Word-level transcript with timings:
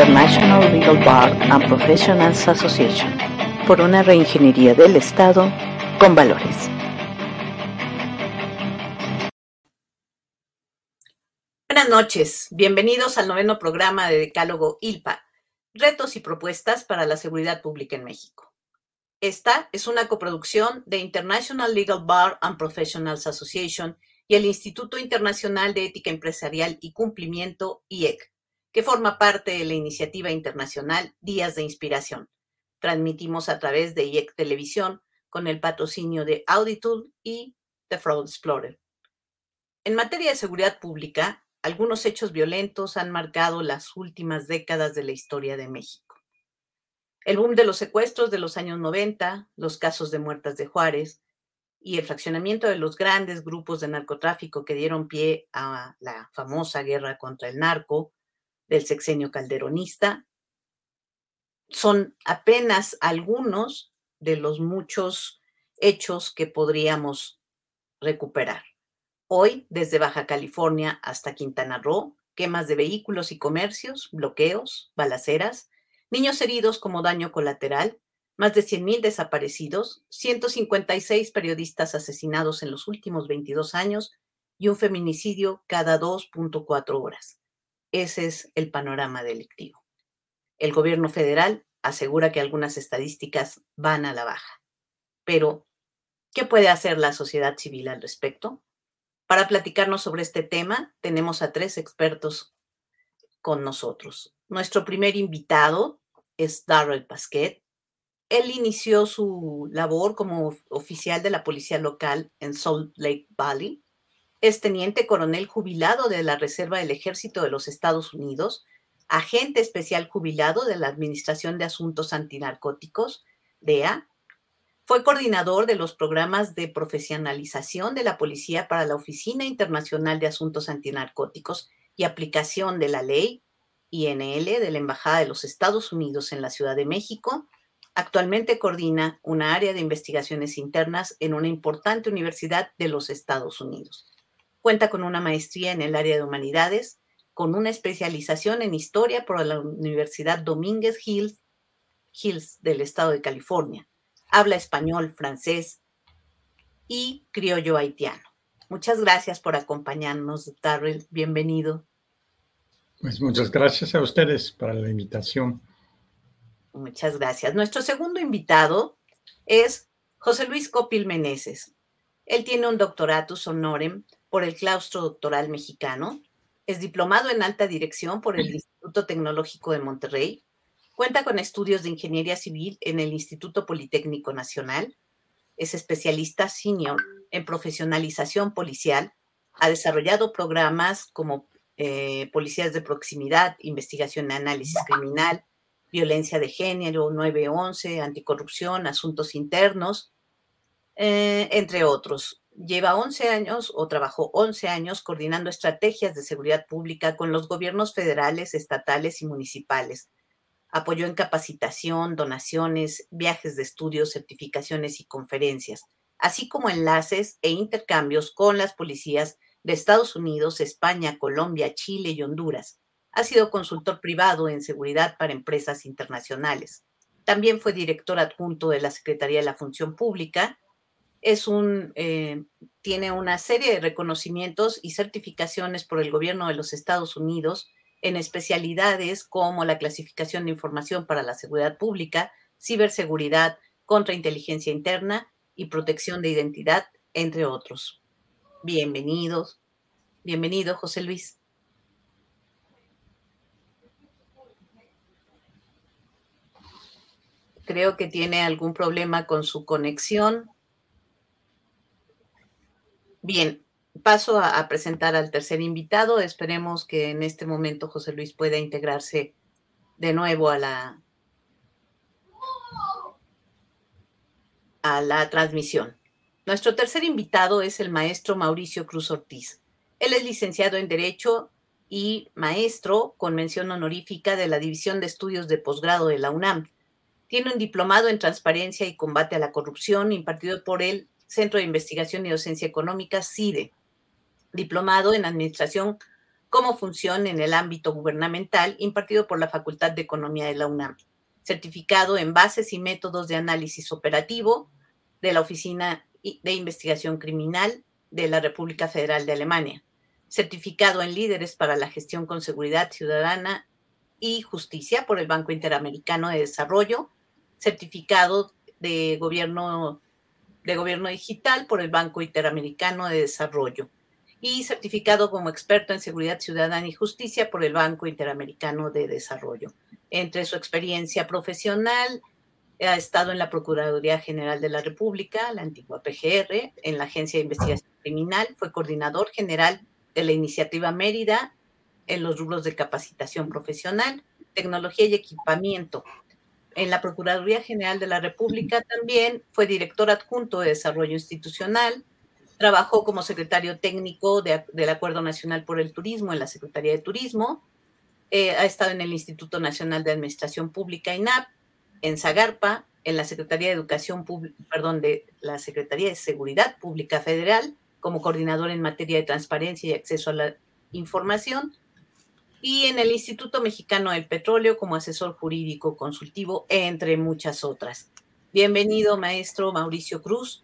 International 0.00 0.72
Legal 0.72 1.04
Bar 1.04 1.30
and 1.52 1.68
Professionals 1.68 2.48
Association, 2.48 3.18
por 3.66 3.82
una 3.82 4.02
reingeniería 4.02 4.72
del 4.72 4.96
Estado 4.96 5.52
con 5.98 6.14
valores. 6.14 6.70
Buenas 11.68 11.90
noches, 11.90 12.48
bienvenidos 12.50 13.18
al 13.18 13.28
noveno 13.28 13.58
programa 13.58 14.08
de 14.08 14.20
Decálogo 14.20 14.78
ILPA, 14.80 15.22
Retos 15.74 16.16
y 16.16 16.20
Propuestas 16.20 16.84
para 16.84 17.04
la 17.04 17.18
Seguridad 17.18 17.60
Pública 17.60 17.94
en 17.96 18.04
México. 18.04 18.54
Esta 19.20 19.68
es 19.70 19.86
una 19.86 20.08
coproducción 20.08 20.82
de 20.86 20.96
International 20.96 21.74
Legal 21.74 22.06
Bar 22.06 22.38
and 22.40 22.56
Professionals 22.56 23.26
Association 23.26 23.98
y 24.26 24.36
el 24.36 24.46
Instituto 24.46 24.96
Internacional 24.96 25.74
de 25.74 25.84
Ética 25.84 26.08
Empresarial 26.08 26.78
y 26.80 26.94
Cumplimiento, 26.94 27.84
IEC, 27.90 28.30
que 28.72 28.82
forma 28.82 29.18
parte 29.18 29.52
de 29.52 29.64
la 29.64 29.74
iniciativa 29.74 30.30
internacional 30.30 31.14
Días 31.20 31.54
de 31.54 31.62
Inspiración. 31.62 32.28
Transmitimos 32.78 33.48
a 33.48 33.58
través 33.58 33.94
de 33.94 34.04
IEC 34.04 34.34
Televisión 34.34 35.02
con 35.28 35.46
el 35.46 35.60
patrocinio 35.60 36.24
de 36.24 36.44
Auditool 36.46 37.12
y 37.22 37.56
The 37.88 37.98
Fraud 37.98 38.26
Explorer. 38.26 38.78
En 39.84 39.94
materia 39.94 40.30
de 40.30 40.36
seguridad 40.36 40.78
pública, 40.78 41.44
algunos 41.62 42.06
hechos 42.06 42.32
violentos 42.32 42.96
han 42.96 43.10
marcado 43.10 43.62
las 43.62 43.96
últimas 43.96 44.46
décadas 44.46 44.94
de 44.94 45.04
la 45.04 45.12
historia 45.12 45.56
de 45.56 45.68
México. 45.68 46.16
El 47.24 47.36
boom 47.36 47.54
de 47.54 47.64
los 47.64 47.76
secuestros 47.76 48.30
de 48.30 48.38
los 48.38 48.56
años 48.56 48.78
90, 48.78 49.50
los 49.56 49.78
casos 49.78 50.10
de 50.10 50.18
muertas 50.18 50.56
de 50.56 50.66
Juárez, 50.66 51.20
y 51.82 51.98
el 51.98 52.04
fraccionamiento 52.04 52.66
de 52.66 52.76
los 52.76 52.96
grandes 52.96 53.42
grupos 53.42 53.80
de 53.80 53.88
narcotráfico 53.88 54.64
que 54.64 54.74
dieron 54.74 55.08
pie 55.08 55.48
a 55.52 55.96
la 55.98 56.30
famosa 56.32 56.82
guerra 56.82 57.18
contra 57.18 57.48
el 57.48 57.58
narco 57.58 58.12
del 58.70 58.86
sexenio 58.86 59.30
calderonista, 59.30 60.26
son 61.68 62.16
apenas 62.24 62.96
algunos 63.00 63.92
de 64.20 64.36
los 64.36 64.60
muchos 64.60 65.42
hechos 65.76 66.32
que 66.32 66.46
podríamos 66.46 67.40
recuperar. 68.00 68.62
Hoy, 69.26 69.66
desde 69.70 69.98
Baja 69.98 70.26
California 70.26 71.00
hasta 71.02 71.34
Quintana 71.34 71.78
Roo, 71.78 72.16
quemas 72.34 72.68
de 72.68 72.76
vehículos 72.76 73.32
y 73.32 73.38
comercios, 73.38 74.08
bloqueos, 74.12 74.92
balaceras, 74.96 75.68
niños 76.10 76.40
heridos 76.40 76.78
como 76.78 77.02
daño 77.02 77.32
colateral, 77.32 78.00
más 78.36 78.54
de 78.54 78.62
100.000 78.62 79.00
desaparecidos, 79.00 80.04
156 80.08 81.30
periodistas 81.32 81.94
asesinados 81.94 82.62
en 82.62 82.70
los 82.70 82.88
últimos 82.88 83.28
22 83.28 83.74
años 83.74 84.12
y 84.58 84.68
un 84.68 84.76
feminicidio 84.76 85.62
cada 85.66 86.00
2.4 86.00 87.00
horas. 87.00 87.39
Ese 87.92 88.26
es 88.26 88.52
el 88.54 88.70
panorama 88.70 89.22
delictivo. 89.22 89.84
El 90.58 90.72
gobierno 90.72 91.08
federal 91.08 91.66
asegura 91.82 92.32
que 92.32 92.40
algunas 92.40 92.76
estadísticas 92.76 93.62
van 93.76 94.04
a 94.04 94.12
la 94.12 94.24
baja. 94.24 94.62
Pero, 95.24 95.66
¿qué 96.34 96.44
puede 96.44 96.68
hacer 96.68 96.98
la 96.98 97.12
sociedad 97.12 97.56
civil 97.56 97.88
al 97.88 98.02
respecto? 98.02 98.62
Para 99.26 99.48
platicarnos 99.48 100.02
sobre 100.02 100.22
este 100.22 100.42
tema, 100.42 100.94
tenemos 101.00 101.40
a 101.40 101.52
tres 101.52 101.78
expertos 101.78 102.54
con 103.40 103.64
nosotros. 103.64 104.34
Nuestro 104.48 104.84
primer 104.84 105.16
invitado 105.16 106.00
es 106.36 106.66
Darrell 106.66 107.06
Pasquet. 107.06 107.62
Él 108.28 108.50
inició 108.50 109.06
su 109.06 109.68
labor 109.72 110.14
como 110.14 110.54
oficial 110.68 111.22
de 111.22 111.30
la 111.30 111.44
policía 111.44 111.78
local 111.78 112.32
en 112.40 112.54
Salt 112.54 112.92
Lake 112.96 113.26
Valley. 113.30 113.82
Es 114.40 114.60
teniente 114.60 115.06
coronel 115.06 115.46
jubilado 115.46 116.08
de 116.08 116.22
la 116.22 116.36
Reserva 116.36 116.78
del 116.78 116.90
Ejército 116.90 117.42
de 117.42 117.50
los 117.50 117.68
Estados 117.68 118.14
Unidos, 118.14 118.64
agente 119.08 119.60
especial 119.60 120.08
jubilado 120.08 120.64
de 120.64 120.76
la 120.76 120.88
Administración 120.88 121.58
de 121.58 121.64
Asuntos 121.64 122.12
Antinarcóticos, 122.12 123.24
DEA. 123.60 124.08
Fue 124.86 125.04
coordinador 125.04 125.66
de 125.66 125.74
los 125.74 125.94
programas 125.94 126.54
de 126.54 126.68
profesionalización 126.68 127.94
de 127.94 128.02
la 128.02 128.18
policía 128.18 128.66
para 128.66 128.86
la 128.86 128.94
Oficina 128.94 129.44
Internacional 129.44 130.18
de 130.18 130.28
Asuntos 130.28 130.68
Antinarcóticos 130.68 131.68
y 131.96 132.04
aplicación 132.04 132.78
de 132.78 132.88
la 132.88 133.02
ley 133.02 133.42
INL 133.90 134.44
de 134.44 134.70
la 134.70 134.78
Embajada 134.78 135.18
de 135.18 135.28
los 135.28 135.44
Estados 135.44 135.92
Unidos 135.92 136.32
en 136.32 136.40
la 136.40 136.50
Ciudad 136.50 136.76
de 136.76 136.86
México 136.86 137.48
Actualmente 137.94 138.58
coordina 138.58 139.18
una 139.22 139.54
área 139.54 139.72
de 139.72 139.80
investigaciones 139.80 140.58
internas 140.58 141.16
en 141.20 141.34
una 141.34 141.48
importante 141.48 142.08
universidad 142.08 142.70
de 142.78 142.88
los 142.88 143.10
Estados 143.10 143.60
Unidos. 143.60 144.06
Cuenta 144.60 144.90
con 144.90 145.02
una 145.02 145.20
maestría 145.20 145.72
en 145.72 145.82
el 145.82 145.94
área 145.94 146.16
de 146.16 146.22
humanidades, 146.22 147.00
con 147.34 147.54
una 147.54 147.70
especialización 147.70 148.62
en 148.62 148.74
historia 148.74 149.24
por 149.24 149.44
la 149.44 149.60
Universidad 149.60 150.38
Domínguez 150.38 150.98
Hills, 151.06 151.40
Hills 152.12 152.58
del 152.60 152.80
estado 152.80 153.12
de 153.12 153.22
California. 153.22 153.88
Habla 154.30 154.56
español, 154.56 155.14
francés 155.16 155.80
y 156.86 157.26
criollo 157.30 157.76
haitiano. 157.76 158.22
Muchas 158.68 159.00
gracias 159.00 159.40
por 159.40 159.56
acompañarnos, 159.56 160.52
Darrell. 160.62 161.06
Bienvenido. 161.10 161.86
Pues 163.00 163.20
muchas 163.20 163.50
gracias 163.50 163.94
a 163.94 164.02
ustedes 164.02 164.52
para 164.52 164.74
la 164.74 164.90
invitación. 164.90 165.62
Muchas 166.72 167.18
gracias. 167.18 167.54
Nuestro 167.54 167.82
segundo 167.82 168.20
invitado 168.20 168.98
es 169.46 169.88
José 170.18 170.46
Luis 170.46 170.68
Copil 170.68 171.06
Meneses. 171.06 171.74
Él 172.26 172.44
tiene 172.44 172.68
un 172.68 172.76
doctoratus 172.76 173.46
honorem 173.46 174.04
por 174.30 174.44
el 174.44 174.54
Claustro 174.54 175.02
Doctoral 175.02 175.48
Mexicano, 175.48 176.22
es 176.66 176.80
diplomado 176.80 177.30
en 177.30 177.42
alta 177.42 177.66
dirección 177.66 178.20
por 178.20 178.38
el 178.38 178.48
Instituto 178.48 179.04
Tecnológico 179.04 179.72
de 179.72 179.80
Monterrey, 179.80 180.44
cuenta 180.94 181.24
con 181.24 181.38
estudios 181.38 181.82
de 181.82 181.90
ingeniería 181.90 182.36
civil 182.36 182.78
en 182.80 183.00
el 183.00 183.12
Instituto 183.12 183.66
Politécnico 183.66 184.32
Nacional, 184.32 184.96
es 185.56 185.74
especialista 185.74 186.48
senior 186.48 187.02
en 187.30 187.44
profesionalización 187.44 188.54
policial, 188.54 189.12
ha 189.54 189.68
desarrollado 189.68 190.32
programas 190.32 191.06
como 191.06 191.48
eh, 191.76 192.30
policías 192.32 192.72
de 192.72 192.82
proximidad, 192.82 193.56
investigación 193.60 194.30
y 194.30 194.34
análisis 194.34 194.78
criminal, 194.86 195.44
violencia 195.90 196.38
de 196.38 196.48
género, 196.48 197.10
911, 197.10 198.00
anticorrupción, 198.00 198.86
asuntos 198.86 199.34
internos, 199.34 200.12
eh, 200.96 201.48
entre 201.52 201.84
otros. 201.84 202.39
Lleva 202.64 202.96
11 202.96 203.28
años 203.28 203.72
o 203.74 203.88
trabajó 203.88 204.30
11 204.34 204.68
años 204.68 205.02
coordinando 205.02 205.48
estrategias 205.48 206.14
de 206.14 206.22
seguridad 206.22 206.66
pública 206.66 207.16
con 207.16 207.32
los 207.32 207.48
gobiernos 207.48 207.94
federales, 207.94 208.54
estatales 208.54 209.22
y 209.22 209.26
municipales. 209.26 210.10
Apoyó 210.70 211.06
en 211.06 211.14
capacitación, 211.14 212.16
donaciones, 212.16 213.08
viajes 213.10 213.56
de 213.56 213.62
estudios, 213.62 214.10
certificaciones 214.12 215.00
y 215.00 215.06
conferencias, 215.06 215.82
así 216.18 216.48
como 216.48 216.68
enlaces 216.68 217.38
e 217.42 217.50
intercambios 217.50 218.32
con 218.32 218.58
las 218.58 218.74
policías 218.74 219.38
de 219.62 219.72
Estados 219.72 220.16
Unidos, 220.16 220.60
España, 220.60 221.18
Colombia, 221.18 221.74
Chile 221.74 222.10
y 222.10 222.22
Honduras 222.22 222.80
ha 223.12 223.24
sido 223.24 223.50
consultor 223.50 224.00
privado 224.00 224.48
en 224.48 224.62
seguridad 224.62 225.16
para 225.18 225.32
empresas 225.32 225.84
internacionales. 225.84 226.84
También 227.24 227.60
fue 227.60 227.72
director 227.72 228.18
adjunto 228.18 228.70
de 228.70 228.80
la 228.80 228.90
Secretaría 228.90 229.40
de 229.40 229.44
la 229.44 229.54
Función 229.54 229.96
Pública. 229.96 230.58
Es 231.20 231.46
un, 231.46 231.92
eh, 231.96 232.44
tiene 232.82 233.12
una 233.12 233.38
serie 233.38 233.74
de 233.74 233.80
reconocimientos 233.80 234.80
y 234.82 234.92
certificaciones 234.92 235.84
por 235.84 236.00
el 236.00 236.10
gobierno 236.10 236.48
de 236.48 236.54
los 236.54 236.72
Estados 236.72 237.16
Unidos 237.16 237.68
en 238.02 238.16
especialidades 238.16 239.24
como 239.24 239.64
la 239.64 239.78
clasificación 239.78 240.44
de 240.44 240.52
información 240.52 241.06
para 241.06 241.22
la 241.22 241.34
seguridad 241.34 241.76
pública, 241.78 242.32
ciberseguridad, 242.58 243.58
contrainteligencia 243.84 244.72
interna 244.72 245.30
y 245.54 245.66
protección 245.66 246.22
de 246.22 246.30
identidad, 246.30 246.86
entre 247.12 247.44
otros. 247.44 248.02
Bienvenidos. 248.62 249.60
Bienvenido, 250.22 250.76
José 250.76 251.02
Luis. 251.02 251.38
Creo 257.64 257.96
que 257.96 258.06
tiene 258.06 258.42
algún 258.42 258.74
problema 258.74 259.26
con 259.26 259.44
su 259.44 259.64
conexión. 259.64 260.50
Bien, 263.22 263.62
paso 264.02 264.40
a, 264.40 264.66
presentar 264.68 265.14
al 265.14 265.30
tercer 265.30 265.60
invitado. 265.60 266.20
Esperemos 266.20 266.86
que 266.86 267.10
en 267.10 267.22
este 267.22 267.46
momento 267.46 267.88
José 267.88 268.12
Luis 268.12 268.32
pueda 268.32 268.56
integrarse 268.56 269.34
de 269.98 270.12
nuevo 270.14 270.48
a 270.48 270.58
la, 270.58 271.02
a 274.82 275.00
la 275.02 275.28
transmisión. 275.28 275.96
Nuestro 276.46 276.74
tercer 276.74 277.04
invitado 277.04 277.60
es 277.60 277.80
el 277.80 277.90
maestro 277.90 278.36
Mauricio 278.36 278.86
Cruz 278.86 279.10
Ortiz. 279.10 279.60
Él 279.98 280.14
es 280.14 280.24
licenciado 280.24 280.78
en 280.78 280.88
Derecho 280.88 281.50
y 281.90 282.30
maestro 282.34 283.14
con 283.18 283.34
mención 283.34 283.70
honorífica 283.70 284.36
de 284.36 284.48
la 284.48 284.58
División 284.58 285.00
de 285.00 285.06
Estudios 285.06 285.46
de 285.48 285.58
Posgrado 285.58 286.06
de 286.06 286.18
la 286.18 286.30
UNAM. 286.30 286.70
Tiene 287.28 287.52
un 287.52 287.58
diplomado 287.58 288.08
en 288.08 288.18
Transparencia 288.18 288.86
y 288.86 288.96
Combate 288.96 289.36
a 289.36 289.38
la 289.38 289.52
Corrupción 289.52 290.10
impartido 290.12 290.64
por 290.64 290.82
el 290.82 291.09
Centro 291.30 291.58
de 291.58 291.64
Investigación 291.64 292.26
y 292.26 292.30
Docencia 292.30 292.66
Económica, 292.66 293.22
CIDE. 293.22 293.72
Diplomado 294.52 295.14
en 295.14 295.24
Administración 295.24 295.96
como 296.48 296.76
función 296.76 297.28
en 297.28 297.40
el 297.40 297.54
ámbito 297.54 297.92
gubernamental 297.92 298.74
impartido 298.80 299.28
por 299.28 299.38
la 299.38 299.46
Facultad 299.46 299.92
de 299.92 300.02
Economía 300.02 300.46
de 300.46 300.56
la 300.56 300.66
UNAM. 300.66 300.96
Certificado 301.44 302.18
en 302.18 302.34
bases 302.34 302.72
y 302.72 302.80
métodos 302.80 303.28
de 303.28 303.36
análisis 303.36 303.92
operativo 303.92 304.72
de 305.22 305.32
la 305.32 305.40
Oficina 305.40 306.04
de 306.24 306.52
Investigación 306.52 307.18
Criminal 307.18 307.84
de 308.10 308.26
la 308.26 308.40
República 308.40 308.88
Federal 308.88 309.24
de 309.24 309.30
Alemania. 309.30 309.84
Certificado 310.26 311.00
en 311.00 311.14
líderes 311.14 311.54
para 311.54 311.76
la 311.76 311.88
gestión 311.88 312.26
con 312.26 312.42
seguridad 312.42 312.90
ciudadana 312.90 313.68
y 314.18 314.42
justicia 314.42 315.06
por 315.06 315.20
el 315.20 315.28
Banco 315.28 315.52
Interamericano 315.52 316.28
de 316.28 316.40
Desarrollo. 316.40 317.08
Certificado 317.58 318.52
de 318.80 319.16
gobierno, 319.20 320.00
de 320.64 320.76
gobierno 320.76 321.08
digital 321.08 321.66
por 321.66 321.80
el 321.80 321.90
Banco 321.90 322.22
Interamericano 322.22 323.08
de 323.08 323.20
Desarrollo 323.20 323.88
y 324.40 324.64
certificado 324.64 325.30
como 325.30 325.50
experto 325.50 325.92
en 325.92 326.00
seguridad 326.00 326.40
ciudadana 326.40 326.86
y 326.86 326.92
justicia 326.92 327.50
por 327.50 327.62
el 327.62 327.74
Banco 327.74 328.06
Interamericano 328.06 328.90
de 328.90 329.06
Desarrollo. 329.06 329.72
Entre 330.10 330.44
su 330.44 330.56
experiencia 330.56 331.26
profesional, 331.26 332.22
ha 332.80 332.96
estado 332.96 333.32
en 333.32 333.38
la 333.38 333.50
Procuraduría 333.50 334.18
General 334.18 334.60
de 334.60 334.70
la 334.70 334.80
República, 334.80 335.52
la 335.52 335.62
antigua 335.62 336.02
PGR, 336.02 336.72
en 336.82 336.98
la 336.98 337.04
Agencia 337.04 337.38
de 337.38 337.44
Investigación 337.44 337.90
Criminal, 338.02 338.48
fue 338.56 338.72
coordinador 338.72 339.28
general 339.30 339.82
de 340.14 340.24
la 340.24 340.32
iniciativa 340.32 340.90
Mérida 340.90 341.54
en 342.06 342.22
los 342.22 342.38
rubros 342.38 342.64
de 342.64 342.74
capacitación 342.74 343.48
profesional, 343.50 344.24
tecnología 344.54 345.06
y 345.06 345.14
equipamiento. 345.14 346.04
En 346.76 346.90
la 346.90 347.00
Procuraduría 347.00 347.62
General 347.62 347.98
de 347.98 348.06
la 348.06 348.20
República 348.20 348.82
también 348.82 349.42
fue 349.50 349.66
director 349.66 350.10
adjunto 350.10 350.60
de 350.60 350.68
Desarrollo 350.68 351.12
Institucional, 351.12 352.04
Trabajó 352.60 353.04
como 353.04 353.22
secretario 353.22 353.78
técnico 353.78 354.42
del 354.42 354.88
Acuerdo 354.90 355.22
Nacional 355.22 355.64
por 355.64 355.80
el 355.80 355.94
Turismo 355.94 356.34
en 356.34 356.38
la 356.38 356.46
Secretaría 356.46 356.92
de 356.92 356.98
Turismo. 356.98 357.64
Eh, 358.30 358.50
ha 358.50 358.66
estado 358.66 358.90
en 358.90 359.00
el 359.00 359.14
Instituto 359.14 359.60
Nacional 359.60 360.04
de 360.04 360.12
Administración 360.12 360.68
Pública, 360.68 361.14
INAP, 361.14 361.48
en 362.02 362.18
Zagarpa, 362.18 362.84
en 363.04 363.16
la 363.16 363.24
Secretaría 363.24 363.68
de 363.68 363.74
Educación, 363.76 364.26
perdón, 364.70 365.00
de 365.00 365.24
la 365.40 365.58
Secretaría 365.58 366.10
de 366.10 366.16
Seguridad 366.16 366.76
Pública 366.78 367.20
Federal, 367.20 367.78
como 367.98 368.20
coordinador 368.20 368.68
en 368.70 368.82
materia 368.82 369.16
de 369.16 369.22
transparencia 369.22 369.88
y 369.88 369.94
acceso 369.94 370.28
a 370.28 370.34
la 370.34 370.56
información, 370.92 371.74
y 372.62 372.86
en 372.86 372.98
el 372.98 373.10
Instituto 373.10 373.62
Mexicano 373.62 374.10
del 374.10 374.26
Petróleo 374.26 374.76
como 374.76 374.96
asesor 374.96 375.34
jurídico 375.34 375.96
consultivo, 375.96 376.66
entre 376.68 377.16
muchas 377.16 377.64
otras. 377.64 378.10
Bienvenido, 378.52 379.16
maestro 379.16 379.72
Mauricio 379.72 380.22
Cruz. 380.22 380.62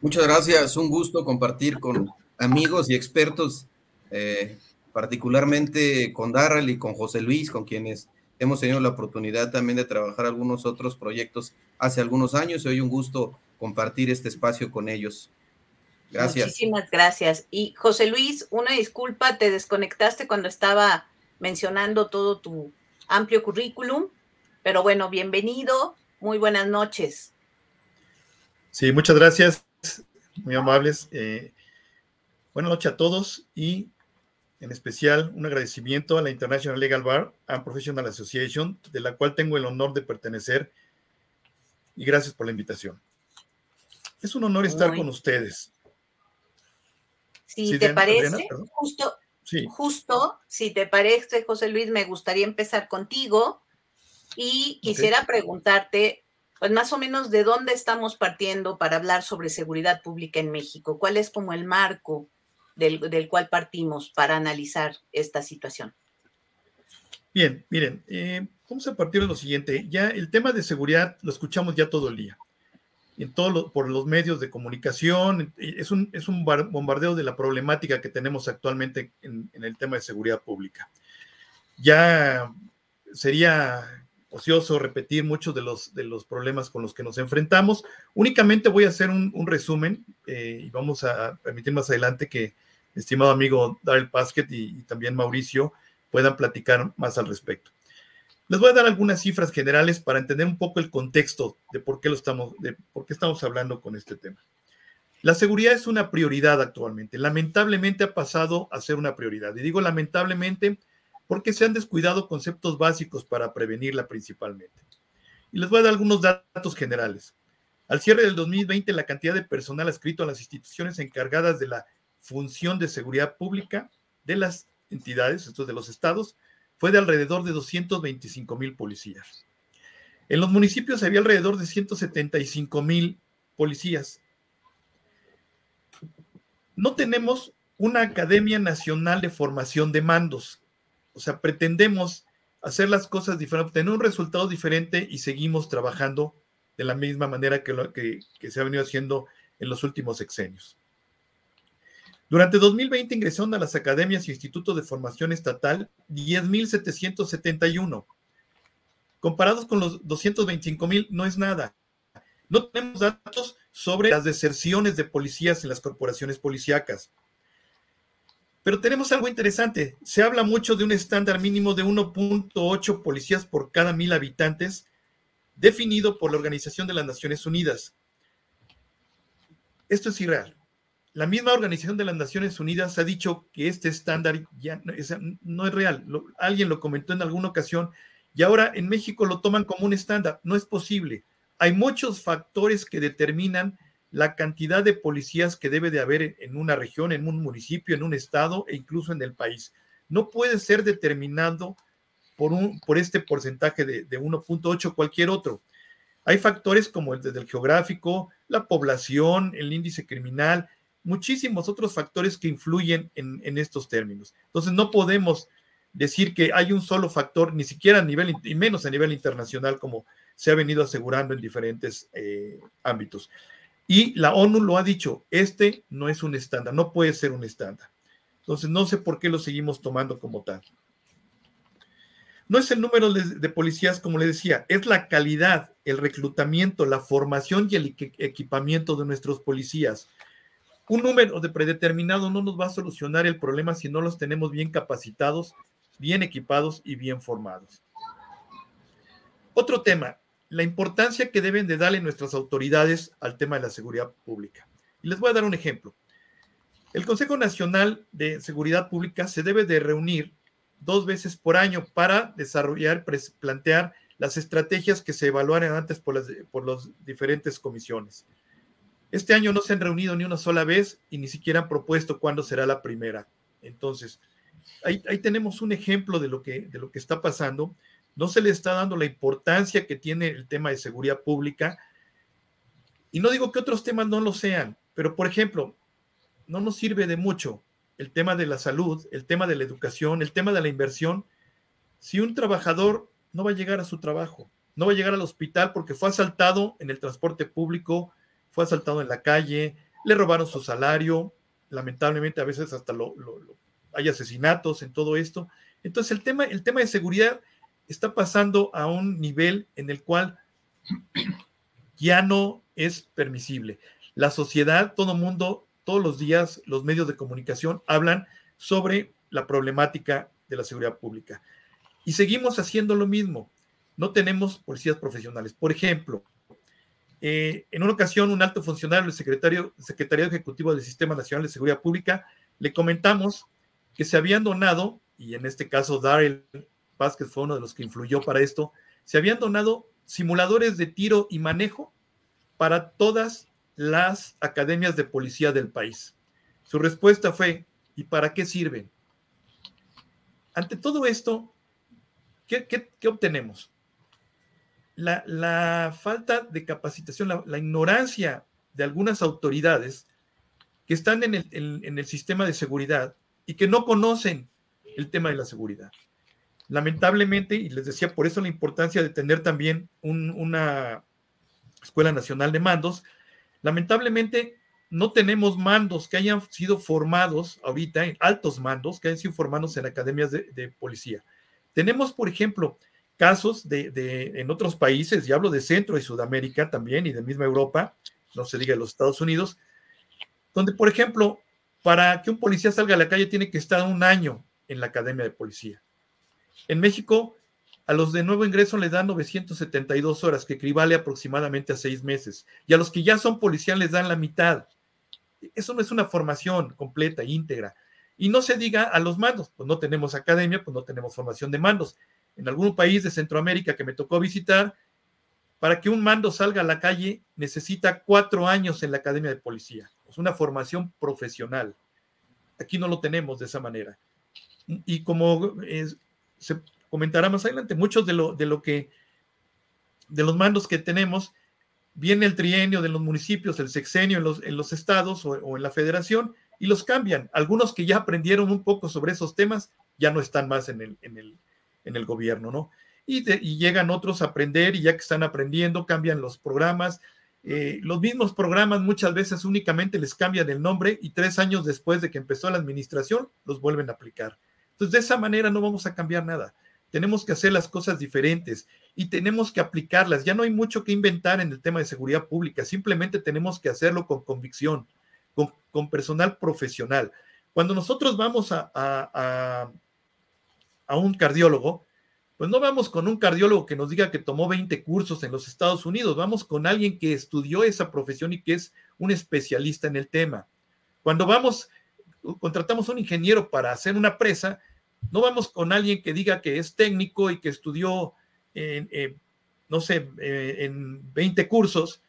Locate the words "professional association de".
37.64-39.00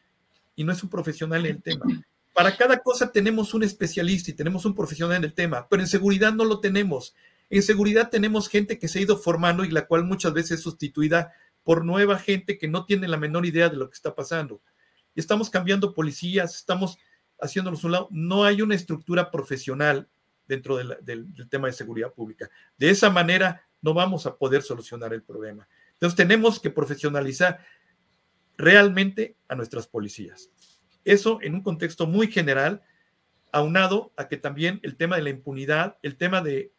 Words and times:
y 0.56 0.64
no 0.64 0.72
es 0.72 0.82
un 0.82 0.90
profesional 0.90 1.44
en 1.46 1.56
el 1.56 1.62
tema. 1.62 1.86
Para 2.34 2.56
cada 2.56 2.78
cosa 2.78 3.10
tenemos 3.10 3.54
un 3.54 3.64
especialista 3.64 4.30
y 4.30 4.34
tenemos 4.34 4.64
un 4.64 4.74
profesional 4.74 5.16
en 5.16 5.24
el 5.24 5.34
tema, 5.34 5.66
pero 5.68 5.82
en 5.82 5.88
seguridad 5.88 6.32
no 6.32 6.44
lo 6.44 6.60
tenemos. 6.60 7.14
En 7.50 7.62
seguridad 7.62 8.10
tenemos 8.10 8.48
gente 8.48 8.78
que 8.78 8.88
se 8.88 8.98
ha 8.98 9.02
ido 9.02 9.18
formando 9.18 9.64
y 9.64 9.70
la 9.70 9.86
cual 9.86 10.04
muchas 10.04 10.32
veces 10.32 10.52
es 10.52 10.62
sustituida 10.62 11.32
por 11.64 11.84
nueva 11.84 12.18
gente 12.18 12.58
que 12.58 12.68
no 12.68 12.86
tiene 12.86 13.08
la 13.08 13.16
menor 13.16 13.44
idea 13.44 13.68
de 13.68 13.76
lo 13.76 13.90
que 13.90 13.94
está 13.94 14.14
pasando. 14.14 14.62
Estamos 15.14 15.50
cambiando 15.50 15.92
policías, 15.92 16.54
estamos 16.54 16.96
haciéndolos 17.40 17.82
a 17.82 17.86
un 17.86 17.92
lado. 17.92 18.08
No 18.10 18.44
hay 18.44 18.62
una 18.62 18.74
estructura 18.74 19.30
profesional 19.30 20.08
dentro 20.46 20.76
del, 20.76 20.96
del 21.02 21.48
tema 21.48 21.66
de 21.66 21.74
seguridad 21.74 22.12
pública. 22.14 22.48
De 22.78 22.90
esa 22.90 23.10
manera 23.10 23.66
no 23.82 23.94
vamos 23.94 24.26
a 24.26 24.36
poder 24.36 24.62
solucionar 24.62 25.12
el 25.12 25.22
problema. 25.22 25.68
Entonces 25.92 26.16
tenemos 26.16 26.60
que 26.60 26.70
profesionalizar 26.70 27.60
realmente 28.56 29.36
a 29.48 29.54
nuestras 29.54 29.86
policías. 29.86 30.50
Eso 31.04 31.38
en 31.42 31.54
un 31.54 31.62
contexto 31.62 32.06
muy 32.06 32.28
general, 32.28 32.82
aunado 33.52 34.12
a 34.16 34.28
que 34.28 34.36
también 34.36 34.80
el 34.82 34.96
tema 34.96 35.16
de 35.16 35.22
la 35.22 35.30
impunidad, 35.30 35.98
el 36.02 36.16
tema 36.16 36.42
de, 36.42 36.72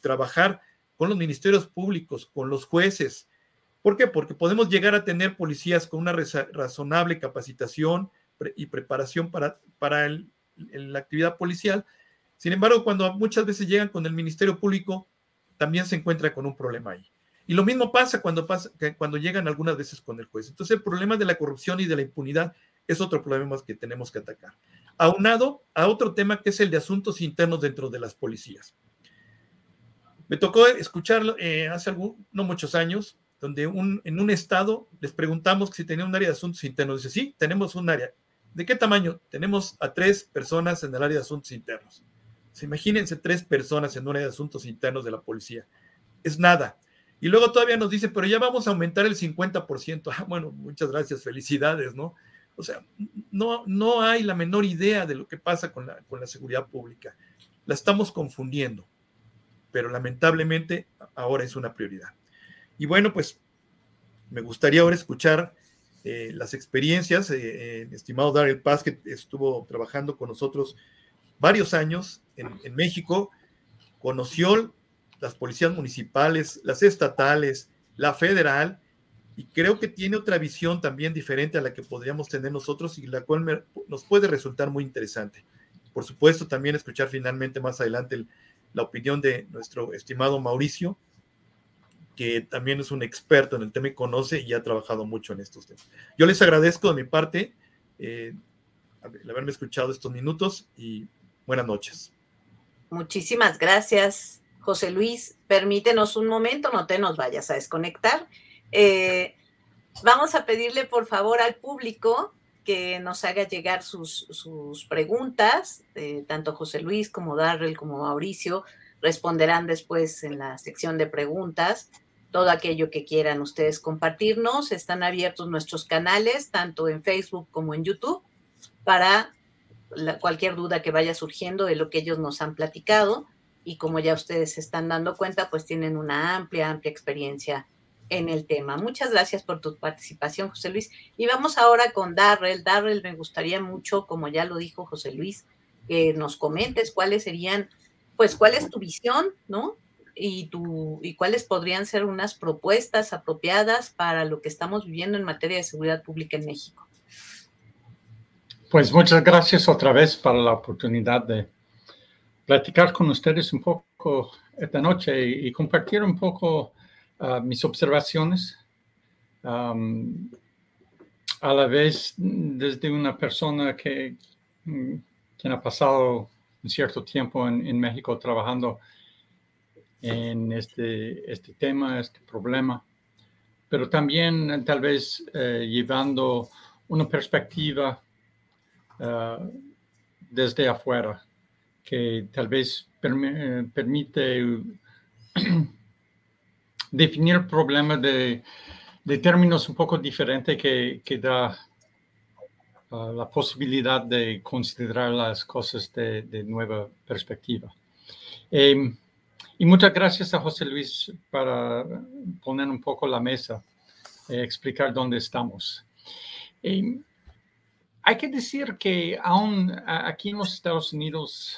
trabajar 0.00 0.60
con 0.96 1.08
los 1.08 1.16
ministerios 1.16 1.66
públicos, 1.66 2.26
con 2.26 2.50
los 2.50 2.64
jueces. 2.64 3.28
¿Por 3.82 3.96
qué? 3.96 4.08
Porque 4.08 4.34
podemos 4.34 4.68
llegar 4.68 4.94
a 4.94 5.04
tener 5.04 5.36
policías 5.36 5.86
con 5.86 6.00
una 6.00 6.12
razonable 6.12 7.20
capacitación 7.20 8.10
y 8.56 8.66
preparación 8.66 9.30
para, 9.30 9.60
para 9.78 10.08
la 10.56 10.98
actividad 10.98 11.36
policial. 11.36 11.86
Sin 12.36 12.52
embargo, 12.52 12.84
cuando 12.84 13.12
muchas 13.14 13.46
veces 13.46 13.68
llegan 13.68 13.88
con 13.88 14.04
el 14.06 14.12
Ministerio 14.12 14.58
Público, 14.58 15.08
también 15.56 15.86
se 15.86 15.96
encuentra 15.96 16.34
con 16.34 16.46
un 16.46 16.56
problema 16.56 16.92
ahí. 16.92 17.10
Y 17.46 17.54
lo 17.54 17.64
mismo 17.64 17.90
pasa 17.90 18.20
cuando, 18.20 18.46
pasa, 18.46 18.70
cuando 18.98 19.16
llegan 19.16 19.48
algunas 19.48 19.76
veces 19.76 20.00
con 20.00 20.20
el 20.20 20.26
juez. 20.26 20.48
Entonces, 20.48 20.76
el 20.76 20.82
problema 20.82 21.16
de 21.16 21.24
la 21.24 21.36
corrupción 21.36 21.80
y 21.80 21.86
de 21.86 21.96
la 21.96 22.02
impunidad 22.02 22.54
es 22.86 23.00
otro 23.00 23.22
problema 23.22 23.56
que 23.64 23.74
tenemos 23.74 24.12
que 24.12 24.18
atacar. 24.18 24.52
Aunado 24.98 25.62
a 25.74 25.86
otro 25.86 26.14
tema 26.14 26.42
que 26.42 26.50
es 26.50 26.60
el 26.60 26.70
de 26.70 26.76
asuntos 26.76 27.20
internos 27.20 27.60
dentro 27.60 27.88
de 27.88 28.00
las 28.00 28.14
policías. 28.14 28.74
Me 30.28 30.36
tocó 30.36 30.66
escucharlo 30.66 31.36
eh, 31.38 31.68
hace 31.68 31.92
no 31.92 32.44
muchos 32.44 32.74
años, 32.74 33.18
donde 33.40 33.62
en 33.62 34.20
un 34.20 34.30
estado 34.30 34.88
les 35.00 35.12
preguntamos 35.12 35.70
si 35.70 35.84
tenía 35.84 36.04
un 36.04 36.14
área 36.14 36.28
de 36.28 36.34
asuntos 36.34 36.62
internos. 36.64 37.02
Dice, 37.02 37.12
sí, 37.12 37.34
tenemos 37.38 37.74
un 37.74 37.88
área. 37.88 38.12
¿De 38.54 38.66
qué 38.66 38.74
tamaño? 38.74 39.20
Tenemos 39.30 39.76
a 39.80 39.92
tres 39.92 40.24
personas 40.24 40.82
en 40.82 40.94
el 40.94 41.02
área 41.02 41.16
de 41.16 41.22
asuntos 41.22 41.52
internos. 41.52 42.04
imagínense 42.60 43.16
tres 43.16 43.44
personas 43.44 43.96
en 43.96 44.02
un 44.02 44.16
área 44.16 44.22
de 44.22 44.32
asuntos 44.32 44.66
internos 44.66 45.04
de 45.04 45.12
la 45.12 45.20
policía. 45.20 45.66
Es 46.24 46.38
nada. 46.38 46.78
Y 47.20 47.28
luego 47.28 47.52
todavía 47.52 47.76
nos 47.76 47.90
dice, 47.90 48.08
pero 48.08 48.26
ya 48.26 48.38
vamos 48.38 48.66
a 48.66 48.70
aumentar 48.70 49.06
el 49.06 49.16
50%. 49.16 50.12
Ah, 50.18 50.24
bueno, 50.28 50.50
muchas 50.50 50.90
gracias, 50.90 51.22
felicidades, 51.22 51.94
¿no? 51.94 52.14
O 52.56 52.62
sea, 52.62 52.84
no, 53.30 53.62
no 53.66 54.02
hay 54.02 54.24
la 54.24 54.34
menor 54.34 54.64
idea 54.64 55.06
de 55.06 55.14
lo 55.14 55.28
que 55.28 55.38
pasa 55.38 55.72
con 55.72 55.86
la, 55.86 55.98
con 56.08 56.20
la 56.20 56.26
seguridad 56.26 56.66
pública. 56.66 57.16
La 57.66 57.74
estamos 57.74 58.10
confundiendo, 58.10 58.88
pero 59.78 59.90
lamentablemente 59.90 60.88
ahora 61.14 61.44
es 61.44 61.54
una 61.54 61.72
prioridad. 61.72 62.08
Y 62.78 62.86
bueno, 62.86 63.12
pues 63.12 63.40
me 64.28 64.40
gustaría 64.40 64.80
ahora 64.80 64.96
escuchar 64.96 65.54
eh, 66.02 66.32
las 66.34 66.52
experiencias. 66.52 67.30
Eh, 67.30 67.38
eh, 67.82 67.88
estimado 67.92 68.32
Daryl 68.32 68.60
Paz, 68.60 68.82
que 68.82 68.98
estuvo 69.04 69.64
trabajando 69.68 70.16
con 70.16 70.30
nosotros 70.30 70.74
varios 71.38 71.74
años 71.74 72.24
en, 72.34 72.58
en 72.64 72.74
México, 72.74 73.30
conoció 74.00 74.74
las 75.20 75.36
policías 75.36 75.72
municipales, 75.72 76.60
las 76.64 76.82
estatales, 76.82 77.70
la 77.96 78.14
federal, 78.14 78.80
y 79.36 79.44
creo 79.44 79.78
que 79.78 79.86
tiene 79.86 80.16
otra 80.16 80.38
visión 80.38 80.80
también 80.80 81.14
diferente 81.14 81.56
a 81.56 81.60
la 81.60 81.72
que 81.72 81.84
podríamos 81.84 82.26
tener 82.26 82.50
nosotros 82.50 82.98
y 82.98 83.06
la 83.06 83.20
cual 83.20 83.64
nos 83.86 84.04
puede 84.04 84.26
resultar 84.26 84.70
muy 84.70 84.82
interesante. 84.82 85.44
Por 85.92 86.02
supuesto, 86.02 86.48
también 86.48 86.74
escuchar 86.74 87.06
finalmente 87.06 87.60
más 87.60 87.80
adelante 87.80 88.26
la 88.72 88.82
opinión 88.82 89.20
de 89.20 89.46
nuestro 89.50 89.92
estimado 89.92 90.40
Mauricio, 90.40 90.98
que 92.16 92.40
también 92.40 92.80
es 92.80 92.90
un 92.90 93.02
experto 93.02 93.56
en 93.56 93.62
el 93.62 93.72
tema 93.72 93.88
y 93.88 93.94
conoce 93.94 94.40
y 94.40 94.52
ha 94.52 94.62
trabajado 94.62 95.06
mucho 95.06 95.32
en 95.32 95.40
estos 95.40 95.66
temas. 95.66 95.88
Yo 96.18 96.26
les 96.26 96.42
agradezco 96.42 96.88
de 96.88 97.02
mi 97.02 97.08
parte 97.08 97.54
eh, 97.98 98.34
el 99.02 99.30
haberme 99.30 99.50
escuchado 99.50 99.92
estos 99.92 100.12
minutos 100.12 100.68
y 100.76 101.06
buenas 101.46 101.66
noches. 101.66 102.12
Muchísimas 102.90 103.58
gracias, 103.58 104.42
José 104.60 104.90
Luis, 104.90 105.38
permítenos 105.46 106.16
un 106.16 106.26
momento, 106.26 106.70
no 106.72 106.86
te 106.86 106.98
nos 106.98 107.16
vayas 107.16 107.50
a 107.50 107.54
desconectar. 107.54 108.26
Eh, 108.72 109.36
vamos 110.02 110.34
a 110.34 110.44
pedirle 110.44 110.84
por 110.84 111.06
favor 111.06 111.40
al 111.40 111.54
público 111.54 112.34
que 112.68 113.00
nos 113.00 113.24
haga 113.24 113.48
llegar 113.48 113.82
sus, 113.82 114.86
preguntas, 114.90 115.84
eh, 115.94 116.26
tanto 116.28 116.54
José 116.54 116.82
Luis 116.82 117.08
como 117.08 117.34
Darrell 117.34 117.78
como 117.78 118.02
Mauricio 118.02 118.62
responderán 119.00 119.66
después 119.66 120.22
en 120.22 120.36
la 120.36 120.58
sección 120.58 120.98
de 120.98 121.06
preguntas 121.06 121.88
todo 122.30 122.50
aquello 122.50 122.90
que 122.90 123.06
quieran 123.06 123.40
ustedes 123.40 123.80
compartirnos. 123.80 124.70
Están 124.70 125.02
abiertos 125.02 125.48
nuestros 125.48 125.86
canales, 125.86 126.50
tanto 126.50 126.88
en 126.88 127.02
Facebook 127.02 127.48
como 127.50 127.72
en 127.72 127.84
YouTube, 127.84 128.22
para 128.84 129.32
cualquier 130.20 130.54
duda 130.54 130.82
que 130.82 130.90
vaya 130.90 131.14
surgiendo 131.14 131.64
de 131.64 131.74
lo 131.74 131.88
que 131.88 132.00
ellos 132.00 132.18
nos 132.18 132.42
han 132.42 132.54
platicado 132.54 133.24
y 133.64 133.78
como 133.78 133.98
ya 133.98 134.12
ustedes 134.12 134.52
se 134.52 134.60
están 134.60 134.88
dando 134.88 135.16
cuenta, 135.16 135.48
pues 135.48 135.64
tienen 135.64 135.96
una 135.96 136.36
amplia, 136.36 136.68
amplia 136.68 136.90
experiencia 136.90 137.66
en 138.08 138.28
el 138.28 138.46
tema. 138.46 138.76
Muchas 138.76 139.10
gracias 139.10 139.42
por 139.42 139.60
tu 139.60 139.76
participación, 139.76 140.48
José 140.48 140.70
Luis. 140.70 140.90
Y 141.16 141.26
vamos 141.26 141.58
ahora 141.58 141.92
con 141.92 142.14
Darrell. 142.14 142.64
Darrell, 142.64 143.02
me 143.02 143.14
gustaría 143.14 143.60
mucho, 143.60 144.06
como 144.06 144.28
ya 144.28 144.44
lo 144.44 144.56
dijo 144.56 144.86
José 144.86 145.12
Luis, 145.12 145.46
que 145.86 146.12
nos 146.14 146.36
comentes 146.36 146.92
cuáles 146.92 147.24
serían, 147.24 147.68
pues 148.16 148.36
cuál 148.36 148.54
es 148.54 148.70
tu 148.70 148.78
visión, 148.78 149.26
¿no? 149.46 149.76
Y, 150.14 150.46
tu, 150.46 150.98
y 151.02 151.14
cuáles 151.14 151.44
podrían 151.44 151.86
ser 151.86 152.04
unas 152.04 152.34
propuestas 152.34 153.12
apropiadas 153.12 153.90
para 153.90 154.24
lo 154.24 154.42
que 154.42 154.48
estamos 154.48 154.84
viviendo 154.84 155.16
en 155.16 155.24
materia 155.24 155.58
de 155.58 155.62
seguridad 155.62 156.02
pública 156.02 156.36
en 156.36 156.46
México. 156.46 156.88
Pues 158.70 158.92
muchas 158.92 159.22
gracias 159.24 159.68
otra 159.68 159.92
vez 159.92 160.16
para 160.16 160.38
la 160.38 160.52
oportunidad 160.52 161.24
de 161.24 161.48
platicar 162.44 162.92
con 162.92 163.08
ustedes 163.10 163.52
un 163.52 163.62
poco 163.62 164.32
esta 164.56 164.80
noche 164.80 165.26
y, 165.26 165.52
compartir 165.52 166.02
un 166.02 166.18
poco 166.18 166.72
mis 167.42 167.64
observaciones. 167.64 168.56
a 169.42 169.74
la 171.54 171.66
vez 171.66 172.14
desde 172.16 172.90
una 172.90 173.16
persona 173.16 173.76
que 173.76 174.16
quien 174.64 175.52
ha 175.52 175.60
pasado 175.60 176.28
un 176.62 176.70
cierto 176.70 177.04
tiempo 177.04 177.46
en, 177.48 177.78
México 177.78 178.18
trabajando 178.18 178.78
en 180.02 180.52
este, 180.52 181.30
este 181.30 181.52
tema, 181.54 182.00
este 182.00 182.20
problema, 182.20 182.82
pero 183.68 183.88
también 183.88 184.64
tal 184.64 184.80
vez 184.80 185.24
eh, 185.32 185.66
llevando 185.68 186.48
una 186.88 187.08
perspectiva 187.08 188.00
ah, 189.00 189.38
desde 190.30 190.68
afuera 190.68 191.22
que 191.84 192.28
tal 192.32 192.48
vez 192.48 192.86
eh, 193.02 193.64
permite 193.72 194.44
definir 196.90 197.36
el 197.36 197.46
problema 197.46 197.96
de, 197.96 198.42
términos 199.22 199.68
un 199.68 199.74
poco 199.74 199.98
diferentes 199.98 200.56
que, 200.56 201.18
da 201.20 201.58
ah, 202.90 203.12
la 203.14 203.28
posibilidad 203.28 204.02
de 204.02 204.40
considerar 204.42 205.10
las 205.10 205.44
cosas 205.44 205.92
de, 205.92 206.44
nueva 206.44 206.88
perspectiva. 207.06 207.72
Em, 208.50 208.96
y 209.58 209.64
muchas 209.66 209.92
gracias 209.92 210.32
a 210.34 210.40
José 210.40 210.64
Luis 210.64 211.12
para 211.30 211.84
poner 212.44 212.68
un 212.68 212.80
poco 212.80 213.06
la 213.06 213.20
mesa, 213.20 213.62
eh, 214.28 214.42
explicar 214.42 214.92
dónde 214.92 215.16
estamos. 215.16 215.84
Em, 216.62 217.02
hay 218.02 218.16
que 218.16 218.28
decir 218.28 218.76
que 218.78 219.18
aún 219.22 219.70
aquí 219.86 220.30
en 220.30 220.38
los 220.38 220.54
Estados 220.54 220.92
Unidos 220.94 221.56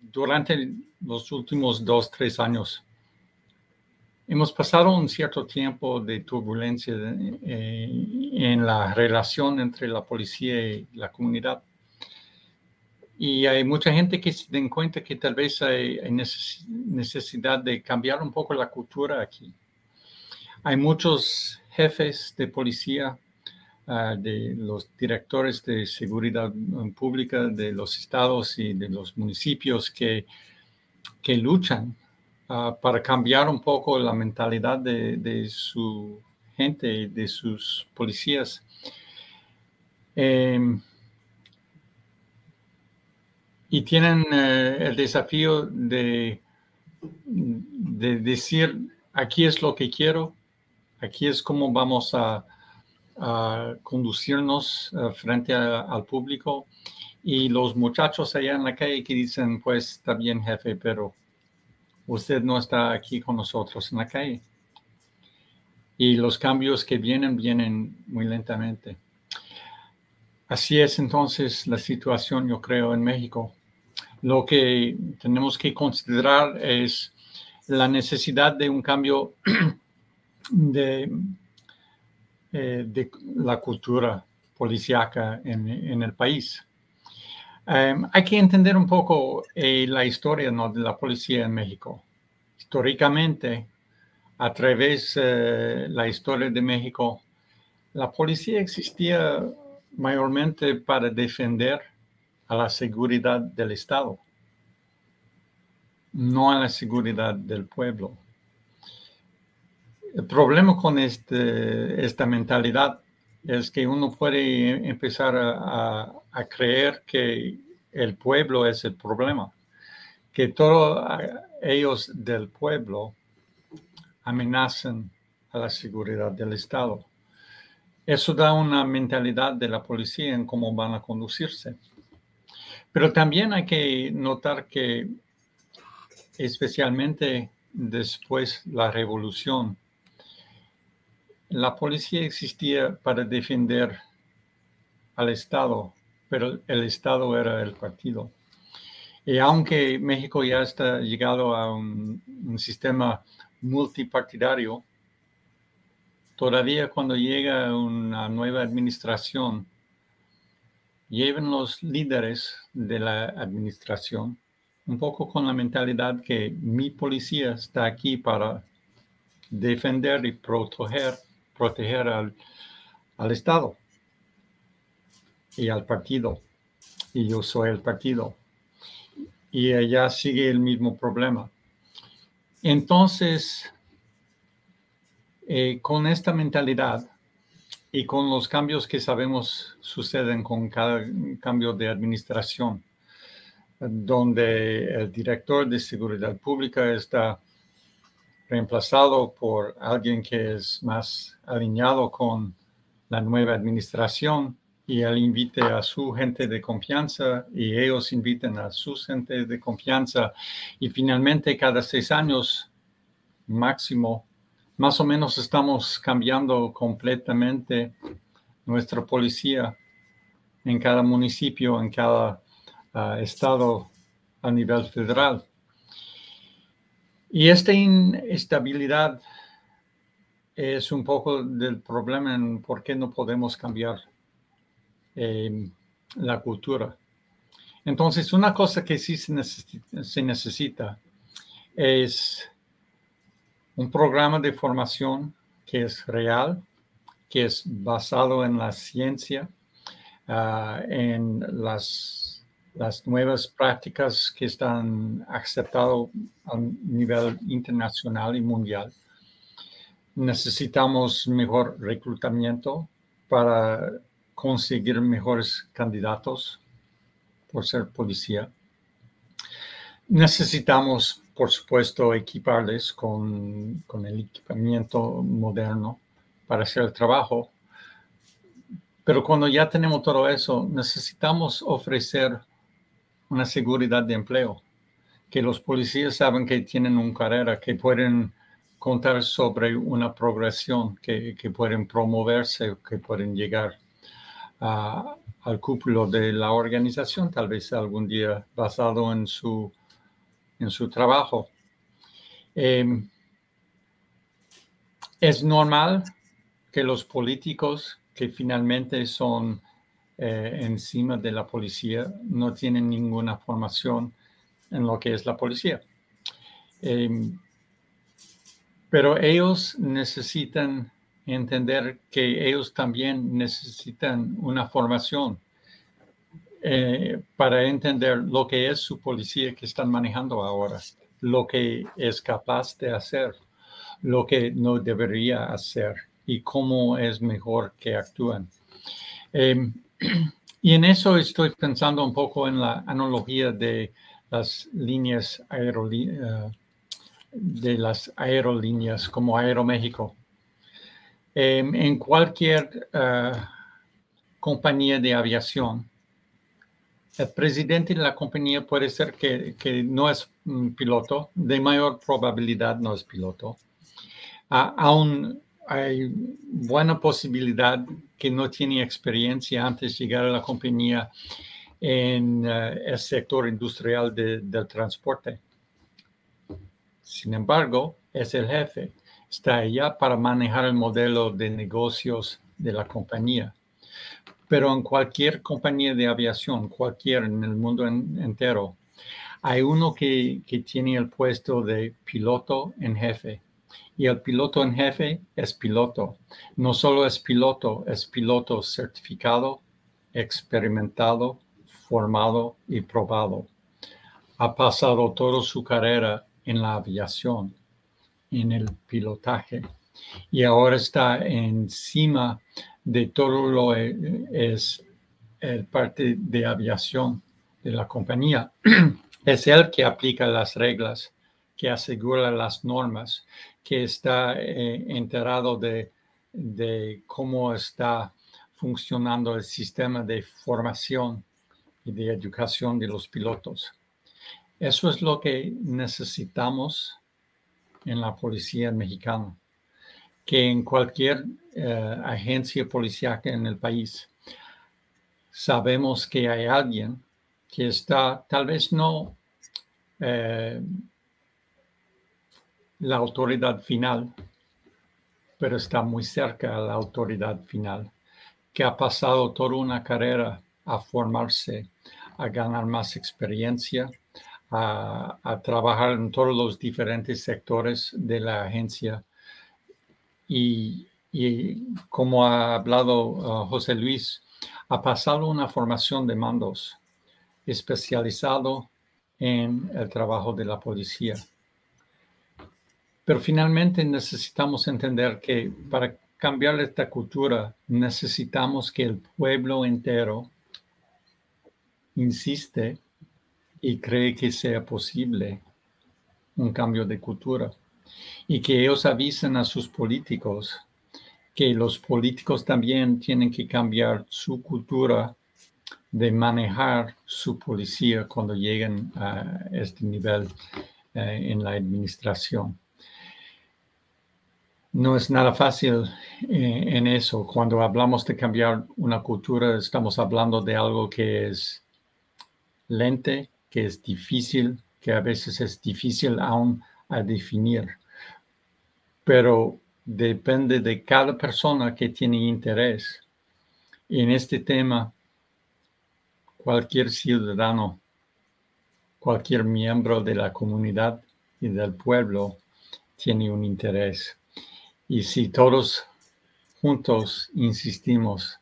durante 0.00 0.70
los 1.04 1.30
últimos 1.32 1.84
dos, 1.84 2.10
tres 2.10 2.40
años. 2.40 2.82
Hemos 4.26 4.52
pasado 4.52 4.96
un 4.96 5.08
cierto 5.08 5.46
tiempo 5.46 6.00
de 6.00 6.20
turbulencia 6.20 6.94
eh, 6.96 7.88
en 8.32 8.64
la 8.64 8.94
relación 8.94 9.60
entre 9.60 9.86
la 9.88 10.02
policía 10.02 10.68
y 10.68 10.86
la 10.94 11.10
comunidad. 11.12 11.62
Y 13.18 13.46
hay 13.46 13.62
mucha 13.64 13.92
gente 13.92 14.20
que 14.20 14.32
se 14.32 14.46
den 14.50 14.68
cuenta 14.68 15.04
que 15.04 15.16
tal 15.16 15.34
vez 15.34 15.62
hay, 15.62 16.00
necesidad 16.10 17.58
de 17.60 17.82
cambiar 17.82 18.22
un 18.22 18.32
poco 18.32 18.54
la 18.54 18.68
cultura 18.68 19.20
aquí. 19.20 19.52
Hay 20.62 20.76
muchos 20.76 21.60
jefes 21.70 22.34
de 22.36 22.48
policía 22.48 23.16
Ah, 23.86 24.16
de 24.18 24.54
los 24.56 24.88
directores 24.96 25.62
de 25.62 25.84
seguridad 25.84 26.50
pública 26.96 27.48
de 27.48 27.70
los 27.70 27.98
estados 27.98 28.58
y 28.58 28.72
de 28.72 28.88
los 28.88 29.14
municipios 29.18 29.90
que, 29.90 30.24
que 31.20 31.36
luchan 31.36 31.94
ah, 32.48 32.76
para 32.80 33.02
cambiar 33.02 33.48
un 33.48 33.60
poco 33.60 33.98
la 33.98 34.12
mentalidad 34.12 34.78
de, 34.78 35.46
su 35.48 36.20
gente 36.56 37.08
de 37.08 37.28
sus 37.28 37.86
policías. 37.94 38.62
Em, 40.16 40.80
y 43.68 43.82
tienen 43.82 44.24
eh, 44.32 44.76
el 44.80 44.96
desafío 44.96 45.62
de, 45.66 46.40
de 47.24 48.16
decir, 48.20 48.78
aquí 49.12 49.44
es 49.44 49.60
lo 49.62 49.74
que 49.74 49.90
quiero, 49.90 50.32
aquí 51.00 51.26
es 51.26 51.42
cómo 51.42 51.72
vamos 51.72 52.14
a 52.14 52.44
a 53.16 53.74
conducirnos 53.82 54.90
eh, 54.92 55.12
frente 55.14 55.54
al 55.54 56.04
público 56.04 56.66
y 57.22 57.48
los 57.48 57.76
muchachos 57.76 58.34
allá 58.34 58.54
en 58.54 58.64
la 58.64 58.74
calle 58.74 59.02
que 59.02 59.14
dicen, 59.14 59.60
pues 59.60 59.92
está 59.92 60.14
bien 60.14 60.42
jefe, 60.42 60.76
pero 60.76 61.14
usted 62.06 62.42
no 62.42 62.58
está 62.58 62.92
aquí 62.92 63.20
con 63.20 63.36
nosotros 63.36 63.90
en 63.92 63.98
la 63.98 64.06
calle. 64.06 64.40
Y 65.96 66.16
los 66.16 66.38
cambios 66.38 66.84
que 66.84 66.98
vienen, 66.98 67.36
vienen 67.36 68.04
muy 68.08 68.24
lentamente. 68.24 68.96
Así 70.48 70.80
es 70.80 70.98
entonces 70.98 71.66
la 71.66 71.78
situación, 71.78 72.48
yo 72.48 72.60
creo, 72.60 72.94
en 72.94 73.02
México. 73.02 73.52
Lo 74.22 74.44
que 74.44 74.96
tenemos 75.20 75.56
que 75.56 75.72
considerar 75.72 76.58
es 76.62 77.12
la 77.68 77.88
necesidad 77.88 78.52
de 78.54 78.68
un 78.68 78.82
cambio 78.82 79.34
de 80.50 81.10
eh, 82.56 82.84
de 82.86 83.10
la 83.34 83.56
cultura 83.56 84.24
policíaca 84.56 85.40
en, 85.44 86.00
el 86.00 86.12
país. 86.12 86.64
Em, 87.66 88.06
hay 88.12 88.24
que 88.24 88.38
entender 88.38 88.76
un 88.76 88.86
poco 88.86 89.42
eh, 89.54 89.86
la 89.88 90.04
historia 90.04 90.50
de 90.50 90.80
la 90.80 90.96
policía 90.96 91.46
en 91.46 91.52
México. 91.52 92.02
Históricamente, 92.58 93.66
a 94.38 94.52
través 94.52 95.14
de 95.14 95.22
eh, 95.84 95.88
la 95.88 96.06
historia 96.06 96.50
de 96.50 96.60
México, 96.60 97.22
la 97.94 98.10
policía 98.10 98.60
existía 98.60 99.42
mayormente 99.96 100.74
para 100.74 101.08
defender 101.08 101.80
a 102.48 102.56
la 102.56 102.68
seguridad 102.68 103.40
del 103.40 103.72
Estado, 103.72 104.18
no 106.12 106.50
a 106.52 106.60
la 106.60 106.68
seguridad 106.68 107.34
del 107.34 107.64
pueblo. 107.64 108.16
El 110.14 110.26
problema 110.26 110.76
con 110.76 110.98
este, 110.98 112.04
esta 112.04 112.26
mentalidad 112.26 113.00
es 113.46 113.70
que 113.70 113.86
uno 113.86 114.12
puede 114.12 114.88
empezar 114.88 115.34
a, 115.36 116.12
creer 116.48 117.02
que 117.06 117.58
el 117.92 118.16
pueblo 118.16 118.66
es 118.66 118.84
el 118.84 118.94
problema, 118.94 119.52
que 120.32 120.48
todos 120.48 121.06
ellos 121.62 122.10
del 122.12 122.48
pueblo 122.48 123.14
amenazan 124.24 125.10
a 125.52 125.58
la 125.58 125.70
seguridad 125.70 126.32
del 126.32 126.54
Estado. 126.54 127.04
Eso 128.06 128.34
da 128.34 128.52
una 128.52 128.84
mentalidad 128.84 129.54
de 129.54 129.68
la 129.68 129.82
policía 129.82 130.34
en 130.34 130.46
cómo 130.46 130.74
van 130.74 130.94
a 130.94 131.00
conducirse. 131.00 131.76
Pero 132.92 133.12
también 133.12 133.52
hay 133.52 133.64
que 133.64 134.10
notar 134.10 134.66
que 134.66 135.08
especialmente 136.38 137.50
después 137.72 138.62
la 138.66 138.90
revolución, 138.90 139.76
la 141.54 141.76
policía 141.76 142.22
existía 142.22 142.96
para 142.96 143.22
defender 143.22 143.96
al 145.14 145.28
Estado, 145.28 145.94
pero 146.28 146.58
el 146.66 146.82
Estado 146.82 147.38
era 147.38 147.62
el 147.62 147.74
partido. 147.74 148.32
Y 149.24 149.38
aunque 149.38 150.00
México 150.00 150.42
ya 150.42 150.62
está 150.62 150.98
llegado 150.98 151.54
a 151.54 151.72
un, 151.72 152.20
sistema 152.58 153.22
multipartidario, 153.60 154.82
todavía 156.34 156.90
cuando 156.90 157.14
llega 157.14 157.72
una 157.72 158.28
nueva 158.28 158.62
administración, 158.62 159.64
lleven 161.08 161.52
los 161.52 161.80
líderes 161.84 162.56
de 162.72 162.98
la 162.98 163.26
administración 163.26 164.36
un 164.86 164.98
poco 164.98 165.28
con 165.28 165.46
la 165.46 165.52
mentalidad 165.52 166.20
que 166.20 166.50
mi 166.50 166.90
policía 166.90 167.52
está 167.52 167.84
aquí 167.84 168.16
para 168.16 168.64
defender 169.50 170.26
y 170.26 170.32
proteger 170.32 171.14
proteger 171.56 172.08
al, 172.08 172.34
Estado 173.30 173.76
y 175.56 175.68
al 175.68 175.84
partido. 175.84 176.40
Y 177.12 177.28
yo 177.28 177.42
soy 177.42 177.70
el 177.70 177.80
partido. 177.80 178.34
Y 179.50 179.72
ella 179.72 180.10
sigue 180.10 180.50
el 180.50 180.58
mismo 180.58 180.96
problema. 180.96 181.48
Entonces, 182.62 183.72
eh, 185.46 185.78
con 185.80 186.06
esta 186.06 186.32
mentalidad 186.32 187.08
y 187.92 188.06
con 188.06 188.28
los 188.28 188.48
cambios 188.48 188.88
que 188.88 188.98
sabemos 188.98 189.76
suceden 189.80 190.42
con 190.42 190.68
cada 190.68 191.06
cambio 191.40 191.72
de 191.72 191.88
administración, 191.88 192.82
donde 193.78 194.86
el 194.92 195.12
director 195.12 195.68
de 195.68 195.78
seguridad 195.78 196.36
pública 196.36 196.92
está 196.92 197.38
reemplazado 198.54 199.34
por 199.34 199.74
alguien 199.80 200.22
que 200.22 200.54
es 200.54 200.80
más 200.80 201.36
alineado 201.44 202.08
con 202.08 202.54
la 203.08 203.20
nueva 203.20 203.52
administración 203.54 204.56
y 204.86 205.00
él 205.00 205.18
invite 205.18 205.60
a 205.60 205.82
su 205.82 206.12
gente 206.12 206.46
de 206.46 206.60
confianza 206.60 207.46
y 207.52 207.76
ellos 207.76 208.12
inviten 208.12 208.56
a 208.58 208.70
su 208.70 208.94
gente 208.94 209.44
de 209.44 209.58
confianza 209.58 210.32
y 210.78 210.88
finalmente 210.88 211.56
cada 211.56 211.82
seis 211.82 212.12
años 212.12 212.70
máximo, 213.48 214.24
más 214.76 215.00
o 215.00 215.04
menos 215.04 215.36
estamos 215.38 215.98
cambiando 215.98 216.72
completamente 216.72 217.92
nuestra 218.66 219.04
policía 219.04 219.76
en 220.64 220.78
cada 220.78 221.02
municipio, 221.02 221.80
en 221.80 221.90
cada 221.90 222.40
ah, 222.92 223.18
estado 223.20 223.90
a 224.42 224.50
nivel 224.52 224.84
federal. 224.84 225.44
Y 227.36 227.48
esta 227.48 227.72
inestabilidad 227.72 229.20
es 230.54 230.92
un 230.92 231.02
poco 231.02 231.42
del 231.42 231.80
problema 231.80 232.32
en 232.32 232.62
por 232.62 232.84
qué 232.84 232.94
no 232.94 233.10
podemos 233.10 233.56
cambiar 233.56 234.02
em, 235.16 235.68
la 236.14 236.38
cultura. 236.38 236.96
Entonces, 237.84 238.32
una 238.32 238.54
cosa 238.54 238.84
que 238.84 238.98
sí 238.98 239.16
se 239.16 240.22
necesita, 240.22 240.96
es 241.74 242.48
un 243.74 243.90
programa 243.90 244.38
de 244.38 244.52
formación 244.52 245.34
que 245.66 245.82
es 245.82 246.06
real, 246.06 246.62
que 247.28 247.46
es 247.46 247.64
basado 247.66 248.44
en 248.44 248.58
la 248.58 248.70
ciencia, 248.70 249.48
ah, 250.28 250.80
en 250.88 251.44
las 251.64 252.23
las 252.74 253.06
nuevas 253.06 253.46
prácticas 253.46 254.34
que 254.36 254.46
están 254.46 255.24
aceptadas 255.28 256.08
a 256.44 256.56
nivel 256.56 257.38
internacional 257.46 258.36
y 258.36 258.40
mundial. 258.40 258.92
Necesitamos 260.16 261.26
mejor 261.28 261.76
reclutamiento 261.80 262.88
para 263.28 263.92
conseguir 264.34 265.00
mejores 265.00 265.66
candidatos 265.72 266.58
por 267.50 267.64
ser 267.64 267.88
policía. 267.88 268.48
Necesitamos, 270.08 271.22
por 271.34 271.50
supuesto, 271.50 272.12
equiparles 272.12 272.92
con, 272.92 273.84
con 273.86 274.04
el 274.04 274.20
equipamiento 274.20 275.22
moderno 275.22 275.98
para 276.46 276.64
hacer 276.64 276.82
el 276.82 276.92
trabajo. 276.92 277.50
Pero 279.04 279.22
cuando 279.22 279.46
ya 279.46 279.68
tenemos 279.68 280.02
todo 280.02 280.28
eso, 280.28 280.68
necesitamos 280.70 281.62
ofrecer 281.62 282.40
una 283.34 283.44
seguridad 283.44 284.04
de 284.04 284.14
empleo, 284.14 284.62
que 285.28 285.42
los 285.42 285.58
policías 285.58 286.14
saben 286.14 286.46
que 286.46 286.60
tienen 286.60 286.96
una 286.96 287.12
carrera, 287.12 287.58
que 287.58 287.74
pueden 287.74 288.32
contar 288.78 289.24
sobre 289.24 289.76
una 289.76 290.14
progresión, 290.14 290.96
que, 291.02 291.34
pueden 291.52 291.88
promoverse, 291.88 292.76
que 292.88 292.98
pueden 292.98 293.34
llegar 293.34 293.76
al 294.60 295.58
cúpulo 295.60 296.06
de 296.06 296.32
la 296.32 296.52
organización, 296.52 297.32
tal 297.32 297.48
vez 297.48 297.72
algún 297.72 298.06
día 298.06 298.46
basado 298.54 299.12
en 299.12 299.26
su, 299.26 299.72
en 300.60 300.70
su 300.70 300.88
trabajo. 300.88 301.48
Em, 302.54 303.08
es 305.20 305.42
normal 305.42 306.04
que 306.70 306.84
los 306.84 307.04
políticos 307.04 307.98
que 308.14 308.28
finalmente 308.28 309.04
son 309.06 309.60
eh, 310.16 310.58
encima 310.62 311.16
de 311.16 311.32
la 311.32 311.46
policía 311.46 312.12
no 312.22 312.54
tienen 312.54 312.88
ninguna 312.88 313.36
formación 313.36 314.12
en 314.70 314.86
lo 314.86 314.98
que 314.98 315.14
es 315.14 315.26
la 315.26 315.36
policía. 315.36 315.80
Em, 316.82 317.38
pero 318.90 319.18
ellos 319.18 319.76
necesitan 319.78 320.90
entender 321.26 321.98
que 322.10 322.48
ellos 322.48 322.74
también 322.74 323.36
necesitan 323.36 324.36
una 324.40 324.66
formación 324.68 325.38
eh, 326.62 327.20
para 327.36 327.64
entender 327.64 328.18
lo 328.18 328.46
que 328.46 328.70
es 328.70 328.80
su 328.80 328.98
policía 328.98 329.54
que 329.54 329.66
están 329.66 329.90
manejando 329.90 330.42
ahora, 330.42 330.80
lo 331.20 331.46
que 331.46 331.84
es 331.96 332.22
capaz 332.22 332.78
de 332.78 332.92
hacer, 332.92 333.34
lo 334.02 334.26
que 334.26 334.50
no 334.50 334.78
debería 334.78 335.46
hacer 335.46 335.94
y 336.26 336.40
cómo 336.40 336.96
es 336.96 337.20
mejor 337.20 337.74
que 337.78 337.96
actúen. 337.96 338.48
Em, 339.32 339.74
y 340.62 340.74
en 340.74 340.84
eso 340.84 341.16
estoy 341.16 341.50
pensando 341.50 342.04
un 342.04 342.12
poco 342.12 342.48
en 342.48 342.60
la 342.60 342.84
analogía 342.86 343.52
de 343.52 343.92
las 344.30 344.68
líneas 344.72 345.42
aerolíneas, 345.48 346.52
eh, 346.52 346.52
de 347.32 347.78
las 347.78 348.12
aerolíneas 348.16 349.08
como 349.08 349.36
Aeroméxico. 349.36 350.16
Em, 351.34 351.74
en 351.74 351.98
cualquier 351.98 352.88
eh, 352.92 353.32
compañía 354.38 355.00
de 355.00 355.14
aviación, 355.14 355.88
el 357.18 357.28
presidente 357.30 357.94
de 357.94 358.00
la 358.00 358.14
compañía 358.14 358.66
puede 358.66 358.88
ser 358.88 359.14
que, 359.14 359.82
no 359.84 360.10
es 360.10 360.28
piloto, 360.76 361.30
de 361.34 361.60
mayor 361.60 362.00
probabilidad 362.04 362.76
no 362.78 362.94
es 362.94 363.04
piloto. 363.04 363.56
aún 364.48 365.40
hay 365.66 366.12
buena 366.14 367.00
posibilidad 367.00 367.84
que 368.16 368.30
no 368.30 368.50
tiene 368.50 368.82
experiencia 368.82 369.66
antes 369.66 369.98
de 369.98 370.04
llegar 370.04 370.24
a 370.24 370.30
la 370.30 370.42
compañía 370.42 371.10
en 371.80 372.44
eh, 372.46 372.82
el 372.86 372.98
sector 372.98 373.48
industrial 373.48 374.14
del 374.14 374.66
transporte. 374.66 375.40
Sin 377.02 377.34
embargo, 377.34 377.96
es 378.12 378.34
el 378.34 378.46
jefe. 378.46 378.92
Está 379.28 379.56
allá 379.56 379.98
para 379.98 380.16
manejar 380.16 380.64
el 380.64 380.74
modelo 380.74 381.30
de 381.30 381.50
negocios 381.50 382.40
de 382.56 382.72
la 382.72 382.86
compañía. 382.86 383.54
Pero 384.48 384.72
en 384.72 384.82
cualquier 384.82 385.42
compañía 385.42 385.94
de 385.94 386.06
aviación, 386.06 386.68
cualquier 386.68 387.24
en 387.24 387.42
el 387.44 387.56
mundo 387.56 387.86
entero, 387.86 388.76
hay 389.42 389.60
uno 389.60 389.92
que, 389.92 390.42
que 390.46 390.60
tiene 390.60 390.96
el 390.96 391.10
puesto 391.10 391.60
de 391.60 391.94
piloto 392.04 392.72
en 392.80 392.96
jefe. 392.96 393.42
Y 393.96 394.06
el 394.06 394.20
piloto 394.20 394.62
en 394.62 394.74
jefe 394.74 395.20
es 395.36 395.54
piloto. 395.54 396.16
No 396.56 396.74
solo 396.74 397.06
es 397.06 397.18
piloto, 397.18 397.84
es 397.86 398.06
piloto 398.06 398.62
certificado, 398.62 399.60
experimentado, 400.12 401.38
formado 401.66 402.56
y 402.66 402.80
probado. 402.80 403.46
Ha 404.38 404.54
pasado 404.54 405.12
toda 405.12 405.42
su 405.42 405.62
carrera 405.62 406.26
en 406.44 406.60
la 406.60 406.74
aviación, 406.74 407.54
en 408.30 408.52
el 408.52 408.68
pilotaje, 408.86 409.62
y 410.30 410.42
ahora 410.42 410.76
está 410.76 411.18
encima 411.24 412.40
de 412.82 413.06
todo 413.06 413.48
lo 413.48 413.74
que 413.74 414.26
es 414.32 414.84
el 415.40 415.66
parte 415.66 416.16
de 416.18 416.46
aviación 416.46 417.22
de 417.62 417.72
la 417.72 417.86
compañía. 417.86 418.52
es 419.24 419.46
él 419.46 419.70
que 419.70 419.84
aplica 419.84 420.26
las 420.26 420.54
reglas, 420.54 421.12
que 421.56 421.70
asegura 421.70 422.30
las 422.30 422.64
normas, 422.64 423.24
que 423.64 423.84
está 423.84 424.38
eh, 424.38 424.84
enterado 424.88 425.56
de, 425.56 425.90
cómo 427.06 427.54
está 427.54 428.12
funcionando 428.54 429.34
el 429.34 429.42
sistema 429.42 430.02
de 430.02 430.22
formación 430.22 431.24
y 431.84 431.92
de 431.92 432.12
educación 432.12 432.78
de 432.78 432.88
los 432.88 433.08
pilotos. 433.08 433.72
Eso 434.60 434.90
es 434.90 435.00
lo 435.00 435.20
que 435.20 435.52
necesitamos 435.62 436.94
en 437.84 438.00
la 438.00 438.14
policía 438.14 438.70
mexicana, 438.70 439.34
que 440.24 440.48
en 440.50 440.62
cualquier 440.62 441.24
eh, 441.54 442.00
agencia 442.04 442.68
policíaca 442.68 443.30
en 443.30 443.46
el 443.46 443.56
país 443.56 444.08
sabemos 445.30 446.06
que 446.06 446.28
hay 446.28 446.46
alguien 446.46 447.02
que 447.48 447.68
está, 447.68 448.24
tal 448.28 448.46
vez 448.46 448.72
no 448.72 449.16
eh, 449.98 450.60
la 452.84 452.96
autoridad 452.96 453.62
final, 453.62 454.12
pero 455.38 455.56
está 455.56 455.82
muy 455.82 456.04
cerca 456.04 456.54
de 456.54 456.66
la 456.66 456.74
autoridad 456.74 457.42
final, 457.44 457.90
que 458.52 458.62
ha 458.62 458.76
pasado 458.76 459.32
toda 459.32 459.56
una 459.56 459.82
carrera 459.82 460.42
a 460.66 460.78
formarse, 460.78 461.70
a 462.18 462.28
ganar 462.28 462.66
más 462.66 462.96
experiencia, 462.96 463.90
a, 464.50 465.40
trabajar 465.42 465.92
en 465.92 466.12
todos 466.12 466.36
los 466.36 466.58
diferentes 466.58 467.24
sectores 467.24 467.90
de 467.96 468.20
la 468.20 468.44
agencia. 468.44 469.02
Y, 470.28 470.86
como 471.88 472.26
ha 472.26 472.56
hablado 472.56 473.06
uh, 473.06 473.46
José 473.46 473.74
Luis, 473.74 474.22
ha 474.68 474.82
pasado 474.82 475.26
una 475.26 475.48
formación 475.48 476.06
de 476.06 476.16
mandos 476.16 476.76
especializado 477.46 478.68
en 479.18 479.70
el 479.74 479.88
trabajo 479.88 480.34
de 480.34 480.44
la 480.44 480.60
policía. 480.60 481.14
Pero 483.04 483.20
finalmente 483.20 483.84
necesitamos 483.84 484.66
entender 484.68 485.20
que 485.20 485.52
para 485.70 485.96
cambiar 486.16 486.58
esta 486.60 486.88
cultura 486.88 487.54
necesitamos 487.68 488.72
que 488.72 488.84
el 488.84 488.98
pueblo 489.16 489.64
entero 489.64 490.30
insiste 491.96 492.78
y 493.60 493.78
cree 493.78 494.14
que 494.14 494.32
sea 494.32 494.64
posible 494.64 495.40
un 496.36 496.52
cambio 496.52 496.84
de 496.84 496.98
cultura 496.98 497.50
y 498.26 498.40
que 498.40 498.60
ellos 498.60 498.86
avisen 498.86 499.36
a 499.36 499.44
sus 499.44 499.68
políticos 499.68 500.58
que 501.34 501.48
los 501.52 501.78
políticos 501.78 502.44
también 502.44 503.00
tienen 503.00 503.30
que 503.30 503.46
cambiar 503.48 504.06
su 504.08 504.40
cultura 504.40 505.14
de 505.90 506.12
manejar 506.12 506.96
su 507.04 507.38
policía 507.38 508.06
cuando 508.06 508.34
lleguen 508.34 508.92
a 508.94 509.40
este 509.52 509.84
nivel 509.84 510.28
eh, 510.94 511.28
en 511.30 511.42
la 511.42 511.50
administración. 511.50 512.58
No 514.74 514.96
es 514.96 515.08
nada 515.08 515.32
fácil 515.32 515.84
eh, 516.28 516.64
en 516.66 516.88
eso. 516.88 517.24
Cuando 517.24 517.62
hablamos 517.62 518.04
de 518.04 518.16
cambiar 518.16 518.66
una 518.76 519.00
cultura, 519.04 519.56
estamos 519.56 520.00
hablando 520.00 520.40
de 520.40 520.56
algo 520.56 520.90
que 520.90 521.28
es 521.28 521.62
lente, 522.66 523.30
que 523.48 523.66
es 523.66 523.80
difícil, 523.80 524.60
que 524.80 524.92
a 524.92 524.98
veces 524.98 525.40
es 525.40 525.62
difícil 525.62 526.18
aún 526.18 526.60
a 526.88 527.04
definir, 527.04 527.68
pero 529.04 529.60
depende 529.84 530.58
de 530.58 530.82
cada 530.82 531.16
persona 531.16 531.72
que 531.72 531.90
tiene 531.90 532.16
interés. 532.16 533.00
En 533.88 534.10
este 534.10 534.40
tema, 534.40 534.92
cualquier 536.36 536.90
ciudadano, 536.90 537.78
cualquier 538.98 539.44
miembro 539.44 540.00
de 540.00 540.16
la 540.16 540.32
comunidad 540.32 541.00
y 541.40 541.46
del 541.46 541.74
pueblo 541.74 542.38
tiene 542.96 543.30
un 543.30 543.44
interés. 543.44 544.18
Y 544.94 545.02
si 545.02 545.28
todos 545.28 545.84
juntos 546.60 547.28
insistimos, 547.34 548.38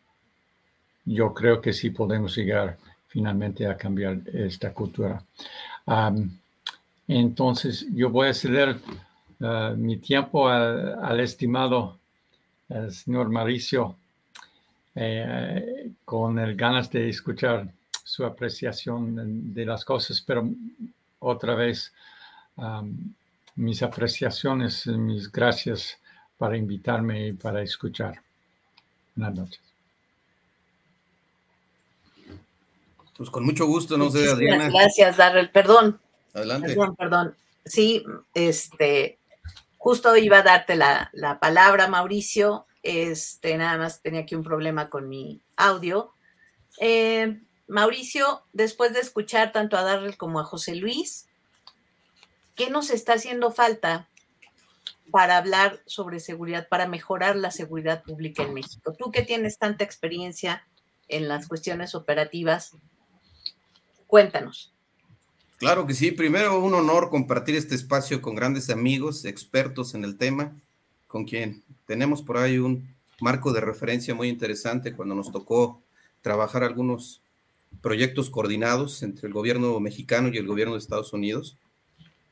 yo 1.07 1.33
creo 1.33 1.63
que 1.63 1.73
sí 1.73 1.89
podemos 1.89 2.37
llegar 2.37 2.77
finalmente 3.09 3.67
a 3.67 3.75
cambiar 3.75 4.21
esta 4.35 4.71
cultura. 4.75 5.25
entonces, 7.09 7.87
yo 7.95 8.11
voy 8.11 8.29
a 8.29 8.35
ceder 8.35 8.77
uh, 9.41 9.75
mi 9.79 9.97
tiempo 9.97 10.47
al 10.47 11.21
estimado 11.21 11.99
señor 12.91 13.31
Mauricio 13.31 13.97
eh, 14.95 15.91
con 16.05 16.39
el 16.39 16.55
ganas 16.55 16.91
de 16.91 17.09
escuchar 17.09 17.67
su 18.05 18.27
apreciación 18.27 19.55
de 19.55 19.65
las 19.65 19.87
cosas, 19.87 20.21
pero 20.21 20.47
otra 21.19 21.55
vez 21.55 21.95
mis 23.57 23.83
apreciaciones, 23.83 24.87
mis 24.87 25.33
gracias 25.33 25.97
para 26.43 26.57
invitarme 26.57 27.29
y 27.29 27.33
para 27.35 27.63
escuchar. 27.63 28.21
Buenas 29.15 29.39
noches. 29.39 29.61
Pues 33.17 33.31
con 33.31 33.45
mucho 33.45 33.65
gusto, 33.67 33.97
no 33.97 34.11
sé, 34.11 34.29
Adriana. 34.29 34.69
Gracias, 34.69 35.19
Darrell. 35.19 35.51
Perdón. 35.51 36.01
Adelante. 36.35 36.71
Perdón, 36.71 36.97
perdón. 36.97 37.37
Sí, 37.65 38.05
este, 38.35 39.21
justo 39.79 40.17
iba 40.17 40.39
a 40.39 40.43
darte 40.43 40.75
la, 40.75 41.13
palabra, 41.41 41.87
Mauricio. 41.87 42.67
Este, 42.83 43.57
nada 43.57 43.79
más 43.79 44.03
tenía 44.03 44.23
aquí 44.23 44.35
un 44.35 44.43
problema 44.43 44.91
con 44.91 45.09
mi 45.09 45.41
audio. 45.57 46.11
Eh, 46.81 47.41
Mauricio, 47.69 48.43
después 48.53 48.95
de 48.95 48.99
escuchar 48.99 49.53
tanto 49.53 49.77
a 49.77 49.83
Darrell 49.83 50.17
como 50.17 50.41
a 50.41 50.45
José 50.45 50.75
Luis, 50.75 51.29
¿qué 52.57 52.69
nos 52.69 52.91
está 52.91 53.13
haciendo 53.13 53.53
falta 53.53 54.09
para 55.11 55.37
hablar 55.37 55.83
sobre 55.87 56.21
seguridad, 56.21 56.69
para 56.69 56.87
mejorar 56.87 57.37
la 57.37 57.51
seguridad 57.51 58.03
pública 58.03 58.43
en 58.43 58.55
México? 58.55 58.95
Tú 58.99 59.11
que 59.11 59.23
tienes 59.23 59.59
tanta 59.59 59.85
experiencia 59.85 60.67
en 61.09 61.29
las 61.29 61.49
cuestiones 61.49 61.95
operativas, 61.95 62.73
Cuéntanos. 64.13 64.71
Claro 65.57 65.87
que 65.87 65.95
sí. 65.95 66.11
Primero, 66.11 66.63
un 66.63 66.75
honor 66.75 67.09
compartir 67.09 67.57
este 67.57 67.75
espacio 67.75 68.21
con 68.21 68.35
grandes 68.35 68.69
amigos, 68.69 69.25
expertos 69.25 69.95
en 69.95 70.05
el 70.05 70.19
tema, 70.19 70.55
con 71.07 71.25
quien 71.25 71.63
tenemos 71.87 72.21
por 72.21 72.37
ahí 72.37 72.59
un 72.59 72.95
marco 73.23 73.55
de 73.55 73.63
referencia 73.63 74.15
muy 74.15 74.29
interesante 74.29 74.93
cuando 74.93 75.15
nos 75.15 75.33
tocó 75.33 75.81
trabajar 76.21 76.63
algunos 76.63 77.23
proyectos 77.81 78.29
coordinados 78.29 79.03
entre 79.03 79.29
el 79.29 79.33
gobierno 79.33 79.81
mexicano 79.81 80.29
y 80.29 80.37
el 80.37 80.47
gobierno 80.47 80.75
de 80.75 80.81
Estados 80.81 81.15
Unidos. 81.15 81.57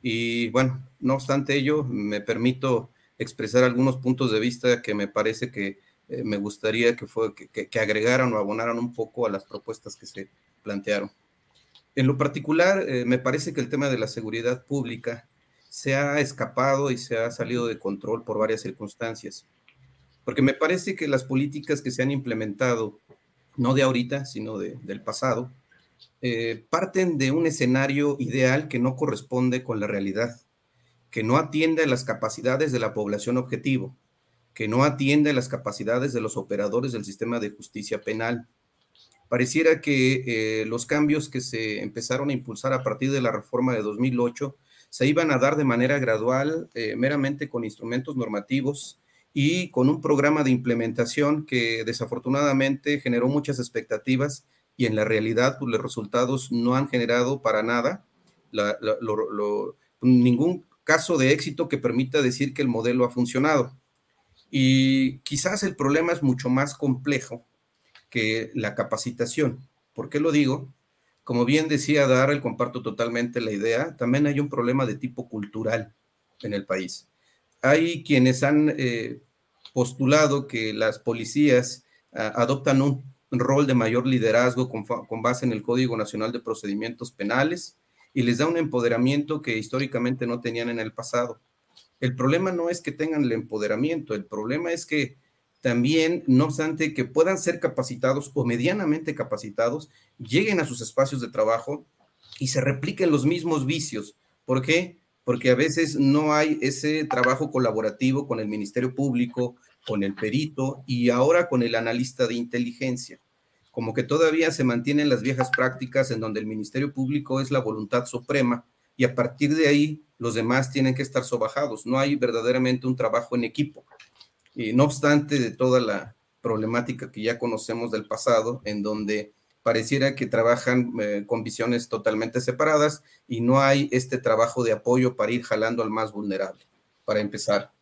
Y 0.03 0.49
bueno, 0.51 0.83
no 1.01 1.15
obstante 1.15 1.55
ello, 1.55 1.85
me 1.85 2.21
permito 2.21 2.91
expresar 3.19 3.65
algunos 3.65 3.99
puntos 3.99 4.33
de 4.33 4.41
vista 4.41 4.83
que 4.83 4.95
me 4.95 5.09
parece 5.09 5.51
que 5.51 5.79
eh, 6.09 6.25
me 6.25 6.39
gustaría 6.39 6.97
que, 6.97 7.07
fue, 7.07 7.35
que 7.35 7.81
agregaran 7.81 8.33
o 8.33 8.39
abonaran 8.39 8.79
un 8.79 8.93
poco 8.93 9.27
a 9.27 9.31
las 9.31 9.45
propuestas 9.45 9.97
que 9.97 10.07
se 10.07 10.31
plantearon. 10.63 11.11
En 11.95 12.07
lo 12.07 12.17
particular, 12.17 12.89
eh, 12.89 13.05
me 13.05 13.19
parece 13.19 13.53
que 13.53 13.61
el 13.61 13.69
tema 13.69 13.89
de 13.89 13.99
la 13.99 14.07
seguridad 14.07 14.65
pública 14.65 15.29
se 15.69 15.97
ha 15.97 16.21
escapado 16.21 16.91
y 16.91 16.99
se 16.99 17.19
ha 17.19 17.31
salido 17.31 17.67
de 17.67 17.79
control 17.79 18.25
por 18.25 18.39
varias 18.39 18.63
circunstancias. 18.63 19.47
porque 20.25 20.43
me 20.43 20.55
parece 20.55 20.95
que 20.95 21.09
las 21.09 21.25
políticas 21.25 21.83
que 21.83 21.91
se 21.91 22.03
han 22.03 22.11
implementado, 22.11 22.99
no 23.57 23.75
de 23.75 23.83
ahorita, 23.83 24.27
sino 24.27 24.59
de, 24.59 24.77
del 24.83 25.03
pasado, 25.03 25.51
eh, 26.23 26.67
parten 26.69 27.17
de 27.17 27.31
un 27.31 27.47
escenario 27.47 28.17
ideal 28.19 28.69
que 28.69 28.79
no 28.79 28.95
corresponde 28.97 29.63
con 29.63 29.81
la 29.81 29.87
realidad, 29.87 30.41
que 31.11 31.23
no 31.23 31.37
atiende 31.37 31.85
a 31.85 31.87
las 31.87 32.05
capacidades 32.05 32.73
de 32.73 32.79
la 32.79 32.93
población 32.93 33.37
objetivo, 33.37 33.97
que 34.55 34.69
no 34.69 34.85
atiende 34.85 35.31
a 35.31 35.35
las 35.35 35.49
capacidades 35.49 36.13
de 36.13 36.21
los 36.21 36.37
operadores 36.37 36.93
del 36.93 37.05
sistema 37.05 37.41
de 37.41 37.51
justicia 37.51 38.03
penal. 38.03 38.49
Pareciera 39.29 39.81
que 39.81 40.25
eh, 40.27 40.67
los 40.67 40.87
cambios 40.87 41.29
que 41.29 41.41
se 41.41 41.81
empezaron 41.81 42.31
a 42.31 42.33
impulsar 42.33 42.73
a 42.73 42.83
partir 42.83 43.13
de 43.13 43.23
la 43.23 43.33
reforma 43.33 43.75
de 43.75 43.83
2008 43.83 44.57
se 44.91 45.07
iban 45.07 45.31
a 45.31 45.39
dar 45.39 45.57
de 45.57 45.65
manera 45.65 45.99
gradual, 45.99 46.69
eh, 46.75 46.97
meramente 46.97 47.49
con 47.49 47.65
instrumentos 47.65 48.17
normativos 48.17 49.01
y 49.33 49.71
con 49.71 49.89
un 49.89 50.01
programa 50.01 50.43
de 50.43 50.51
implementación 50.51 51.47
que 51.47 51.85
desafortunadamente 51.85 53.01
generó 53.01 53.29
muchas 53.29 53.61
expectativas 53.61 54.45
y 54.81 54.87
en 54.87 54.97
la 54.97 55.05
realidad 55.05 55.59
pues, 55.59 55.71
los 55.71 55.83
resultados 55.83 56.51
no 56.53 56.75
han 56.75 56.88
generado 56.88 57.43
para 57.43 57.62
nada 57.62 58.07
ningún 60.01 60.64
caso 60.85 61.19
de 61.19 61.33
éxito 61.33 61.69
que 61.69 61.77
permita 61.77 62.23
decir 62.23 62.55
que 62.55 62.62
el 62.62 62.69
modelo 62.69 63.05
ha 63.05 63.11
funcionado. 63.11 63.77
Y 64.51 65.19
quizás 65.19 65.64
el 65.64 65.77
problema 65.77 66.14
es 66.14 66.23
mucho 66.23 66.49
más 66.49 66.75
complejo 66.75 67.47
que 68.09 68.51
la 68.55 68.75
capacitación. 68.75 69.69
¿Por 69.93 70.09
qué 70.09 70.19
lo 70.19 70.33
digo? 70.33 70.73
Como 71.25 71.45
bien 71.45 71.69
decía 71.69 72.07
Darrell, 72.07 72.40
comparto 72.40 72.81
totalmente 72.81 73.43
la 73.43 73.53
idea, 73.53 73.99
también 73.99 74.27
hay 74.27 74.40
un 74.40 74.49
problema 74.49 74.87
de 74.87 74.95
tipo 74.95 75.29
cultural 75.29 75.95
en 76.40 76.55
el 76.55 76.64
país. 76.64 77.07
Hay 77.61 78.03
quienes 78.03 78.43
han 78.43 78.75
eh, 78.79 79.21
postulado 79.75 80.47
que 80.47 80.73
las 80.73 80.99
policías 80.99 81.85
ah, 82.14 82.33
adoptan 82.35 82.81
un 82.81 83.11
rol 83.31 83.66
de 83.66 83.75
mayor 83.75 84.07
liderazgo 84.07 84.69
con, 84.69 84.85
con, 84.85 85.23
base 85.23 85.47
en 85.47 85.53
el 85.53 85.62
Código 85.62 85.97
Nacional 85.97 86.33
de 86.33 86.40
Procedimientos 86.40 87.12
Penales 87.12 87.77
y 88.12 88.23
les 88.23 88.38
da 88.38 88.47
un 88.47 88.57
empoderamiento 88.57 89.40
que 89.40 89.57
históricamente 89.57 90.27
no 90.27 90.40
tenían 90.40 90.69
en 90.69 90.81
el 90.81 90.93
pasado. 90.93 91.40
El 92.01 92.16
problema 92.16 92.51
no 92.51 92.71
es 92.71 92.81
que 92.81 92.93
tengan 92.93 93.25
el 93.25 93.33
empoderamiento, 93.33 94.14
el 94.14 94.25
problema 94.25 94.73
es 94.73 94.87
que 94.87 95.16
también, 95.61 96.25
no 96.27 96.47
obstante, 96.47 96.95
que 96.95 97.05
puedan 97.05 97.38
ser 97.38 97.61
capacitados 97.61 98.31
o 98.35 98.45
medianamente 98.45 99.14
capacitados, 99.14 99.90
lleguen 100.19 100.59
a 100.59 100.64
sus 100.64 100.81
espacios 100.81 101.21
de 101.21 101.29
trabajo 101.29 101.87
y 102.38 102.49
se 102.49 102.62
repliquen 102.62 103.11
los 103.11 103.27
mismos 103.27 103.66
vicios. 103.66 104.16
¿Por 104.47 104.62
qué? 104.62 104.99
Porque 105.23 105.51
a 105.51 105.55
veces 105.55 105.97
no 105.97 106.33
hay 106.33 106.59
ese 106.62 107.05
trabajo 107.05 107.51
colaborativo 107.51 108.27
con 108.27 108.40
el 108.40 108.49
Ministerio 108.49 108.95
Público, 108.95 109.57
con 109.87 110.03
el 110.03 110.14
perito 110.14 110.83
y 110.87 111.11
ahora 111.11 111.49
con 111.49 111.62
el 111.62 111.75
analista 111.75 112.27
de 112.27 112.35
inteligencia. 112.35 113.21
Como 113.71 113.95
que 113.95 114.03
todavía 114.03 114.51
se 114.51 114.64
mantienen 114.64 115.09
las 115.09 115.23
viejas 115.23 115.51
prácticas 115.51 116.11
en 116.11 116.21
donde 116.21 116.40
el 116.40 116.47
Ministerio 116.47 116.93
Público 116.93 117.40
es 117.40 117.51
la 117.51 117.61
voluntad 117.61 118.07
suprema 118.07 118.66
y 118.97 119.05
a 119.05 119.14
partir 119.14 119.55
de 119.55 119.69
ahí 119.69 120.03
los 120.19 120.35
demás 120.35 120.71
tienen 120.71 120.95
que 120.95 121.03
estar 121.03 121.25
sobajados. 121.25 121.87
No 121.87 121.99
hay 121.99 122.16
verdaderamente 122.16 122.87
un 122.87 122.97
trabajo 122.97 123.37
en 123.37 123.45
equipo. 123.45 123.85
Y 124.55 124.73
no 124.73 124.85
obstante 124.85 125.38
de 125.38 125.53
toda 125.53 125.81
la 125.81 126.16
problemática 126.40 127.11
que 127.11 127.23
ya 127.23 127.38
conocemos 127.38 127.90
del 127.90 128.07
pasado, 128.07 128.61
en 128.64 128.83
donde 128.83 129.33
pareciera 129.62 130.14
que 130.14 130.27
trabajan 130.27 130.93
eh, 131.01 131.25
con 131.27 131.45
visiones 131.45 131.88
totalmente 131.88 132.40
separadas 132.40 133.03
y 133.29 133.40
no 133.40 133.61
hay 133.61 133.88
este 133.93 134.19
trabajo 134.19 134.64
de 134.64 134.73
apoyo 134.73 135.16
para 135.16 135.33
ir 135.33 135.43
jalando 135.43 135.83
al 135.83 135.90
más 135.90 136.12
vulnerable, 136.12 136.66
para 137.05 137.21
empezar. 137.21 137.73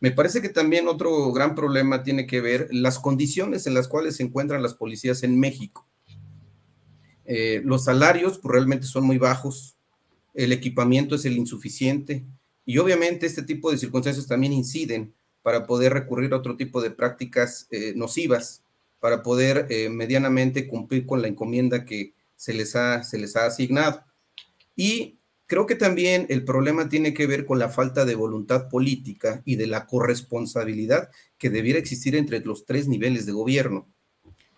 Me 0.00 0.10
parece 0.10 0.40
que 0.40 0.48
también 0.48 0.88
otro 0.88 1.30
gran 1.32 1.54
problema 1.54 2.02
tiene 2.02 2.26
que 2.26 2.40
ver 2.40 2.68
las 2.72 2.98
condiciones 2.98 3.66
en 3.66 3.74
las 3.74 3.86
cuales 3.86 4.16
se 4.16 4.22
encuentran 4.22 4.62
las 4.62 4.74
policías 4.74 5.22
en 5.22 5.38
México. 5.38 5.86
Eh, 7.26 7.60
los 7.64 7.84
salarios 7.84 8.38
pues, 8.38 8.52
realmente 8.52 8.86
son 8.86 9.04
muy 9.04 9.18
bajos, 9.18 9.76
el 10.34 10.52
equipamiento 10.52 11.14
es 11.14 11.24
el 11.26 11.36
insuficiente 11.36 12.24
y 12.64 12.78
obviamente 12.78 13.26
este 13.26 13.42
tipo 13.42 13.70
de 13.70 13.78
circunstancias 13.78 14.26
también 14.26 14.52
inciden 14.52 15.12
para 15.42 15.66
poder 15.66 15.92
recurrir 15.92 16.32
a 16.32 16.38
otro 16.38 16.56
tipo 16.56 16.80
de 16.80 16.90
prácticas 16.90 17.68
eh, 17.70 17.92
nocivas, 17.94 18.62
para 19.00 19.22
poder 19.22 19.66
eh, 19.70 19.88
medianamente 19.88 20.66
cumplir 20.66 21.06
con 21.06 21.22
la 21.22 21.28
encomienda 21.28 21.84
que 21.84 22.14
se 22.36 22.52
les, 22.52 22.74
ha, 22.74 23.02
se 23.02 23.18
les 23.18 23.36
ha 23.36 23.46
asignado. 23.46 24.02
Y 24.76 25.19
creo 25.50 25.66
que 25.66 25.74
también 25.74 26.26
el 26.28 26.44
problema 26.44 26.88
tiene 26.88 27.12
que 27.12 27.26
ver 27.26 27.44
con 27.44 27.58
la 27.58 27.68
falta 27.68 28.04
de 28.04 28.14
voluntad 28.14 28.68
política 28.68 29.42
y 29.44 29.56
de 29.56 29.66
la 29.66 29.86
corresponsabilidad 29.86 31.10
que 31.38 31.50
debiera 31.50 31.80
existir 31.80 32.14
entre 32.14 32.38
los 32.38 32.64
tres 32.64 32.86
niveles 32.86 33.26
de 33.26 33.32
gobierno. 33.32 33.92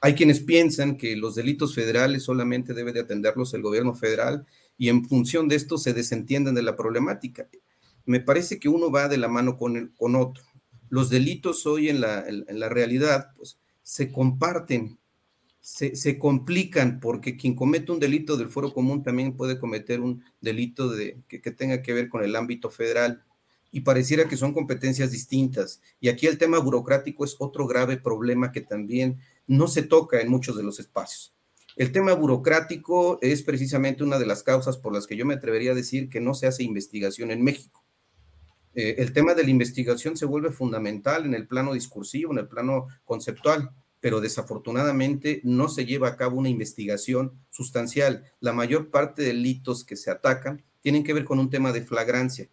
Hay 0.03 0.15
quienes 0.15 0.41
piensan 0.41 0.99
que 0.99 1.17
los 1.17 1.35
delitos 1.35 1.75
federales 1.75 2.25
solamente 2.25 2.75
debe 2.75 2.93
de 2.93 3.01
atenderlos 3.01 3.55
el 3.55 3.63
gobierno 3.63 3.95
federal 3.95 4.45
y 4.77 4.91
en 4.91 5.07
función 5.07 5.49
de 5.49 5.57
esto 5.57 5.79
se 5.79 5.95
desentienden 5.95 6.55
de 6.55 6.63
la 6.63 6.77
problemática. 6.77 7.49
Me 8.05 8.21
parece 8.21 8.61
que 8.61 8.69
uno 8.69 8.91
va 8.91 9.09
de 9.09 9.17
la 9.17 9.29
mano 9.29 9.57
con, 9.57 9.79
el, 9.79 9.95
con 9.95 10.15
otro 10.15 10.45
los 10.93 11.09
delitos 11.09 11.65
hoy 11.65 11.89
en 11.89 12.03
la, 12.03 12.23
en, 12.29 12.45
la 12.61 12.69
realidad 12.69 13.31
pues, 13.35 13.59
se 13.81 14.13
comparten, 14.13 14.99
se, 15.63 16.19
complican, 16.19 16.99
porque 16.99 17.37
quien 17.37 17.55
comete 17.55 17.93
un 17.93 18.01
delito 18.01 18.37
del 18.37 18.49
foro 18.49 18.75
común 18.75 19.05
también 19.05 19.37
puede 19.37 19.61
cometer 19.61 20.01
un 20.01 20.25
delito 20.41 20.91
de, 20.91 21.23
que, 21.29 21.41
que 21.41 21.53
tenga 21.53 21.83
que 21.83 21.93
ver 21.93 22.09
con 22.09 22.25
el 22.25 22.35
ámbito 22.35 22.69
federal 22.69 23.25
y 23.71 23.81
pareciera 23.81 24.29
que 24.29 24.37
son 24.37 24.53
competencias 24.53 25.13
distintas. 25.13 25.81
Y 26.01 26.09
aquí 26.09 26.27
el 26.27 26.37
tema 26.37 26.59
burocrático 26.59 27.25
es 27.25 27.37
otro 27.39 27.67
grave 27.69 27.97
problema 27.97 28.51
que 28.51 28.61
también 28.61 29.21
no 29.47 29.69
se 29.69 29.83
toca 29.83 30.21
en 30.21 30.29
muchos 30.29 30.57
de 30.57 30.65
los 30.65 30.81
espacios. 30.81 31.33
El 31.77 31.93
tema 31.93 32.13
burocrático 32.13 33.19
es 33.23 33.43
precisamente 33.43 34.05
una 34.05 34.19
de 34.19 34.27
las 34.27 34.43
causas 34.43 34.77
por 34.77 34.93
las 34.93 35.07
que 35.07 35.17
yo 35.17 35.25
me 35.25 35.35
atrevería 35.35 35.73
a 35.73 35.77
decir 35.77 36.11
que 36.11 36.21
no 36.21 36.35
se 36.35 36.49
hace 36.49 36.65
investigación 36.65 37.31
en 37.31 37.43
México. 37.43 37.83
Eh, 38.75 38.97
el 38.99 39.13
tema 39.13 39.35
de 39.35 39.45
la 39.45 39.51
investigación 39.51 40.17
se 40.17 40.27
vuelve 40.27 40.51
fundamental 40.51 41.25
en 41.25 41.35
el 41.35 41.47
plano 41.47 41.73
discursivo, 41.73 42.33
en 42.33 42.41
el 42.41 42.49
plano 42.49 42.89
conceptual, 43.05 43.71
pero 44.03 44.21
desafortunadamente 44.21 45.41
no 45.45 45.69
se 45.69 45.87
lleva 45.87 46.09
a 46.09 46.17
cabo 46.17 46.37
una 46.37 46.49
investigación 46.49 47.41
sustancial. 47.51 48.25
La 48.41 48.53
mayor 48.53 48.91
parte 48.91 49.23
de 49.23 49.29
delitos 49.29 49.85
que 49.85 49.95
se 49.95 50.11
atacan 50.11 50.65
tienen 50.81 51.05
que 51.05 51.13
ver 51.13 51.25
con 51.25 51.39
un 51.39 51.51
tema 51.51 51.71
de 51.71 51.83
flagrancia. 51.83 52.51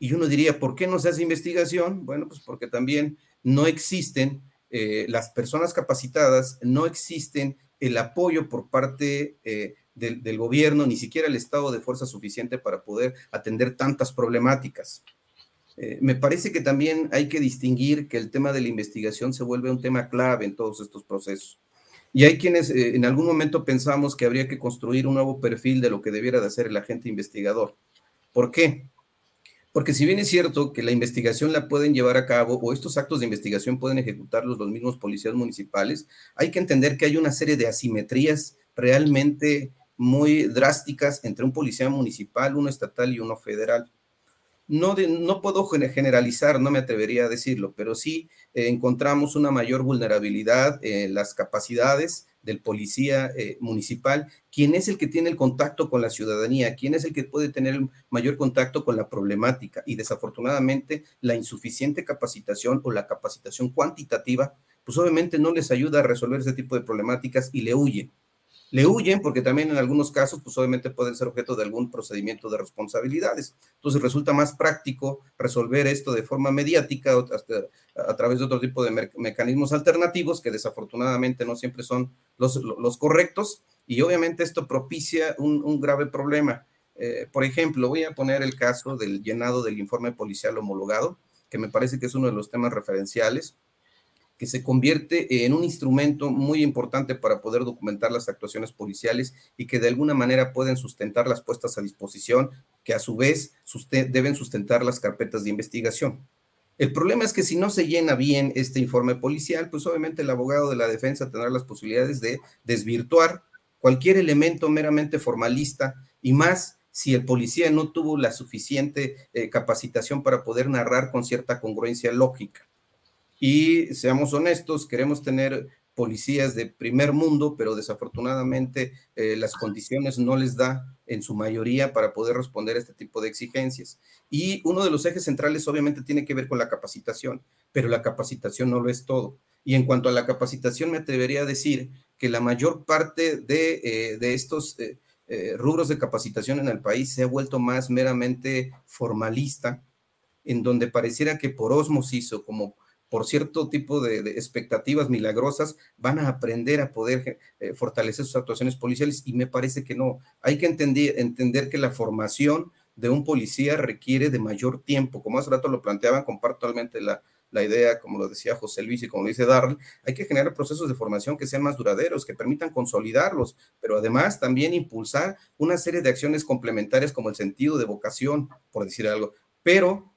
Y 0.00 0.12
uno 0.12 0.26
diría, 0.26 0.58
¿por 0.58 0.74
qué 0.74 0.88
no 0.88 0.98
se 0.98 1.08
hace 1.08 1.22
investigación? 1.22 2.04
Bueno, 2.04 2.26
pues 2.26 2.40
porque 2.40 2.66
también 2.66 3.16
no 3.44 3.68
existen 3.68 4.42
eh, 4.70 5.06
las 5.08 5.30
personas 5.30 5.72
capacitadas, 5.72 6.58
no 6.62 6.86
existen 6.86 7.58
el 7.78 7.96
apoyo 7.96 8.48
por 8.48 8.68
parte 8.68 9.38
eh, 9.44 9.76
del, 9.94 10.20
del 10.24 10.36
gobierno, 10.36 10.84
ni 10.84 10.96
siquiera 10.96 11.28
el 11.28 11.36
estado 11.36 11.70
de 11.70 11.80
fuerza 11.80 12.06
suficiente 12.06 12.58
para 12.58 12.82
poder 12.82 13.14
atender 13.30 13.76
tantas 13.76 14.12
problemáticas. 14.12 15.04
Eh, 15.76 15.98
me 16.00 16.14
parece 16.14 16.52
que 16.52 16.60
también 16.60 17.08
hay 17.12 17.28
que 17.28 17.40
distinguir 17.40 18.08
que 18.08 18.18
el 18.18 18.30
tema 18.30 18.52
de 18.52 18.60
la 18.60 18.68
investigación 18.68 19.32
se 19.32 19.44
vuelve 19.44 19.70
un 19.70 19.80
tema 19.80 20.08
clave 20.08 20.44
en 20.44 20.56
todos 20.56 20.80
estos 20.80 21.02
procesos. 21.04 21.58
Y 22.12 22.24
hay 22.24 22.36
quienes 22.36 22.68
eh, 22.70 22.94
en 22.94 23.04
algún 23.04 23.26
momento 23.26 23.64
pensamos 23.64 24.14
que 24.14 24.26
habría 24.26 24.48
que 24.48 24.58
construir 24.58 25.06
un 25.06 25.14
nuevo 25.14 25.40
perfil 25.40 25.80
de 25.80 25.90
lo 25.90 26.02
que 26.02 26.10
debiera 26.10 26.40
de 26.40 26.46
hacer 26.46 26.66
el 26.66 26.76
agente 26.76 27.08
investigador. 27.08 27.76
¿Por 28.32 28.50
qué? 28.50 28.86
Porque 29.72 29.94
si 29.94 30.04
bien 30.04 30.18
es 30.18 30.28
cierto 30.28 30.74
que 30.74 30.82
la 30.82 30.90
investigación 30.90 31.52
la 31.52 31.66
pueden 31.66 31.94
llevar 31.94 32.18
a 32.18 32.26
cabo 32.26 32.58
o 32.58 32.72
estos 32.74 32.98
actos 32.98 33.20
de 33.20 33.24
investigación 33.24 33.78
pueden 33.78 33.98
ejecutarlos 33.98 34.58
los 34.58 34.68
mismos 34.68 34.98
policías 34.98 35.34
municipales, 35.34 36.06
hay 36.34 36.50
que 36.50 36.58
entender 36.58 36.98
que 36.98 37.06
hay 37.06 37.16
una 37.16 37.32
serie 37.32 37.56
de 37.56 37.66
asimetrías 37.66 38.58
realmente 38.76 39.72
muy 39.96 40.44
drásticas 40.44 41.24
entre 41.24 41.46
un 41.46 41.52
policía 41.52 41.88
municipal, 41.88 42.56
uno 42.56 42.68
estatal 42.68 43.14
y 43.14 43.20
uno 43.20 43.36
federal 43.36 43.90
no, 44.72 44.94
no 44.96 45.42
puedo 45.42 45.66
generalizar, 45.66 46.58
no 46.58 46.70
me 46.70 46.78
atrevería 46.78 47.26
a 47.26 47.28
decirlo, 47.28 47.74
pero 47.76 47.94
sí 47.94 48.30
eh, 48.54 48.68
encontramos 48.68 49.36
una 49.36 49.50
mayor 49.50 49.82
vulnerabilidad 49.82 50.82
en 50.82 51.12
las 51.12 51.34
capacidades 51.34 52.26
del 52.40 52.62
policía 52.62 53.30
eh, 53.36 53.58
municipal, 53.60 54.28
quién 54.50 54.74
es 54.74 54.88
el 54.88 54.96
que 54.96 55.08
tiene 55.08 55.28
el 55.28 55.36
contacto 55.36 55.90
con 55.90 56.00
la 56.00 56.08
ciudadanía, 56.08 56.74
quién 56.74 56.94
es 56.94 57.04
el 57.04 57.12
que 57.12 57.24
puede 57.24 57.50
tener 57.50 57.78
mayor 58.08 58.38
contacto 58.38 58.82
con 58.82 58.96
la 58.96 59.10
problemática. 59.10 59.82
Y 59.84 59.96
desafortunadamente 59.96 61.04
la 61.20 61.34
insuficiente 61.34 62.06
capacitación 62.06 62.80
o 62.82 62.90
la 62.90 63.06
capacitación 63.06 63.68
cuantitativa, 63.68 64.54
pues 64.84 64.96
obviamente 64.96 65.38
no 65.38 65.52
les 65.52 65.70
ayuda 65.70 66.00
a 66.00 66.02
resolver 66.02 66.40
ese 66.40 66.54
tipo 66.54 66.76
de 66.76 66.80
problemáticas 66.80 67.50
y 67.52 67.60
le 67.60 67.74
huyen 67.74 68.10
le 68.72 68.86
huyen 68.86 69.20
porque 69.20 69.42
también 69.42 69.70
en 69.70 69.76
algunos 69.76 70.10
casos, 70.10 70.40
pues 70.42 70.56
obviamente 70.56 70.88
pueden 70.88 71.14
ser 71.14 71.28
objeto 71.28 71.54
de 71.54 71.62
algún 71.62 71.90
procedimiento 71.90 72.48
de 72.48 72.56
responsabilidades. 72.56 73.54
Entonces 73.74 74.00
resulta 74.00 74.32
más 74.32 74.56
práctico 74.56 75.20
resolver 75.36 75.86
esto 75.86 76.10
de 76.12 76.22
forma 76.22 76.50
mediática 76.50 77.12
a 77.12 78.16
través 78.16 78.38
de 78.38 78.46
otro 78.46 78.60
tipo 78.60 78.82
de 78.82 79.10
mecanismos 79.16 79.74
alternativos 79.74 80.40
que 80.40 80.50
desafortunadamente 80.50 81.44
no 81.44 81.54
siempre 81.54 81.82
son 81.82 82.14
los, 82.38 82.96
correctos 82.96 83.62
y 83.86 84.00
obviamente 84.00 84.42
esto 84.42 84.66
propicia 84.66 85.36
un, 85.36 85.78
grave 85.78 86.06
problema. 86.06 86.66
Eh, 86.94 87.28
por 87.30 87.44
ejemplo, 87.44 87.88
voy 87.88 88.04
a 88.04 88.14
poner 88.14 88.42
el 88.42 88.56
caso 88.56 88.96
del 88.96 89.22
llenado 89.22 89.62
del 89.62 89.78
informe 89.78 90.12
policial 90.12 90.56
homologado, 90.56 91.18
que 91.50 91.58
me 91.58 91.68
parece 91.68 92.00
que 92.00 92.06
es 92.06 92.14
uno 92.14 92.28
de 92.28 92.32
los 92.32 92.48
temas 92.48 92.72
referenciales. 92.72 93.54
Que 94.42 94.48
se 94.48 94.64
convierte 94.64 95.46
en 95.46 95.52
un 95.52 95.62
instrumento 95.62 96.28
muy 96.28 96.64
importante 96.64 97.14
para 97.14 97.40
poder 97.40 97.62
documentar 97.62 98.10
las 98.10 98.28
actuaciones 98.28 98.72
policiales 98.72 99.34
y 99.56 99.68
que 99.68 99.78
de 99.78 99.86
alguna 99.86 100.14
manera 100.14 100.52
pueden 100.52 100.76
sustentar 100.76 101.28
las 101.28 101.42
puestas 101.42 101.78
a 101.78 101.80
disposición, 101.80 102.50
que 102.82 102.92
a 102.92 102.98
su 102.98 103.14
vez 103.14 103.54
deben 104.10 104.34
sustentar 104.34 104.84
las 104.84 104.98
carpetas 104.98 105.44
de 105.44 105.50
investigación. 105.50 106.26
El 106.76 106.92
problema 106.92 107.22
es 107.22 107.32
que 107.32 107.44
si 107.44 107.54
no 107.54 107.70
se 107.70 107.86
llena 107.86 108.16
bien 108.16 108.52
este 108.56 108.80
informe 108.80 109.14
policial, 109.14 109.70
pues 109.70 109.86
obviamente 109.86 110.22
el 110.22 110.30
abogado 110.30 110.70
de 110.70 110.74
la 110.74 110.88
defensa 110.88 111.30
tendrá 111.30 111.48
las 111.48 111.62
posibilidades 111.62 112.20
de 112.20 112.40
desvirtuar 112.64 113.44
cualquier 113.78 114.16
elemento 114.16 114.68
meramente 114.68 115.20
formalista 115.20 115.94
y 116.20 116.32
más 116.32 116.80
si 116.90 117.14
el 117.14 117.24
policía 117.24 117.70
no 117.70 117.92
tuvo 117.92 118.18
la 118.18 118.32
suficiente 118.32 119.28
eh, 119.34 119.48
capacitación 119.50 120.24
para 120.24 120.42
poder 120.42 120.68
narrar 120.68 121.12
con 121.12 121.22
cierta 121.22 121.60
congruencia 121.60 122.10
lógica. 122.10 122.66
Y 123.44 123.92
seamos 123.96 124.32
honestos, 124.34 124.86
queremos 124.86 125.20
tener 125.20 125.66
policías 125.96 126.54
de 126.54 126.66
primer 126.66 127.12
mundo, 127.12 127.56
pero 127.58 127.74
desafortunadamente 127.74 128.92
eh, 129.16 129.34
las 129.34 129.54
condiciones 129.54 130.16
no 130.16 130.36
les 130.36 130.54
da 130.54 130.96
en 131.06 131.24
su 131.24 131.34
mayoría 131.34 131.92
para 131.92 132.12
poder 132.12 132.36
responder 132.36 132.76
a 132.76 132.78
este 132.78 132.94
tipo 132.94 133.20
de 133.20 133.28
exigencias. 133.28 133.98
Y 134.30 134.62
uno 134.64 134.84
de 134.84 134.92
los 134.92 135.04
ejes 135.06 135.24
centrales 135.24 135.66
obviamente 135.66 136.02
tiene 136.02 136.24
que 136.24 136.34
ver 136.34 136.46
con 136.46 136.56
la 136.56 136.68
capacitación, 136.68 137.42
pero 137.72 137.88
la 137.88 138.00
capacitación 138.00 138.70
no 138.70 138.78
lo 138.78 138.88
es 138.88 139.06
todo. 139.06 139.36
Y 139.64 139.74
en 139.74 139.86
cuanto 139.86 140.08
a 140.08 140.12
la 140.12 140.24
capacitación, 140.24 140.92
me 140.92 140.98
atrevería 140.98 141.42
a 141.42 141.44
decir 141.44 141.90
que 142.18 142.28
la 142.28 142.38
mayor 142.38 142.84
parte 142.84 143.38
de, 143.38 143.80
eh, 143.82 144.18
estos 144.20 144.76
eh, 144.78 145.56
rubros 145.56 145.88
de 145.88 145.98
capacitación 145.98 146.60
en 146.60 146.68
el 146.68 146.80
país 146.80 147.12
se 147.12 147.24
ha 147.24 147.26
vuelto 147.26 147.58
más 147.58 147.90
meramente 147.90 148.70
formalista, 148.86 149.82
en 150.44 150.62
donde 150.62 150.86
pareciera 150.86 151.38
que 151.38 151.50
por 151.50 151.72
osmosis 151.72 152.32
o 152.32 152.44
como 152.44 152.76
por 153.12 153.26
cierto 153.26 153.68
tipo 153.68 154.00
de, 154.00 154.20
expectativas 154.30 155.10
milagrosas, 155.10 155.76
van 155.98 156.18
a 156.18 156.28
aprender 156.28 156.80
a 156.80 156.94
poder 156.94 157.38
eh, 157.60 157.74
fortalecer 157.74 158.24
sus 158.24 158.36
actuaciones 158.36 158.74
policiales 158.74 159.24
y 159.26 159.34
me 159.34 159.46
parece 159.46 159.84
que 159.84 159.94
no. 159.94 160.20
Hay 160.40 160.56
que 160.56 160.64
entender, 160.64 161.18
entender 161.18 161.68
que 161.68 161.76
la 161.76 161.90
formación 161.90 162.72
de 162.96 163.10
un 163.10 163.22
policía 163.22 163.76
requiere 163.76 164.30
de 164.30 164.38
mayor 164.38 164.82
tiempo. 164.82 165.22
Como 165.22 165.38
hace 165.38 165.50
rato 165.50 165.68
lo 165.68 165.82
planteaban, 165.82 166.24
comparto 166.24 166.60
totalmente 166.60 167.02
la, 167.02 167.22
la 167.50 167.62
idea, 167.62 168.00
como 168.00 168.18
lo 168.18 168.28
decía 168.28 168.56
José 168.56 168.82
Luis 168.82 169.02
y 169.02 169.08
como 169.08 169.24
lo 169.24 169.28
dice 169.28 169.44
Darrell, 169.44 169.76
hay 170.04 170.14
que 170.14 170.24
generar 170.24 170.54
procesos 170.54 170.88
de 170.88 170.94
formación 170.94 171.36
que 171.36 171.46
sean 171.46 171.62
más 171.62 171.76
duraderos, 171.76 172.24
que 172.24 172.32
permitan 172.32 172.70
consolidarlos, 172.70 173.58
pero 173.78 173.98
además 173.98 174.40
también 174.40 174.72
impulsar 174.72 175.36
una 175.58 175.76
serie 175.76 176.00
de 176.00 176.08
acciones 176.08 176.46
complementarias 176.46 177.12
como 177.12 177.28
el 177.28 177.34
sentido 177.34 177.76
de 177.76 177.84
vocación, 177.84 178.48
por 178.70 178.86
decir 178.86 179.06
algo. 179.06 179.34
Pero 179.62 180.11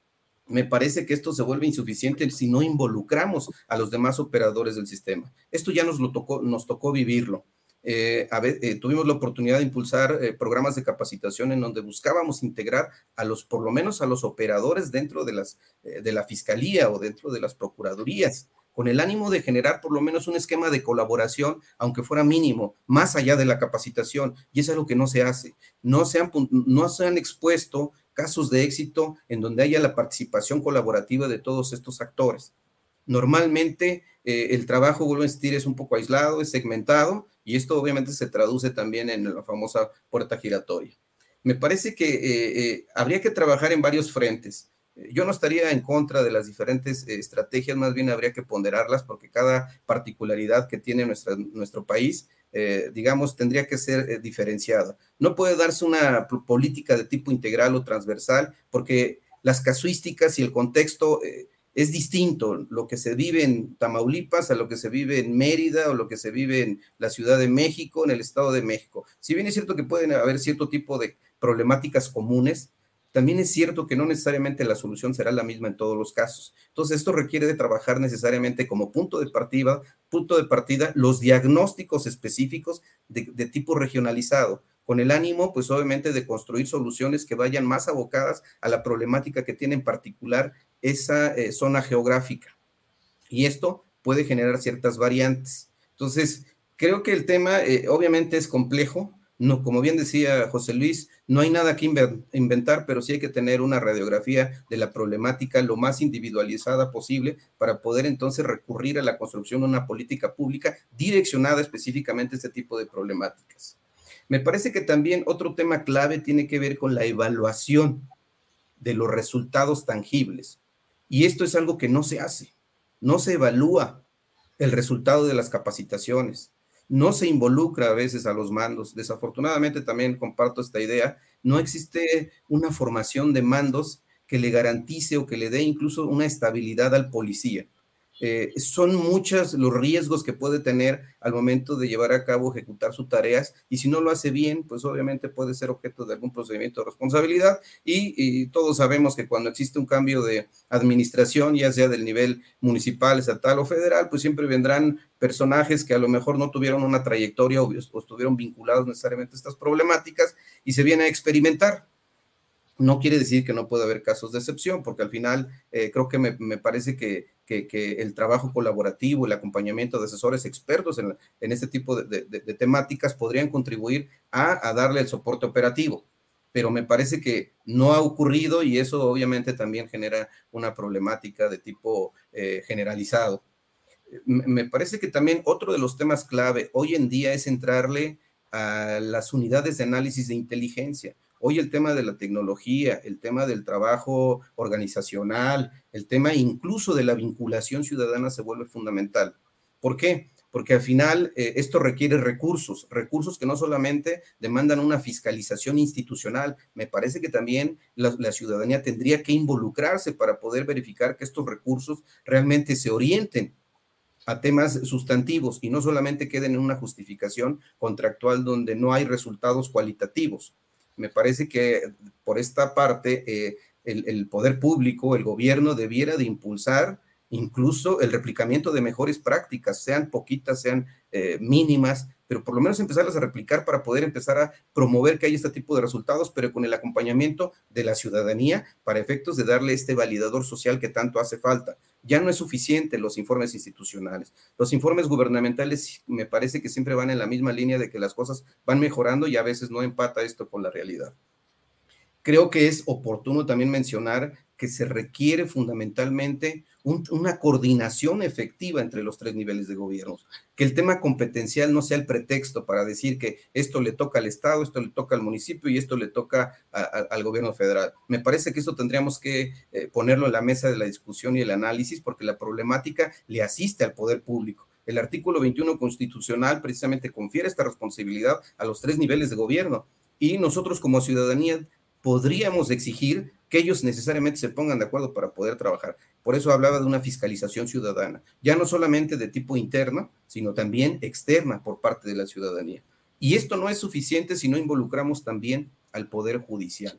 me 0.46 0.64
parece 0.64 1.06
que 1.06 1.14
esto 1.14 1.32
se 1.32 1.42
vuelve 1.42 1.66
insuficiente 1.66 2.30
si 2.30 2.48
no 2.48 2.62
involucramos 2.62 3.50
a 3.68 3.76
los 3.76 3.90
demás 3.90 4.18
operadores 4.18 4.76
del 4.76 4.86
sistema. 4.86 5.32
Esto 5.50 5.70
ya 5.70 5.84
nos 5.84 6.00
lo 6.00 6.12
tocó, 6.12 6.42
nos 6.42 6.66
tocó 6.66 6.92
vivirlo. 6.92 7.44
Eh, 7.88 8.28
eh, 8.42 8.80
tuvimos 8.80 9.06
la 9.06 9.12
oportunidad 9.12 9.58
de 9.58 9.64
impulsar 9.64 10.18
eh, 10.20 10.32
programas 10.32 10.74
de 10.74 10.82
capacitación 10.82 11.52
en 11.52 11.60
donde 11.60 11.80
buscábamos 11.80 12.42
integrar 12.42 12.90
a 13.14 13.24
los, 13.24 13.44
por 13.44 13.62
lo 13.62 13.70
menos 13.70 14.02
a 14.02 14.06
los 14.06 14.24
operadores 14.24 14.90
dentro 14.90 15.24
de, 15.24 15.32
las, 15.32 15.58
de 15.82 16.12
la 16.12 16.24
fiscalía 16.24 16.90
o 16.90 16.98
dentro 16.98 17.30
de 17.30 17.40
las 17.40 17.54
procuradurías, 17.54 18.48
con 18.72 18.88
el 18.88 18.98
ánimo 18.98 19.30
de 19.30 19.40
generar 19.40 19.80
por 19.80 19.92
lo 19.92 20.00
menos 20.00 20.26
un 20.26 20.34
esquema 20.34 20.68
de 20.68 20.82
colaboración, 20.82 21.60
aunque 21.78 22.02
fuera 22.02 22.24
mínimo, 22.24 22.74
más 22.86 23.14
allá 23.14 23.36
de 23.36 23.44
la 23.44 23.58
capacitación. 23.58 24.34
Y 24.52 24.60
eso 24.60 24.72
es 24.72 24.76
lo 24.76 24.86
que 24.86 24.96
no 24.96 25.06
se 25.06 25.22
hace. 25.22 25.54
No 25.80 26.02
no 26.50 26.88
se 26.88 27.06
han 27.06 27.16
expuesto 27.16 27.92
casos 28.16 28.50
de 28.50 28.64
éxito 28.64 29.16
en 29.28 29.40
donde 29.40 29.62
haya 29.62 29.78
la 29.78 29.94
participación 29.94 30.62
colaborativa 30.62 31.28
de 31.28 31.38
todos 31.38 31.72
estos 31.72 32.00
actores. 32.00 32.54
Normalmente 33.04 34.02
eh, 34.24 34.48
el 34.50 34.66
trabajo, 34.66 35.04
vuelvo 35.04 35.22
a 35.22 35.26
insistir, 35.26 35.54
es 35.54 35.66
un 35.66 35.76
poco 35.76 35.94
aislado, 35.94 36.40
es 36.40 36.50
segmentado 36.50 37.28
y 37.44 37.56
esto 37.56 37.80
obviamente 37.80 38.12
se 38.12 38.26
traduce 38.26 38.70
también 38.70 39.10
en 39.10 39.32
la 39.32 39.42
famosa 39.44 39.90
puerta 40.10 40.38
giratoria. 40.38 40.96
Me 41.44 41.54
parece 41.54 41.94
que 41.94 42.08
eh, 42.08 42.60
eh, 42.60 42.86
habría 42.94 43.20
que 43.20 43.30
trabajar 43.30 43.72
en 43.72 43.82
varios 43.82 44.10
frentes. 44.10 44.72
Yo 45.10 45.24
no 45.24 45.30
estaría 45.30 45.70
en 45.70 45.80
contra 45.80 46.22
de 46.22 46.30
las 46.30 46.46
diferentes 46.46 47.06
estrategias, 47.06 47.76
más 47.76 47.92
bien 47.92 48.10
habría 48.10 48.32
que 48.32 48.42
ponderarlas 48.42 49.02
porque 49.02 49.30
cada 49.30 49.68
particularidad 49.84 50.68
que 50.68 50.78
tiene 50.78 51.06
nuestro 51.06 51.84
país 51.84 52.28
eh, 52.58 52.90
digamos, 52.94 53.36
tendría 53.36 53.66
que 53.66 53.76
ser 53.76 54.08
eh, 54.08 54.18
diferenciada. 54.18 54.96
No 55.18 55.34
puede 55.34 55.56
darse 55.56 55.84
una 55.84 56.26
política 56.26 56.96
de 56.96 57.04
tipo 57.04 57.30
integral 57.30 57.74
o 57.74 57.84
transversal 57.84 58.54
porque 58.70 59.20
las 59.42 59.60
casuísticas 59.60 60.38
y 60.38 60.42
el 60.42 60.52
contexto 60.52 61.22
eh, 61.22 61.50
es 61.74 61.92
distinto 61.92 62.66
lo 62.70 62.86
que 62.86 62.96
se 62.96 63.14
vive 63.14 63.44
en 63.44 63.76
Tamaulipas 63.76 64.50
a 64.50 64.54
lo 64.54 64.68
que 64.68 64.78
se 64.78 64.88
vive 64.88 65.18
en 65.18 65.36
Mérida 65.36 65.90
o 65.90 65.94
lo 65.94 66.08
que 66.08 66.16
se 66.16 66.30
vive 66.30 66.62
en 66.62 66.80
la 66.96 67.10
Ciudad 67.10 67.38
de 67.38 67.48
México, 67.48 68.06
en 68.06 68.12
el 68.12 68.20
Estado 68.20 68.50
de 68.52 68.62
México. 68.62 69.04
Si 69.20 69.34
bien 69.34 69.46
es 69.46 69.52
cierto 69.52 69.76
que 69.76 69.84
pueden 69.84 70.12
haber 70.12 70.38
cierto 70.38 70.70
tipo 70.70 70.96
de 70.96 71.18
problemáticas 71.38 72.08
comunes, 72.08 72.70
también 73.16 73.38
es 73.38 73.50
cierto 73.50 73.86
que 73.86 73.96
no 73.96 74.04
necesariamente 74.04 74.62
la 74.62 74.74
solución 74.74 75.14
será 75.14 75.32
la 75.32 75.42
misma 75.42 75.68
en 75.68 75.78
todos 75.78 75.96
los 75.96 76.12
casos. 76.12 76.54
Entonces, 76.68 76.98
esto 76.98 77.12
requiere 77.12 77.46
de 77.46 77.54
trabajar 77.54 77.98
necesariamente 77.98 78.68
como 78.68 78.92
punto 78.92 79.20
de 79.20 79.30
partida, 79.30 79.80
punto 80.10 80.36
de 80.36 80.44
partida 80.44 80.92
los 80.94 81.18
diagnósticos 81.18 82.06
específicos 82.06 82.82
de, 83.08 83.46
tipo 83.46 83.74
regionalizado, 83.74 84.62
con 84.84 85.00
el 85.00 85.10
ánimo, 85.10 85.54
pues 85.54 85.70
obviamente, 85.70 86.12
de 86.12 86.26
construir 86.26 86.66
soluciones 86.66 87.24
que 87.24 87.34
vayan 87.34 87.64
más 87.64 87.88
abocadas 87.88 88.42
a 88.60 88.68
la 88.68 88.82
problemática 88.82 89.46
que 89.46 89.54
tiene 89.54 89.76
en 89.76 89.84
particular 89.84 90.52
esa 90.82 91.34
eh, 91.34 91.52
zona 91.52 91.80
geográfica. 91.80 92.58
Y 93.30 93.46
esto 93.46 93.86
puede 94.02 94.24
generar 94.24 94.60
ciertas 94.60 94.98
variantes. 94.98 95.70
Entonces, 95.92 96.44
creo 96.76 97.02
que 97.02 97.14
el 97.14 97.24
tema 97.24 97.62
eh, 97.62 97.88
obviamente 97.88 98.36
es 98.36 98.46
complejo, 98.46 99.15
no, 99.38 99.62
como 99.62 99.82
bien 99.82 99.98
decía 99.98 100.48
José 100.50 100.72
Luis, 100.72 101.10
no 101.26 101.40
hay 101.40 101.50
nada 101.50 101.76
que 101.76 101.84
inventar, 102.32 102.86
pero 102.86 103.02
sí 103.02 103.12
hay 103.12 103.20
que 103.20 103.28
tener 103.28 103.60
una 103.60 103.80
radiografía 103.80 104.64
de 104.70 104.78
la 104.78 104.92
problemática 104.92 105.60
lo 105.60 105.76
más 105.76 106.00
individualizada 106.00 106.90
posible 106.90 107.36
para 107.58 107.82
poder 107.82 108.06
entonces 108.06 108.46
recurrir 108.46 108.98
a 108.98 109.02
la 109.02 109.18
construcción 109.18 109.60
de 109.60 109.66
una 109.66 109.86
política 109.86 110.34
pública 110.34 110.78
direccionada 110.96 111.60
específicamente 111.60 112.34
a 112.34 112.38
este 112.38 112.48
tipo 112.48 112.78
de 112.78 112.86
problemáticas. 112.86 113.76
Me 114.28 114.40
parece 114.40 114.72
que 114.72 114.80
también 114.80 115.22
otro 115.26 115.54
tema 115.54 115.84
clave 115.84 116.18
tiene 116.18 116.48
que 116.48 116.58
ver 116.58 116.78
con 116.78 116.94
la 116.94 117.04
evaluación 117.04 118.08
de 118.80 118.94
los 118.94 119.10
resultados 119.10 119.84
tangibles. 119.84 120.60
Y 121.08 121.26
esto 121.26 121.44
es 121.44 121.54
algo 121.54 121.76
que 121.76 121.88
no 121.88 122.02
se 122.02 122.20
hace. 122.20 122.54
No 123.00 123.18
se 123.18 123.34
evalúa 123.34 124.02
el 124.58 124.72
resultado 124.72 125.26
de 125.26 125.34
las 125.34 125.50
capacitaciones 125.50 126.52
no 126.88 127.12
se 127.12 127.26
involucra 127.26 127.88
a 127.88 127.94
veces 127.94 128.26
a 128.26 128.32
los 128.32 128.50
mandos. 128.50 128.94
Desafortunadamente 128.94 129.80
también 129.80 130.18
comparto 130.18 130.60
esta 130.60 130.80
idea, 130.80 131.18
no 131.42 131.58
existe 131.58 132.32
una 132.48 132.70
formación 132.70 133.32
de 133.32 133.42
mandos 133.42 134.02
que 134.26 134.38
le 134.38 134.50
garantice 134.50 135.16
o 135.16 135.26
que 135.26 135.36
le 135.36 135.50
dé 135.50 135.62
incluso 135.62 136.06
una 136.06 136.26
estabilidad 136.26 136.94
al 136.94 137.10
policía. 137.10 137.66
Eh, 138.20 138.52
son 138.56 138.94
muchos 138.94 139.54
los 139.54 139.74
riesgos 139.74 140.24
que 140.24 140.32
puede 140.32 140.60
tener 140.60 141.02
al 141.20 141.32
momento 141.32 141.76
de 141.76 141.88
llevar 141.88 142.12
a 142.12 142.24
cabo, 142.24 142.50
ejecutar 142.50 142.94
sus 142.94 143.08
tareas, 143.08 143.54
y 143.68 143.78
si 143.78 143.88
no 143.88 144.00
lo 144.00 144.10
hace 144.10 144.30
bien, 144.30 144.64
pues 144.64 144.84
obviamente 144.84 145.28
puede 145.28 145.54
ser 145.54 145.70
objeto 145.70 146.04
de 146.04 146.14
algún 146.14 146.32
procedimiento 146.32 146.80
de 146.80 146.86
responsabilidad, 146.86 147.60
y, 147.84 148.46
todos 148.48 148.78
sabemos 148.78 149.16
que 149.16 149.28
cuando 149.28 149.50
existe 149.50 149.78
un 149.78 149.86
cambio 149.86 150.22
de 150.22 150.48
administración, 150.68 151.56
ya 151.56 151.72
sea 151.72 151.88
del 151.88 152.04
nivel 152.04 152.42
municipal, 152.60 153.18
estatal 153.18 153.58
o 153.58 153.66
federal, 153.66 154.08
pues 154.08 154.22
siempre 154.22 154.46
vendrán 154.46 155.00
personajes 155.18 155.84
que 155.84 155.94
a 155.94 155.98
lo 155.98 156.08
mejor 156.08 156.38
no 156.38 156.50
tuvieron 156.50 156.82
una 156.82 157.02
trayectoria 157.02 157.62
o, 157.62 157.72
estuvieron 157.72 158.36
vinculados 158.36 158.86
necesariamente 158.86 159.34
a 159.34 159.36
estas 159.36 159.56
problemáticas, 159.56 160.36
y 160.64 160.72
se 160.72 160.82
viene 160.82 161.04
a 161.04 161.08
experimentar. 161.08 161.86
No 162.78 163.00
quiere 163.00 163.18
decir 163.18 163.44
que 163.44 163.52
no 163.52 163.68
pueda 163.68 163.84
haber 163.84 164.02
casos 164.02 164.32
de 164.32 164.38
excepción, 164.38 164.82
porque 164.82 165.02
al 165.02 165.10
final 165.10 165.48
eh, 165.72 165.90
creo 165.90 166.08
que 166.08 166.18
me 166.18 166.58
parece 166.58 166.96
que 166.96 167.36
que, 167.46 167.96
el 168.00 168.14
trabajo 168.14 168.52
colaborativo, 168.52 169.24
el 169.24 169.32
acompañamiento 169.32 169.98
de 169.98 170.06
asesores 170.06 170.44
expertos 170.44 170.98
en, 170.98 171.16
este 171.52 171.68
tipo 171.68 171.96
de, 171.96 172.22
temáticas 172.58 173.14
podrían 173.14 173.48
contribuir 173.48 174.08
a, 174.30 174.72
darle 174.74 175.00
el 175.00 175.08
soporte 175.08 175.46
operativo. 175.46 176.04
Pero 176.52 176.70
me 176.70 176.82
parece 176.82 177.20
que 177.20 177.52
no 177.64 177.92
ha 177.92 178.00
ocurrido 178.00 178.62
y 178.62 178.78
eso 178.78 179.08
obviamente 179.08 179.52
también 179.52 179.88
genera 179.88 180.28
una 180.50 180.74
problemática 180.74 181.48
de 181.48 181.58
tipo 181.58 182.12
eh, 182.32 182.62
generalizado. 182.66 183.42
Me 184.24 184.64
parece 184.64 184.98
que 184.98 185.08
también 185.08 185.42
otro 185.44 185.72
de 185.72 185.78
los 185.78 185.96
temas 185.96 186.24
clave 186.24 186.70
hoy 186.72 186.94
en 186.94 187.08
día 187.08 187.32
es 187.34 187.46
entrarle 187.46 188.18
a 188.52 189.00
las 189.02 189.32
unidades 189.32 189.76
de 189.76 189.84
análisis 189.84 190.28
de 190.28 190.34
inteligencia. 190.34 191.14
Hoy 191.38 191.58
el 191.58 191.70
tema 191.70 191.94
de 191.94 192.02
la 192.02 192.16
tecnología, 192.16 192.94
el 193.04 193.20
tema 193.20 193.46
del 193.46 193.64
trabajo 193.64 194.40
organizacional, 194.54 195.70
el 195.92 196.06
tema 196.06 196.34
incluso 196.34 196.94
de 196.94 197.04
la 197.04 197.14
vinculación 197.14 197.84
ciudadana 197.84 198.30
se 198.30 198.42
vuelve 198.42 198.64
fundamental. 198.64 199.36
¿Por 199.80 199.96
qué? 199.96 200.30
Porque 200.50 200.72
al 200.72 200.80
final 200.80 201.32
eh, 201.36 201.52
esto 201.56 201.78
requiere 201.78 202.16
recursos, 202.18 202.86
recursos 202.90 203.38
que 203.38 203.44
no 203.44 203.56
solamente 203.56 204.22
demandan 204.38 204.78
una 204.78 204.98
fiscalización 204.98 205.78
institucional, 205.78 206.56
me 206.72 206.86
parece 206.86 207.20
que 207.20 207.28
también 207.28 207.78
la, 207.94 208.14
la 208.18 208.32
ciudadanía 208.32 208.82
tendría 208.82 209.22
que 209.22 209.32
involucrarse 209.32 210.14
para 210.14 210.40
poder 210.40 210.64
verificar 210.64 211.18
que 211.18 211.24
estos 211.24 211.44
recursos 211.44 212.02
realmente 212.24 212.74
se 212.76 212.90
orienten 212.90 213.54
a 214.24 214.40
temas 214.40 214.80
sustantivos 214.82 215.58
y 215.60 215.70
no 215.70 215.82
solamente 215.82 216.28
queden 216.28 216.54
en 216.54 216.60
una 216.60 216.76
justificación 216.76 217.60
contractual 217.78 218.42
donde 218.42 218.74
no 218.74 218.92
hay 218.92 219.04
resultados 219.04 219.68
cualitativos. 219.68 220.54
Me 220.96 221.08
parece 221.08 221.48
que 221.48 221.94
por 222.24 222.38
esta 222.38 222.74
parte 222.74 223.24
eh, 223.26 223.56
el, 223.84 224.28
poder 224.28 224.58
público, 224.58 225.14
el 225.14 225.24
gobierno 225.24 225.74
debiera 225.74 226.16
de 226.16 226.24
impulsar 226.24 227.00
incluso 227.28 228.00
el 228.00 228.12
replicamiento 228.12 228.72
de 228.72 228.80
mejores 228.80 229.18
prácticas, 229.18 229.82
sean 229.82 230.10
poquitas, 230.10 230.60
sean 230.60 230.86
eh, 231.10 231.38
mínimas, 231.40 232.08
pero 232.28 232.44
por 232.44 232.54
lo 232.54 232.60
menos 232.60 232.80
empezarlas 232.80 233.16
a 233.16 233.20
replicar 233.20 233.64
para 233.64 233.82
poder 233.82 234.04
empezar 234.04 234.38
a 234.38 234.52
promover 234.72 235.18
que 235.18 235.26
haya 235.26 235.36
este 235.36 235.50
tipo 235.50 235.74
de 235.74 235.82
resultados, 235.82 236.30
pero 236.30 236.52
con 236.52 236.64
el 236.64 236.74
acompañamiento 236.74 237.52
de 237.68 237.84
la 237.84 237.94
ciudadanía 237.94 238.64
para 238.84 239.00
efectos 239.00 239.36
de 239.36 239.44
darle 239.44 239.72
este 239.72 239.94
validador 239.94 240.44
social 240.44 240.78
que 240.78 240.88
tanto 240.88 241.20
hace 241.20 241.38
falta. 241.38 241.76
Ya 242.06 242.20
no 242.20 242.30
es 242.30 242.36
suficiente 242.36 242.98
los 242.98 243.18
informes 243.18 243.54
institucionales. 243.54 244.32
Los 244.58 244.72
informes 244.72 245.08
gubernamentales 245.08 246.02
me 246.06 246.26
parece 246.26 246.62
que 246.62 246.68
siempre 246.68 246.94
van 246.94 247.10
en 247.10 247.18
la 247.18 247.26
misma 247.26 247.52
línea 247.52 247.78
de 247.78 247.90
que 247.90 247.98
las 247.98 248.14
cosas 248.14 248.44
van 248.64 248.80
mejorando 248.80 249.26
y 249.26 249.36
a 249.36 249.42
veces 249.42 249.70
no 249.70 249.82
empata 249.82 250.22
esto 250.22 250.48
con 250.48 250.62
la 250.62 250.70
realidad. 250.70 251.14
Creo 252.22 252.50
que 252.50 252.66
es 252.68 252.82
oportuno 252.86 253.46
también 253.46 253.70
mencionar 253.70 254.32
que 254.56 254.68
se 254.68 254.84
requiere 254.84 255.46
fundamentalmente 255.46 256.64
una 256.86 257.40
coordinación 257.40 258.22
efectiva 258.22 258.80
entre 258.80 259.02
los 259.02 259.18
tres 259.18 259.34
niveles 259.34 259.66
de 259.66 259.74
gobierno, 259.74 260.18
que 260.54 260.62
el 260.62 260.72
tema 260.72 261.00
competencial 261.00 261.72
no 261.72 261.82
sea 261.82 261.96
el 261.96 262.06
pretexto 262.06 262.64
para 262.64 262.84
decir 262.84 263.18
que 263.18 263.40
esto 263.54 263.80
le 263.80 263.90
toca 263.90 264.20
al 264.20 264.26
Estado, 264.26 264.62
esto 264.62 264.80
le 264.80 264.90
toca 264.90 265.16
al 265.16 265.22
municipio 265.22 265.68
y 265.68 265.78
esto 265.78 265.96
le 265.96 266.06
toca 266.06 266.52
al 266.70 267.24
gobierno 267.24 267.52
federal. 267.54 267.92
Me 268.06 268.20
parece 268.20 268.52
que 268.52 268.60
esto 268.60 268.76
tendríamos 268.76 269.18
que 269.18 269.52
eh, 269.72 269.88
ponerlo 269.92 270.26
en 270.26 270.32
la 270.32 270.42
mesa 270.42 270.70
de 270.70 270.76
la 270.76 270.84
discusión 270.84 271.36
y 271.36 271.40
el 271.40 271.50
análisis 271.50 272.00
porque 272.00 272.24
la 272.24 272.38
problemática 272.38 273.12
le 273.26 273.42
asiste 273.42 273.82
al 273.82 273.94
poder 273.94 274.22
público. 274.22 274.68
El 274.86 274.98
artículo 274.98 275.40
21 275.40 275.80
constitucional 275.80 276.62
precisamente 276.62 277.10
confiere 277.10 277.48
esta 277.48 277.64
responsabilidad 277.64 278.36
a 278.58 278.64
los 278.64 278.80
tres 278.80 278.96
niveles 278.96 279.30
de 279.30 279.36
gobierno 279.36 279.86
y 280.20 280.38
nosotros 280.38 280.78
como 280.78 281.00
ciudadanía 281.00 281.66
podríamos 282.00 282.70
exigir 282.70 283.32
que 283.48 283.58
ellos 283.58 283.84
necesariamente 283.84 284.40
se 284.40 284.48
pongan 284.48 284.78
de 284.78 284.86
acuerdo 284.86 285.12
para 285.12 285.30
poder 285.30 285.56
trabajar. 285.56 285.96
Por 286.22 286.34
eso 286.34 286.52
hablaba 286.52 286.80
de 286.80 286.86
una 286.86 287.00
fiscalización 287.00 287.68
ciudadana, 287.68 288.22
ya 288.42 288.56
no 288.56 288.66
solamente 288.66 289.16
de 289.16 289.28
tipo 289.28 289.56
interno, 289.56 290.10
sino 290.26 290.54
también 290.54 290.98
externa 291.02 291.62
por 291.62 291.80
parte 291.80 292.08
de 292.08 292.16
la 292.16 292.26
ciudadanía. 292.26 292.82
Y 293.18 293.34
esto 293.34 293.56
no 293.56 293.68
es 293.68 293.78
suficiente 293.78 294.36
si 294.36 294.48
no 294.48 294.58
involucramos 294.58 295.24
también 295.24 295.70
al 295.92 296.08
Poder 296.08 296.38
Judicial. 296.38 296.98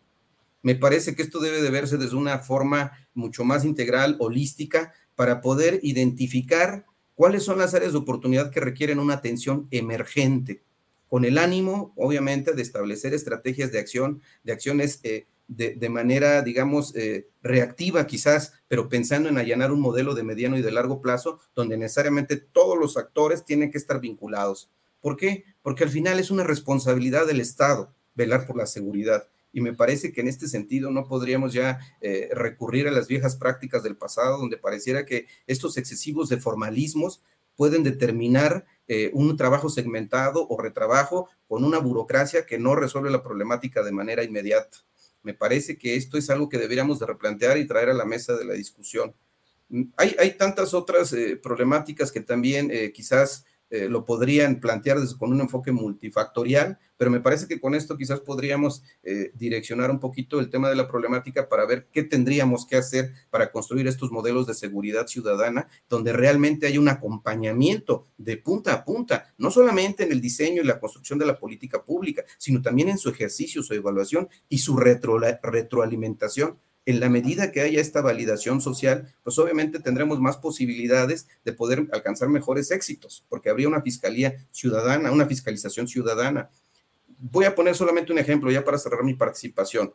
Me 0.63 0.75
parece 0.75 1.15
que 1.15 1.21
esto 1.21 1.39
debe 1.39 1.61
de 1.61 1.69
verse 1.69 1.97
desde 1.97 2.15
una 2.15 2.39
forma 2.39 2.91
mucho 3.13 3.43
más 3.43 3.63
integral, 3.63 4.15
holística, 4.19 4.93
para 5.15 5.41
poder 5.41 5.79
identificar 5.83 6.85
cuáles 7.15 7.43
son 7.43 7.57
las 7.57 7.73
áreas 7.73 7.91
de 7.91 7.99
oportunidad 7.99 8.51
que 8.51 8.59
requieren 8.59 8.99
una 8.99 9.15
atención 9.15 9.67
emergente, 9.71 10.61
con 11.09 11.25
el 11.25 11.37
ánimo, 11.37 11.93
obviamente, 11.95 12.53
de 12.53 12.61
establecer 12.61 13.13
estrategias 13.13 13.71
de 13.71 13.79
acción, 13.79 14.21
de 14.43 14.51
acciones 14.51 14.99
eh, 15.03 15.25
de, 15.47 15.89
manera, 15.89 16.41
digamos, 16.41 16.95
eh, 16.95 17.29
reactiva 17.41 18.05
quizás, 18.05 18.53
pero 18.67 18.89
pensando 18.89 19.29
en 19.29 19.37
allanar 19.37 19.71
un 19.71 19.79
modelo 19.79 20.13
de 20.13 20.23
mediano 20.23 20.57
y 20.57 20.61
de 20.61 20.71
largo 20.71 21.01
plazo 21.01 21.39
donde 21.55 21.77
necesariamente 21.77 22.37
todos 22.37 22.77
los 22.77 22.97
actores 22.97 23.45
tienen 23.45 23.71
que 23.71 23.77
estar 23.77 23.99
vinculados. 23.99 24.69
¿Por 24.99 25.15
qué? 25.15 25.45
Porque 25.61 25.83
al 25.83 25.89
final 25.89 26.19
es 26.19 26.31
una 26.31 26.43
responsabilidad 26.43 27.25
del 27.25 27.39
Estado 27.39 27.93
velar 28.15 28.45
por 28.45 28.57
la 28.57 28.65
seguridad. 28.65 29.29
Y 29.53 29.61
me 29.61 29.73
parece 29.73 30.11
que 30.11 30.21
en 30.21 30.27
este 30.27 30.47
sentido 30.47 30.91
no 30.91 31.07
podríamos 31.07 31.53
ya 31.53 31.79
eh, 32.01 32.29
recurrir 32.33 32.87
a 32.87 32.91
las 32.91 33.07
viejas 33.07 33.37
prácticas 33.37 33.83
del 33.83 33.95
pasado, 33.95 34.37
donde 34.37 34.57
pareciera 34.57 35.05
que 35.05 35.27
estos 35.45 35.77
excesivos 35.77 36.27
de 36.29 36.37
formalismos 36.37 37.21
pueden 37.55 37.83
determinar 37.83 38.65
eh, 38.87 39.11
un 39.13 39.35
trabajo 39.37 39.69
segmentado 39.69 40.47
o 40.47 40.59
retrabajo 40.61 41.29
con 41.47 41.63
una 41.63 41.79
burocracia 41.79 42.45
que 42.45 42.59
no 42.59 42.75
resuelve 42.75 43.09
la 43.09 43.23
problemática 43.23 43.83
de 43.83 43.91
manera 43.91 44.23
inmediata. 44.23 44.77
Me 45.27 45.33
parece 45.33 45.77
que 45.77 45.97
esto 45.97 46.17
es 46.17 46.29
algo 46.29 46.47
que 46.47 46.57
deberíamos 46.57 46.99
de 46.99 47.05
replantear 47.05 47.57
y 47.57 47.67
traer 47.67 47.89
a 47.89 47.93
la 47.93 48.05
mesa 48.05 48.37
de 48.37 48.45
la 48.45 48.53
discusión. 48.53 49.13
Mm, 49.67 49.83
hay, 49.97 50.15
hay 50.17 50.37
tantas 50.37 50.73
otras 50.73 51.11
eh, 51.11 51.35
problemáticas 51.35 52.13
que 52.13 52.21
también 52.21 52.69
eh, 52.71 52.93
quizás 52.93 53.43
eh, 53.69 53.89
lo 53.89 54.05
podrían 54.05 54.59
plantear 54.59 54.99
desde, 54.99 55.17
con 55.17 55.33
un 55.33 55.41
enfoque 55.41 55.71
multifactorial, 55.71 56.79
pero 56.95 57.11
me 57.11 57.19
parece 57.19 57.47
que 57.47 57.59
con 57.59 57.75
esto 57.75 57.97
quizás 57.97 58.21
podríamos 58.21 58.81
eh, 59.03 59.31
direccionar 59.35 59.91
un 59.91 59.99
poquito 59.99 60.39
el 60.39 60.49
tema 60.49 60.69
de 60.69 60.75
la 60.75 60.87
problemática 60.87 61.49
para 61.49 61.65
ver 61.65 61.87
qué 61.91 62.03
tendríamos 62.03 62.65
que 62.65 62.77
hacer 62.77 63.11
para 63.29 63.51
construir 63.51 63.87
estos 63.87 64.11
modelos 64.11 64.47
de 64.47 64.53
seguridad 64.53 65.07
ciudadana, 65.07 65.67
donde 65.89 66.13
realmente 66.13 66.65
hay 66.65 66.77
un 66.77 66.87
acompañamiento 66.87 68.07
de 68.17 68.37
punta 68.37 68.73
a 68.73 68.85
punta, 68.85 69.33
no 69.37 69.51
solamente 69.51 70.03
en 70.03 70.11
el 70.11 70.21
diseño 70.21 70.61
y 70.61 70.65
la 70.65 70.79
construcción 70.79 71.19
de 71.19 71.25
la 71.25 71.37
política 71.37 71.83
pública, 71.83 72.23
sino 72.37 72.61
también 72.61 72.89
en 72.89 72.97
su 72.97 73.09
ejercicio, 73.09 73.63
su 73.63 73.73
evaluación 73.73 74.29
y 74.49 74.59
su 74.59 74.77
retroalimentación 74.77 76.57
en 76.87 77.01
la 77.01 77.09
medida 77.09 77.51
que 77.51 77.59
haya 77.59 77.81
esta 77.81 78.01
validación 78.01 78.61
social, 78.61 79.13
pues 79.21 79.37
obviamente 79.39 79.81
tendremos 79.81 80.21
más 80.21 80.37
posibilidades 80.37 81.27
de 81.43 81.51
poder 81.51 81.85
alcanzar 81.91 82.29
mejores 82.29 82.71
éxitos, 82.71 83.25
porque 83.27 83.49
habría 83.49 83.67
una 83.67 83.81
fiscalía 83.81 84.37
ciudadana, 84.51 85.11
una 85.11 85.25
fiscalización 85.25 85.89
ciudadana. 85.89 86.49
Voy 87.19 87.43
a 87.43 87.53
poner 87.53 87.75
solamente 87.75 88.13
un 88.13 88.19
ejemplo 88.19 88.49
ya 88.49 88.63
para 88.63 88.77
cerrar 88.77 89.03
mi 89.03 89.15
participación. 89.15 89.93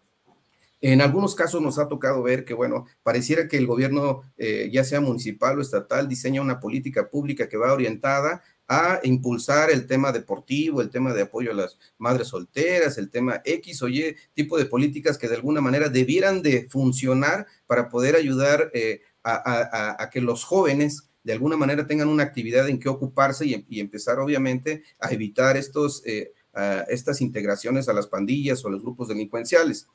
En 0.83 1.01
algunos 1.01 1.35
casos 1.35 1.63
nos 1.63 1.79
ha 1.79 1.89
tocado 1.89 2.23
ver 2.23 2.45
que, 2.45 2.53
bueno, 2.53 2.85
pareciera 3.03 3.49
que 3.49 3.57
el 3.57 3.67
gobierno, 3.67 4.25
eh, 4.37 4.69
ya 4.71 4.85
sea 4.85 5.01
municipal 5.01 5.59
o 5.59 5.63
estatal, 5.63 6.09
diseña 6.09 6.43
una 6.43 6.61
política 6.61 7.09
pública 7.09 7.49
que 7.49 7.57
va 7.57 7.73
orientada 7.73 8.43
a 8.75 9.01
impulsar 9.03 9.71
el 9.71 9.87
tema 9.87 10.13
deportivo, 10.13 10.81
el 10.81 10.89
tema 10.89 11.13
de 11.13 11.21
apoyo 11.21 11.51
a 11.51 11.55
las 11.55 11.79
madres 11.99 12.29
solteras, 12.29 12.97
el 12.97 13.11
tema 13.11 13.43
X 13.45 13.83
o 13.83 13.89
Y, 13.89 14.17
tipo 14.33 14.57
de 14.57 14.65
políticas 14.65 15.19
que 15.19 15.29
de 15.29 15.35
alguna 15.35 15.61
manera 15.61 15.91
debieran 15.91 16.41
de 16.41 16.71
funcionar 16.71 17.47
para 17.67 17.91
poder 17.91 18.17
ayudar 18.17 18.71
eh, 18.73 19.03
a, 19.23 20.09
que 20.11 20.23
los 20.23 20.45
jóvenes 20.45 21.11
de 21.23 21.35
alguna 21.35 21.59
manera 21.59 21.87
tengan 21.87 22.09
una 22.09 22.23
actividad 22.23 22.67
en 22.67 22.81
que 22.81 22.89
ocuparse 22.89 23.45
y, 23.45 23.79
empezar 23.79 24.19
obviamente 24.19 24.85
a 24.99 25.11
evitar 25.13 25.59
estos, 25.59 26.03
eh, 26.07 26.33
estas 26.89 27.21
integraciones 27.21 27.91
a 27.91 27.93
las 27.93 28.07
pandillas 28.07 28.65
o 28.65 28.69
a 28.69 28.71
los 28.71 28.81
grupos 28.81 29.09
delincuenciales. 29.09 29.87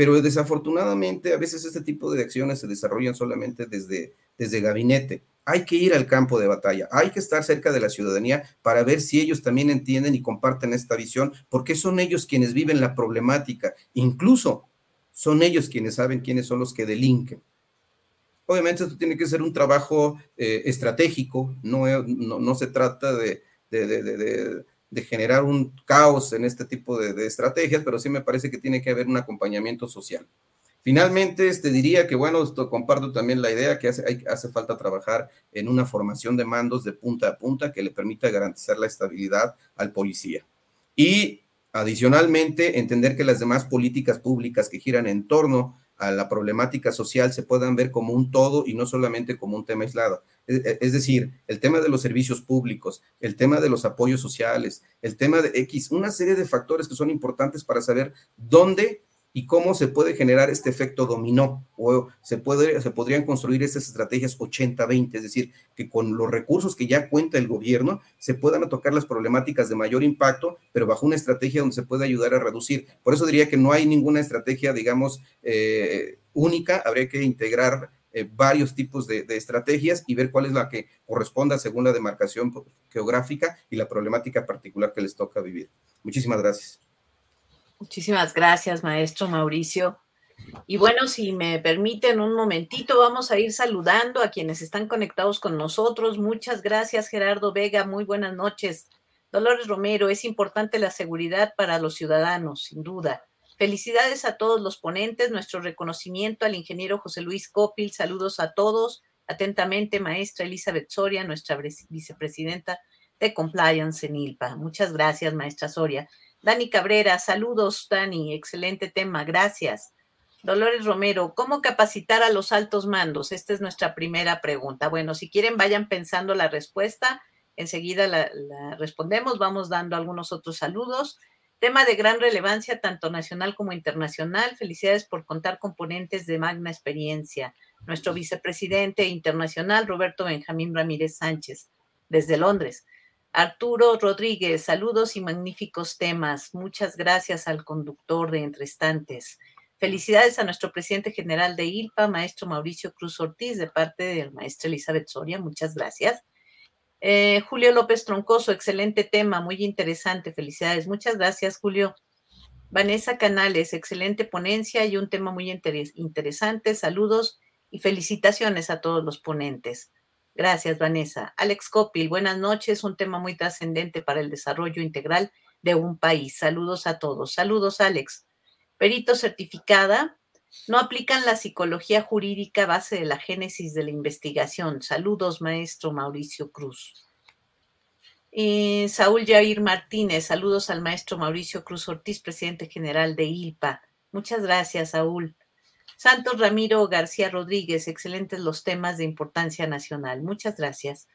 Pero 0.00 0.22
desafortunadamente 0.22 1.34
a 1.34 1.36
veces 1.36 1.62
este 1.66 1.82
tipo 1.82 2.10
de 2.10 2.22
acciones 2.22 2.58
se 2.58 2.66
desarrollan 2.66 3.14
solamente 3.14 3.66
desde, 3.66 4.14
desde 4.38 4.62
gabinete 4.62 5.24
hay 5.44 5.66
que 5.66 5.76
ir 5.76 5.92
al 5.92 6.06
campo 6.06 6.40
de 6.40 6.46
batalla, 6.46 6.88
hay 6.90 7.10
que 7.10 7.18
estar 7.18 7.44
cerca 7.44 7.70
de 7.70 7.80
la 7.80 7.90
ciudadanía 7.90 8.44
para 8.62 8.82
ver 8.82 9.02
si 9.02 9.20
ellos 9.20 9.42
también 9.42 9.68
entienden 9.68 10.14
y 10.14 10.22
comparten 10.22 10.72
esta 10.72 10.96
visión, 10.96 11.34
porque 11.50 11.74
son 11.74 12.00
ellos 12.00 12.24
quienes 12.24 12.54
viven 12.54 12.80
la 12.80 12.94
problemática, 12.94 13.74
incluso 13.92 14.64
son 15.12 15.42
ellos 15.42 15.68
quienes 15.68 15.96
saben 15.96 16.20
quiénes 16.20 16.46
son 16.46 16.60
los 16.60 16.72
que 16.72 16.86
delinquen. 16.86 17.42
Obviamente 18.46 18.84
esto 18.84 18.96
tiene 18.96 19.18
que 19.18 19.26
ser 19.26 19.42
un 19.42 19.52
trabajo 19.52 20.18
eh, 20.34 20.62
estratégico, 20.64 21.54
no, 21.62 21.84
no, 22.06 22.54
se 22.54 22.68
trata 22.68 23.14
de, 23.14 23.42
de, 23.70 24.64
generar 24.96 25.44
un 25.44 25.72
caos 25.84 26.32
en 26.32 26.44
este 26.44 26.64
tipo 26.64 26.98
de 26.98 27.26
estrategias, 27.26 27.82
pero 27.84 27.98
sí 27.98 28.08
me 28.08 28.20
parece 28.20 28.50
que 28.50 28.58
tiene 28.58 28.82
que 28.82 28.90
haber 28.90 29.06
un 29.06 29.16
acompañamiento 29.16 29.88
social. 29.88 30.26
Finalmente, 30.82 31.48
este, 31.48 31.70
diría 31.70 32.06
que, 32.06 32.14
bueno, 32.14 32.42
esto 32.42 32.70
comparto 32.70 33.12
también 33.12 33.42
la 33.42 33.50
idea 33.50 33.78
que 33.78 33.88
hace, 33.88 34.24
hace 34.26 34.48
falta 34.48 34.78
trabajar 34.78 35.28
en 35.52 35.68
una 35.68 35.84
formación 35.84 36.36
de 36.36 36.46
mandos 36.46 36.84
de 36.84 36.94
punta 36.94 37.28
a 37.28 37.38
punta 37.38 37.70
que 37.70 37.82
le 37.82 37.90
permita 37.90 38.30
garantizar 38.30 38.78
la 38.78 38.86
estabilidad 38.86 39.56
al 39.76 39.92
policía. 39.92 40.46
Y 40.96 41.42
adicionalmente, 41.72 42.78
entender 42.78 43.14
que 43.14 43.24
las 43.24 43.38
demás 43.38 43.66
políticas 43.66 44.18
públicas 44.18 44.70
que 44.70 44.80
giran 44.80 45.06
en 45.06 45.28
torno 45.28 45.78
a 46.00 46.10
la 46.10 46.30
problemática 46.30 46.92
social 46.92 47.32
se 47.32 47.42
puedan 47.42 47.76
ver 47.76 47.90
como 47.90 48.14
un 48.14 48.30
todo 48.30 48.64
y 48.66 48.72
no 48.72 48.86
solamente 48.86 49.36
como 49.36 49.56
un 49.56 49.66
tema 49.66 49.84
aislado. 49.84 50.24
Es, 50.50 50.64
e, 50.64 50.78
es 50.80 50.92
decir, 50.92 51.32
el 51.46 51.60
tema 51.60 51.80
de 51.80 51.88
los 51.88 52.02
servicios 52.02 52.40
públicos, 52.40 53.02
el 53.20 53.36
tema 53.36 53.60
de 53.60 53.68
los 53.68 53.84
apoyos 53.84 54.20
sociales, 54.20 54.82
el 55.00 55.16
tema 55.16 55.42
de 55.42 55.52
X, 55.54 55.90
una 55.90 56.10
serie 56.10 56.34
de 56.34 56.44
factores 56.44 56.88
que 56.88 56.94
son 56.94 57.10
importantes 57.10 57.62
para 57.62 57.80
saber 57.80 58.12
dónde 58.36 59.02
y 59.32 59.46
cómo 59.46 59.74
se 59.74 59.88
puede 59.88 60.14
generar 60.14 60.50
este 60.50 60.70
efecto 60.70 61.06
dominó 61.06 61.64
o 61.76 62.08
se, 62.20 62.38
puede, 62.38 62.80
se 62.80 62.90
podrían 62.90 63.24
construir 63.24 63.62
estas 63.62 63.86
estrategias 63.86 64.36
80-20, 64.36 65.14
es 65.14 65.22
decir, 65.22 65.52
que 65.76 65.88
con 65.88 66.16
los 66.16 66.30
recursos 66.30 66.74
que 66.74 66.88
ya 66.88 67.08
cuenta 67.08 67.38
el 67.38 67.46
gobierno 67.46 68.00
se 68.18 68.34
puedan 68.34 68.68
tocar 68.68 68.92
las 68.92 69.06
problemáticas 69.06 69.68
de 69.68 69.76
mayor 69.76 70.02
impacto, 70.02 70.58
pero 70.72 70.86
bajo 70.86 71.06
una 71.06 71.16
estrategia 71.16 71.60
donde 71.60 71.76
se 71.76 71.84
puede 71.84 72.04
ayudar 72.04 72.34
a 72.34 72.40
reducir. 72.40 72.88
Por 73.04 73.14
eso 73.14 73.24
diría 73.24 73.48
que 73.48 73.56
no 73.56 73.72
hay 73.72 73.86
ninguna 73.86 74.20
estrategia, 74.20 74.72
digamos, 74.72 75.22
eh, 75.42 76.18
única, 76.32 76.82
habría 76.84 77.08
que 77.08 77.22
integrar 77.22 77.90
eh, 78.12 78.28
varios 78.30 78.74
tipos 78.74 79.06
de, 79.06 79.22
de, 79.22 79.36
estrategias 79.36 80.04
y 80.06 80.14
ver 80.14 80.30
cuál 80.30 80.46
es 80.46 80.52
la 80.52 80.68
que 80.68 80.88
corresponda 81.06 81.58
según 81.58 81.84
la 81.84 81.92
demarcación 81.92 82.52
geográfica 82.88 83.58
y 83.70 83.76
la 83.76 83.88
problemática 83.88 84.46
particular 84.46 84.92
que 84.92 85.00
les 85.00 85.14
toca 85.14 85.40
vivir. 85.40 85.70
Muchísimas 86.02 86.40
gracias. 86.42 86.80
Muchísimas 87.78 88.34
gracias, 88.34 88.82
maestro 88.82 89.28
Mauricio. 89.28 89.98
Y 90.66 90.76
bueno, 90.76 91.06
si 91.06 91.32
me 91.32 91.58
permiten 91.58 92.20
un 92.20 92.34
momentito, 92.34 92.98
vamos 92.98 93.30
a 93.30 93.38
ir 93.38 93.52
saludando 93.52 94.22
a 94.22 94.30
quienes 94.30 94.62
están 94.62 94.88
conectados 94.88 95.40
con 95.40 95.56
nosotros. 95.56 96.18
Muchas 96.18 96.62
gracias, 96.62 97.08
Gerardo 97.08 97.52
Vega. 97.52 97.84
Muy 97.84 98.04
buenas 98.04 98.34
noches. 98.34 98.88
Dolores 99.32 99.68
Romero, 99.68 100.08
es 100.08 100.24
importante 100.24 100.78
la 100.78 100.90
seguridad 100.90 101.54
para 101.56 101.78
los 101.78 101.94
ciudadanos, 101.94 102.64
sin 102.64 102.82
duda. 102.82 103.22
Felicidades 103.60 104.24
a 104.24 104.38
todos 104.38 104.58
los 104.62 104.78
ponentes, 104.78 105.30
nuestro 105.30 105.60
reconocimiento 105.60 106.46
al 106.46 106.54
ingeniero 106.54 106.96
José 106.96 107.20
Luis 107.20 107.50
Copil, 107.50 107.92
saludos 107.92 108.40
a 108.40 108.54
todos. 108.54 109.02
Atentamente, 109.26 110.00
maestra 110.00 110.46
Elizabeth 110.46 110.88
Soria, 110.88 111.24
nuestra 111.24 111.58
vicepresidenta 111.90 112.80
de 113.18 113.34
Compliance 113.34 114.06
en 114.06 114.16
ILPA. 114.16 114.56
Muchas 114.56 114.94
gracias, 114.94 115.34
maestra 115.34 115.68
Soria. 115.68 116.08
Dani 116.40 116.70
Cabrera, 116.70 117.18
saludos, 117.18 117.86
Dani, 117.90 118.32
excelente 118.32 118.88
tema, 118.88 119.24
gracias. 119.24 119.92
Dolores 120.42 120.86
Romero, 120.86 121.34
¿cómo 121.34 121.60
capacitar 121.60 122.22
a 122.22 122.30
los 122.30 122.52
altos 122.52 122.86
mandos? 122.86 123.30
Esta 123.30 123.52
es 123.52 123.60
nuestra 123.60 123.94
primera 123.94 124.40
pregunta. 124.40 124.88
Bueno, 124.88 125.14
si 125.14 125.28
quieren, 125.28 125.58
vayan 125.58 125.90
pensando 125.90 126.34
la 126.34 126.48
respuesta. 126.48 127.20
Enseguida 127.56 128.06
la, 128.06 128.30
la 128.32 128.76
respondemos. 128.76 129.38
Vamos 129.38 129.68
dando 129.68 129.96
algunos 129.96 130.32
otros 130.32 130.56
saludos. 130.56 131.18
Tema 131.60 131.84
de 131.84 131.94
gran 131.94 132.20
relevancia 132.20 132.80
tanto 132.80 133.10
nacional 133.10 133.54
como 133.54 133.72
internacional. 133.72 134.56
Felicidades 134.56 135.04
por 135.04 135.26
contar 135.26 135.58
componentes 135.58 136.24
de 136.24 136.38
magna 136.38 136.70
experiencia. 136.70 137.54
Nuestro 137.86 138.14
vicepresidente 138.14 139.06
internacional, 139.06 139.86
Roberto 139.86 140.24
Benjamín 140.24 140.74
Ramírez 140.74 141.18
Sánchez, 141.18 141.68
desde 142.08 142.38
Londres. 142.38 142.86
Arturo 143.32 143.98
Rodríguez, 144.00 144.64
saludos 144.64 145.16
y 145.16 145.20
magníficos 145.20 145.98
temas. 145.98 146.54
Muchas 146.54 146.96
gracias 146.96 147.46
al 147.46 147.62
conductor 147.62 148.30
de 148.30 148.42
Entre 148.42 148.64
Estantes. 148.64 149.38
Felicidades 149.76 150.38
a 150.38 150.44
nuestro 150.44 150.72
presidente 150.72 151.12
general 151.12 151.56
de 151.56 151.66
ILPA, 151.66 152.08
maestro 152.08 152.48
Mauricio 152.48 152.94
Cruz 152.94 153.20
Ortiz, 153.20 153.58
de 153.58 153.66
parte 153.66 154.04
del 154.04 154.32
maestro 154.32 154.68
Elizabeth 154.68 155.08
Soria. 155.08 155.38
Muchas 155.38 155.74
gracias. 155.74 156.22
Eh, 157.00 157.40
Julio 157.40 157.72
López 157.72 158.04
Troncoso, 158.04 158.52
excelente 158.52 159.04
tema, 159.04 159.40
muy 159.40 159.56
interesante. 159.64 160.32
Felicidades. 160.32 160.86
Muchas 160.86 161.16
gracias, 161.16 161.58
Julio. 161.58 161.94
Vanessa 162.68 163.18
Canales, 163.18 163.72
excelente 163.72 164.24
ponencia 164.24 164.84
y 164.86 164.96
un 164.96 165.08
tema 165.08 165.32
muy 165.32 165.50
interesante. 165.50 166.74
Saludos 166.74 167.40
y 167.70 167.80
felicitaciones 167.80 168.70
a 168.70 168.80
todos 168.80 169.04
los 169.04 169.18
ponentes. 169.18 169.90
Gracias, 170.34 170.78
Vanessa. 170.78 171.34
Alex 171.36 171.68
Copil, 171.68 172.08
buenas 172.08 172.38
noches. 172.38 172.84
Un 172.84 172.96
tema 172.96 173.18
muy 173.18 173.36
trascendente 173.36 174.02
para 174.02 174.20
el 174.20 174.30
desarrollo 174.30 174.82
integral 174.82 175.32
de 175.62 175.74
un 175.74 175.98
país. 175.98 176.38
Saludos 176.38 176.86
a 176.86 176.98
todos. 176.98 177.34
Saludos, 177.34 177.80
Alex. 177.80 178.26
Perito 178.78 179.16
certificada, 179.16 180.19
no 180.66 180.78
aplican 180.78 181.24
la 181.24 181.36
psicología 181.36 182.02
jurídica 182.02 182.66
base 182.66 182.96
de 182.96 183.04
la 183.04 183.18
génesis 183.18 183.74
de 183.74 183.84
la 183.84 183.90
investigación. 183.90 184.82
Saludos, 184.82 185.40
maestro 185.40 185.92
Mauricio 185.92 186.50
Cruz. 186.50 187.06
Y 188.32 188.86
Saúl 188.88 189.26
Jair 189.26 189.60
Martínez, 189.60 190.26
saludos 190.26 190.70
al 190.70 190.82
maestro 190.82 191.18
Mauricio 191.18 191.64
Cruz 191.64 191.88
Ortiz, 191.88 192.20
presidente 192.20 192.68
general 192.68 193.16
de 193.16 193.24
ILPA. 193.24 193.82
Muchas 194.12 194.42
gracias, 194.42 194.90
Saúl. 194.90 195.36
Santos 195.96 196.38
Ramiro 196.38 196.86
García 196.88 197.28
Rodríguez, 197.28 197.88
excelentes 197.88 198.40
los 198.40 198.64
temas 198.64 198.98
de 198.98 199.04
importancia 199.04 199.66
nacional. 199.66 200.22
Muchas 200.22 200.56
gracias. 200.56 201.08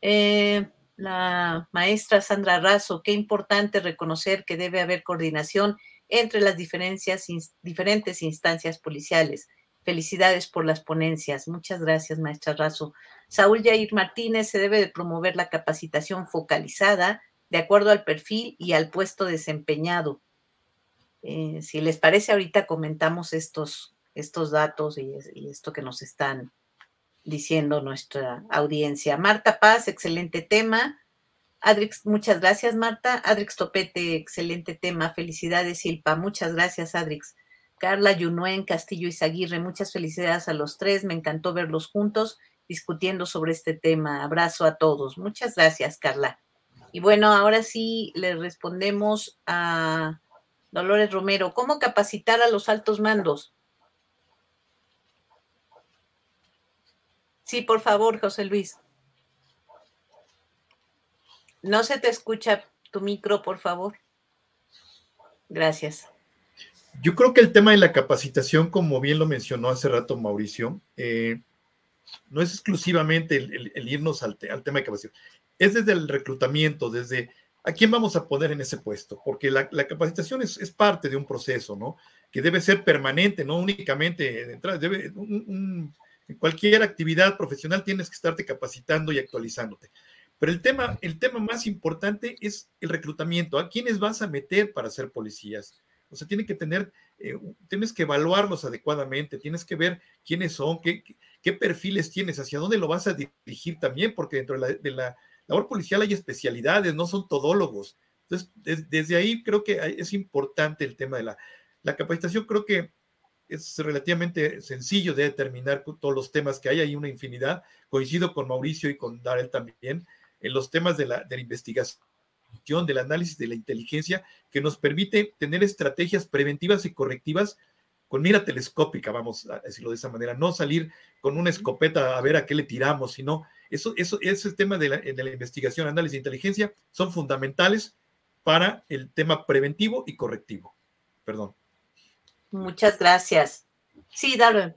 Eh, 0.00 0.68
la 0.96 1.68
maestra 1.72 2.20
Sandra 2.20 2.60
Razo, 2.60 3.02
qué 3.02 3.12
importante 3.12 3.80
reconocer 3.80 4.44
que 4.44 4.56
debe 4.56 4.80
haber 4.80 5.02
coordinación 5.02 5.78
entre 6.12 6.42
las 6.42 6.58
diferentes 6.58 8.22
instancias 8.22 8.78
policiales. 8.78 9.48
Felicidades 9.82 10.46
por 10.46 10.66
las 10.66 10.80
ponencias. 10.80 11.48
Muchas 11.48 11.80
gracias, 11.80 12.18
maestra 12.18 12.52
Razo. 12.52 12.92
Saúl 13.28 13.62
Jair 13.62 13.92
Martínez, 13.94 14.50
se 14.50 14.58
debe 14.58 14.78
de 14.78 14.88
promover 14.88 15.36
la 15.36 15.48
capacitación 15.48 16.28
focalizada 16.28 17.22
de 17.48 17.58
acuerdo 17.58 17.90
al 17.90 18.04
perfil 18.04 18.56
y 18.58 18.74
al 18.74 18.90
puesto 18.90 19.24
desempeñado. 19.24 20.20
Eh, 21.22 21.62
si 21.62 21.80
les 21.80 21.96
parece, 21.96 22.32
ahorita 22.32 22.66
comentamos 22.66 23.32
estos, 23.32 23.96
estos 24.14 24.50
datos 24.50 24.98
y 24.98 25.48
esto 25.48 25.72
que 25.72 25.82
nos 25.82 26.02
están 26.02 26.52
diciendo 27.24 27.80
nuestra 27.80 28.44
audiencia. 28.50 29.16
Marta 29.16 29.58
Paz, 29.58 29.88
excelente 29.88 30.42
tema. 30.42 31.01
Adrix, 31.62 32.04
muchas 32.04 32.40
gracias, 32.40 32.74
Marta. 32.74 33.22
Adrix 33.24 33.56
Topete, 33.56 34.16
excelente 34.16 34.74
tema. 34.74 35.14
Felicidades, 35.14 35.78
Silpa. 35.78 36.16
Muchas 36.16 36.54
gracias, 36.54 36.94
Adrix. 36.94 37.36
Carla 37.78 38.12
Yunuen, 38.12 38.64
Castillo 38.64 39.08
Izaguirre, 39.08 39.60
muchas 39.60 39.92
felicidades 39.92 40.48
a 40.48 40.54
los 40.54 40.76
tres. 40.76 41.04
Me 41.04 41.14
encantó 41.14 41.52
verlos 41.52 41.88
juntos 41.88 42.38
discutiendo 42.68 43.26
sobre 43.26 43.52
este 43.52 43.74
tema. 43.74 44.24
Abrazo 44.24 44.64
a 44.64 44.76
todos. 44.76 45.18
Muchas 45.18 45.54
gracias, 45.54 45.98
Carla. 45.98 46.40
Y 46.90 47.00
bueno, 47.00 47.32
ahora 47.32 47.62
sí 47.62 48.12
le 48.14 48.34
respondemos 48.34 49.38
a 49.46 50.20
Dolores 50.72 51.10
Romero. 51.12 51.54
¿Cómo 51.54 51.78
capacitar 51.78 52.42
a 52.42 52.50
los 52.50 52.68
altos 52.68 53.00
mandos? 53.00 53.54
Sí, 57.44 57.62
por 57.62 57.80
favor, 57.80 58.20
José 58.20 58.46
Luis. 58.46 58.78
No 61.62 61.84
se 61.84 61.98
te 61.98 62.08
escucha 62.08 62.64
tu 62.90 63.00
micro, 63.00 63.42
por 63.42 63.58
favor. 63.58 63.96
Gracias. 65.48 66.08
Yo 67.00 67.14
creo 67.14 67.32
que 67.32 67.40
el 67.40 67.52
tema 67.52 67.70
de 67.70 67.78
la 67.78 67.92
capacitación, 67.92 68.70
como 68.70 69.00
bien 69.00 69.18
lo 69.18 69.26
mencionó 69.26 69.68
hace 69.68 69.88
rato 69.88 70.16
Mauricio, 70.16 70.80
eh, 70.96 71.40
no 72.30 72.42
es 72.42 72.52
exclusivamente 72.52 73.36
el, 73.36 73.88
irnos 73.88 74.22
al, 74.22 74.36
tema 74.36 74.80
de 74.80 74.84
capacitación, 74.84 75.12
es 75.58 75.74
desde 75.74 75.92
el 75.92 76.08
reclutamiento, 76.08 76.90
desde 76.90 77.30
a 77.64 77.72
quién 77.72 77.90
vamos 77.90 78.16
a 78.16 78.26
poner 78.26 78.52
en 78.52 78.60
ese 78.60 78.78
puesto, 78.78 79.20
porque 79.24 79.50
la, 79.50 79.68
capacitación 79.68 80.42
es, 80.42 80.58
parte 80.76 81.08
de 81.08 81.16
un 81.16 81.24
proceso, 81.24 81.76
¿no? 81.76 81.96
Que 82.30 82.42
debe 82.42 82.60
ser 82.60 82.84
permanente, 82.84 83.44
no 83.44 83.58
únicamente 83.58 84.58
debe, 84.80 85.12
en 86.28 86.38
cualquier 86.38 86.82
actividad 86.82 87.36
profesional 87.36 87.84
tienes 87.84 88.08
que 88.08 88.14
estarte 88.14 88.44
capacitando 88.44 89.12
y 89.12 89.18
actualizándote. 89.18 89.90
Pero 90.42 90.50
el 90.50 90.60
tema, 90.60 90.98
el 91.02 91.20
tema 91.20 91.38
más 91.38 91.68
importante 91.68 92.34
es 92.40 92.68
el 92.80 92.88
reclutamiento. 92.88 93.60
¿A 93.60 93.68
quiénes 93.68 94.00
vas 94.00 94.22
a 94.22 94.26
meter 94.26 94.72
para 94.72 94.90
ser 94.90 95.12
policías? 95.12 95.80
O 96.10 96.16
sea, 96.16 96.26
tiene 96.26 96.44
que 96.44 96.56
tener, 96.56 96.92
eh, 97.20 97.38
tienes 97.68 97.92
que 97.92 98.02
evaluarlos 98.02 98.64
adecuadamente, 98.64 99.38
tienes 99.38 99.64
que 99.64 99.76
ver 99.76 100.02
quiénes 100.24 100.54
son, 100.54 100.80
qué, 100.80 101.04
qué, 101.40 101.52
perfiles 101.52 102.10
tienes, 102.10 102.40
hacia 102.40 102.58
dónde 102.58 102.76
lo 102.76 102.88
vas 102.88 103.06
a 103.06 103.14
dirigir 103.14 103.78
también, 103.78 104.16
porque 104.16 104.38
dentro 104.38 104.58
de 104.58 104.90
la, 104.90 105.16
labor 105.46 105.68
policial 105.68 106.02
hay 106.02 106.12
especialidades, 106.12 106.92
no 106.92 107.06
son 107.06 107.28
todólogos. 107.28 107.96
Entonces, 108.22 108.50
desde 108.90 109.14
ahí 109.14 109.44
creo 109.44 109.62
que 109.62 109.94
es 109.96 110.12
importante 110.12 110.84
el 110.84 110.96
tema 110.96 111.18
de 111.18 111.22
la, 111.22 111.38
la 111.84 111.94
capacitación. 111.94 112.46
Creo 112.46 112.64
que 112.64 112.92
es 113.46 113.78
relativamente 113.78 114.60
sencillo 114.60 115.14
de 115.14 115.22
determinar 115.22 115.84
todos 115.84 116.12
los 116.12 116.32
temas 116.32 116.58
que 116.58 116.68
hay, 116.68 116.80
hay 116.80 116.96
una 116.96 117.08
infinidad. 117.08 117.62
Coincido 117.88 118.34
con 118.34 118.48
Mauricio 118.48 118.90
y 118.90 118.96
con 118.96 119.22
Darel 119.22 119.48
también 119.48 120.04
en 120.42 120.52
los 120.52 120.70
temas 120.70 120.96
de 120.96 121.06
la, 121.06 121.24
de 121.24 121.36
la 121.36 121.42
investigación, 121.42 121.98
del 122.86 122.98
análisis 122.98 123.38
de 123.38 123.46
la 123.46 123.54
inteligencia, 123.54 124.24
que 124.50 124.60
nos 124.60 124.76
permite 124.76 125.34
tener 125.38 125.62
estrategias 125.62 126.26
preventivas 126.26 126.84
y 126.84 126.92
correctivas 126.92 127.56
con 128.08 128.20
mira 128.20 128.44
telescópica, 128.44 129.10
vamos 129.10 129.48
a 129.48 129.60
decirlo 129.60 129.88
de 129.88 129.96
esa 129.96 130.10
manera, 130.10 130.34
no 130.34 130.52
salir 130.52 130.92
con 131.22 131.38
una 131.38 131.48
escopeta 131.48 132.18
a 132.18 132.20
ver 132.20 132.36
a 132.36 132.44
qué 132.44 132.54
le 132.54 132.64
tiramos, 132.64 133.12
sino 133.12 133.44
eso, 133.70 133.94
eso, 133.96 134.18
ese 134.20 134.52
tema 134.52 134.76
de 134.76 134.90
la, 134.90 134.98
de 134.98 135.24
la 135.24 135.30
investigación, 135.30 135.88
análisis 135.88 136.12
de 136.12 136.18
inteligencia 136.18 136.74
son 136.90 137.10
fundamentales 137.10 137.96
para 138.42 138.84
el 138.90 139.10
tema 139.10 139.46
preventivo 139.46 140.04
y 140.06 140.16
correctivo. 140.16 140.74
Perdón. 141.24 141.54
Muchas 142.50 142.98
gracias. 142.98 143.66
Sí, 144.10 144.36
Darwin. 144.36 144.74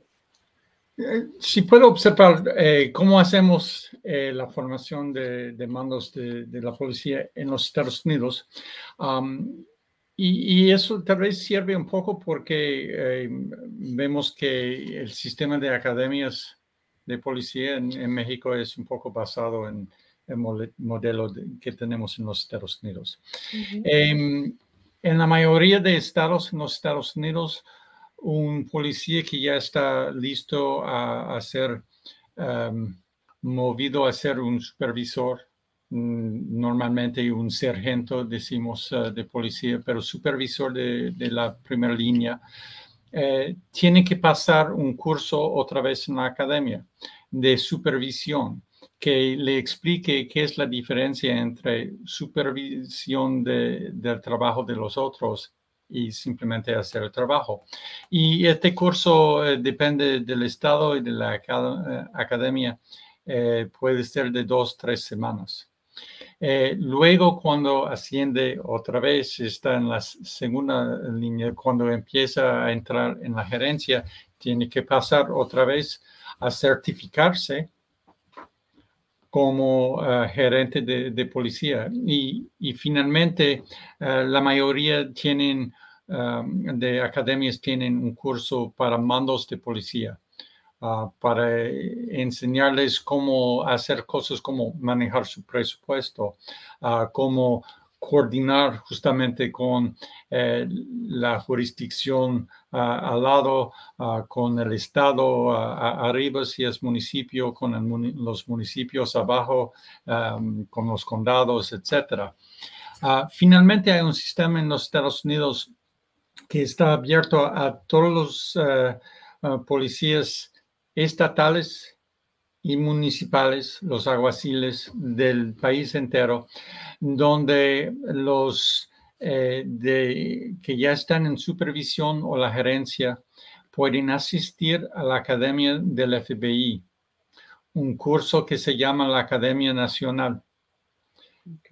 Eh, 0.97 1.27
si 1.39 1.63
puedo 1.63 1.89
observar 1.89 2.43
eh, 2.55 2.91
cómo 2.93 3.19
hacemos 3.19 3.89
eh, 4.01 4.31
la 4.33 4.47
formación 4.47 5.11
de, 5.11 5.67
mandos 5.67 6.13
de, 6.13 6.61
la 6.61 6.73
policía 6.73 7.29
en 7.35 7.49
los 7.49 7.65
Estados 7.65 8.05
Unidos. 8.05 8.47
y, 10.15 10.71
eso 10.71 11.03
tal 11.03 11.17
vez 11.17 11.43
sirve 11.43 11.75
un 11.75 11.85
poco 11.85 12.17
porque 12.17 13.27
vemos 13.69 14.33
que 14.33 15.01
el 15.01 15.11
sistema 15.11 15.57
de 15.57 15.75
academias 15.75 16.57
de 17.05 17.17
policía 17.17 17.75
en, 17.75 18.11
México 18.11 18.55
es 18.55 18.77
un 18.77 18.85
poco 18.85 19.11
basado 19.11 19.67
en 19.67 19.89
el 20.27 20.37
modelo 20.77 21.33
que 21.59 21.73
tenemos 21.73 22.17
en 22.17 22.25
los 22.25 22.43
Estados 22.43 22.81
Unidos. 22.81 23.19
Em, 23.83 24.57
en 25.03 25.17
la 25.17 25.27
mayoría 25.27 25.79
de 25.79 25.97
estados 25.97 26.53
en 26.53 26.59
los 26.59 26.75
Estados 26.75 27.15
Unidos, 27.17 27.65
un 28.17 28.67
policía 28.69 29.23
que 29.23 29.39
ya 29.39 29.55
está 29.55 30.11
listo 30.11 30.83
a, 30.85 31.39
ser 31.41 31.83
em, 32.35 32.95
movido 33.41 34.05
a 34.05 34.13
ser 34.13 34.39
un 34.39 34.59
supervisor, 34.59 35.41
mm, 35.89 36.59
normalmente 36.59 37.31
un 37.31 37.51
sargento, 37.51 38.23
decimos, 38.25 38.91
eh, 38.91 39.11
de 39.11 39.25
policía, 39.25 39.81
pero 39.85 40.01
supervisor 40.01 40.73
de, 40.73 41.13
la 41.31 41.57
primera 41.57 41.93
línea. 41.93 42.41
eh, 43.11 43.55
tiene 43.71 44.03
que 44.03 44.17
pasar 44.17 44.73
un 44.73 44.95
curso 44.97 45.39
otra 45.53 45.81
vez 45.81 46.09
en 46.09 46.17
la 46.17 46.25
academia 46.25 46.85
de 47.31 47.57
supervisión 47.57 48.61
que 48.99 49.35
le 49.37 49.57
explique 49.57 50.27
qué 50.27 50.43
es 50.43 50.57
la 50.57 50.65
diferencia 50.65 51.37
entre 51.37 51.93
supervisión 52.05 53.43
del 53.43 54.21
trabajo 54.21 54.63
de 54.63 54.75
los 54.75 54.97
otros 54.97 55.53
y 55.89 56.11
simplemente 56.11 56.73
hacer 56.75 57.03
el 57.03 57.11
trabajo. 57.11 57.65
Y 58.09 58.45
este 58.45 58.73
curso 58.73 59.45
eh, 59.45 59.57
depende 59.57 60.21
del 60.21 60.43
estado 60.43 60.95
y 60.95 61.01
de 61.01 61.11
la 61.11 61.35
eh, 61.35 61.41
academia. 62.13 62.79
Eh, 63.25 63.69
puede 63.79 64.03
ser 64.03 64.31
de 64.31 64.43
dos, 64.43 64.77
tres 64.77 65.03
semanas. 65.03 65.69
luego, 66.77 67.39
cuando 67.41 67.87
asciende 67.87 68.59
otra 68.63 68.99
vez, 68.99 69.39
está 69.39 69.75
en 69.75 69.89
la 69.89 70.01
segunda 70.01 70.99
línea, 71.09 71.53
cuando 71.53 71.89
empieza 71.89 72.65
a 72.65 72.71
entrar 72.71 73.17
en 73.23 73.33
la 73.35 73.45
gerencia, 73.45 74.03
tiene 74.37 74.69
que 74.69 74.83
pasar 74.83 75.31
otra 75.31 75.65
vez 75.65 76.03
a 76.39 76.51
certificarse 76.51 77.71
como 79.35 79.97
gerente 80.33 80.81
de, 80.81 81.25
policía. 81.25 81.91
Y, 82.07 82.47
finalmente, 82.77 83.63
la 83.99 84.39
mayoría 84.39 85.11
tienen, 85.11 85.73
de 86.07 87.01
academias 87.01 87.59
tienen 87.59 87.97
un 87.97 88.15
curso 88.15 88.73
para 88.77 88.97
mandos 88.97 89.45
de 89.49 89.57
policía. 89.57 90.17
Ah, 90.79 91.11
para 91.19 91.67
enseñarles 91.67 93.01
cómo 93.01 93.67
hacer 93.67 94.05
cosas 94.05 94.39
como 94.39 94.73
manejar 94.75 95.25
su 95.25 95.43
presupuesto, 95.43 96.37
uh, 96.81 97.11
cómo 97.11 97.63
coordinar 98.05 98.77
justamente 98.77 99.51
con 99.51 99.97
eh, 100.29 100.67
la 100.69 101.39
jurisdicción 101.39 102.47
al 102.75 103.23
lado, 103.23 103.71
ah, 103.99 104.25
con 104.27 104.59
el 104.59 104.73
Estado 104.73 105.51
arriba 105.55 106.45
si 106.45 106.63
es 106.63 106.83
municipio, 106.83 107.53
con 107.53 107.71
los 108.23 108.47
municipios 108.47 109.15
abajo, 109.15 109.73
con 110.05 110.87
los 110.87 111.05
condados, 111.05 111.73
etc. 111.73 112.33
finalmente 113.31 113.91
hay 113.91 114.01
un 114.01 114.13
sistema 114.13 114.59
en 114.59 114.69
los 114.69 114.83
Estados 114.83 115.25
Unidos 115.25 115.71
que 116.47 116.61
está 116.61 116.93
abierto 116.93 117.45
a 117.45 117.79
todos 117.81 118.13
los 118.13 118.59
eh, 118.61 118.97
policías 119.65 120.51
estatales 120.93 121.97
y 122.61 122.77
municipales, 122.77 123.77
los 123.81 124.07
aguaciles 124.07 124.91
del 124.95 125.53
país 125.53 125.93
entero, 125.95 126.47
donde 126.99 127.93
los 128.05 128.89
eh, 129.19 129.63
de, 129.65 130.55
que 130.61 130.77
ya 130.77 130.91
están 130.91 131.25
en 131.25 131.37
supervisión 131.37 132.21
o 132.23 132.35
la 132.35 132.51
gerencia 132.51 133.19
pueden 133.71 134.09
asistir 134.09 134.87
a 134.93 135.03
la 135.03 135.15
Academia 135.17 135.79
del 135.81 136.21
FBI, 136.21 136.83
un 137.73 137.97
curso 137.97 138.45
que 138.45 138.57
se 138.57 138.77
llama 138.77 139.07
la 139.07 139.19
Academia 139.19 139.73
Nacional, 139.73 140.41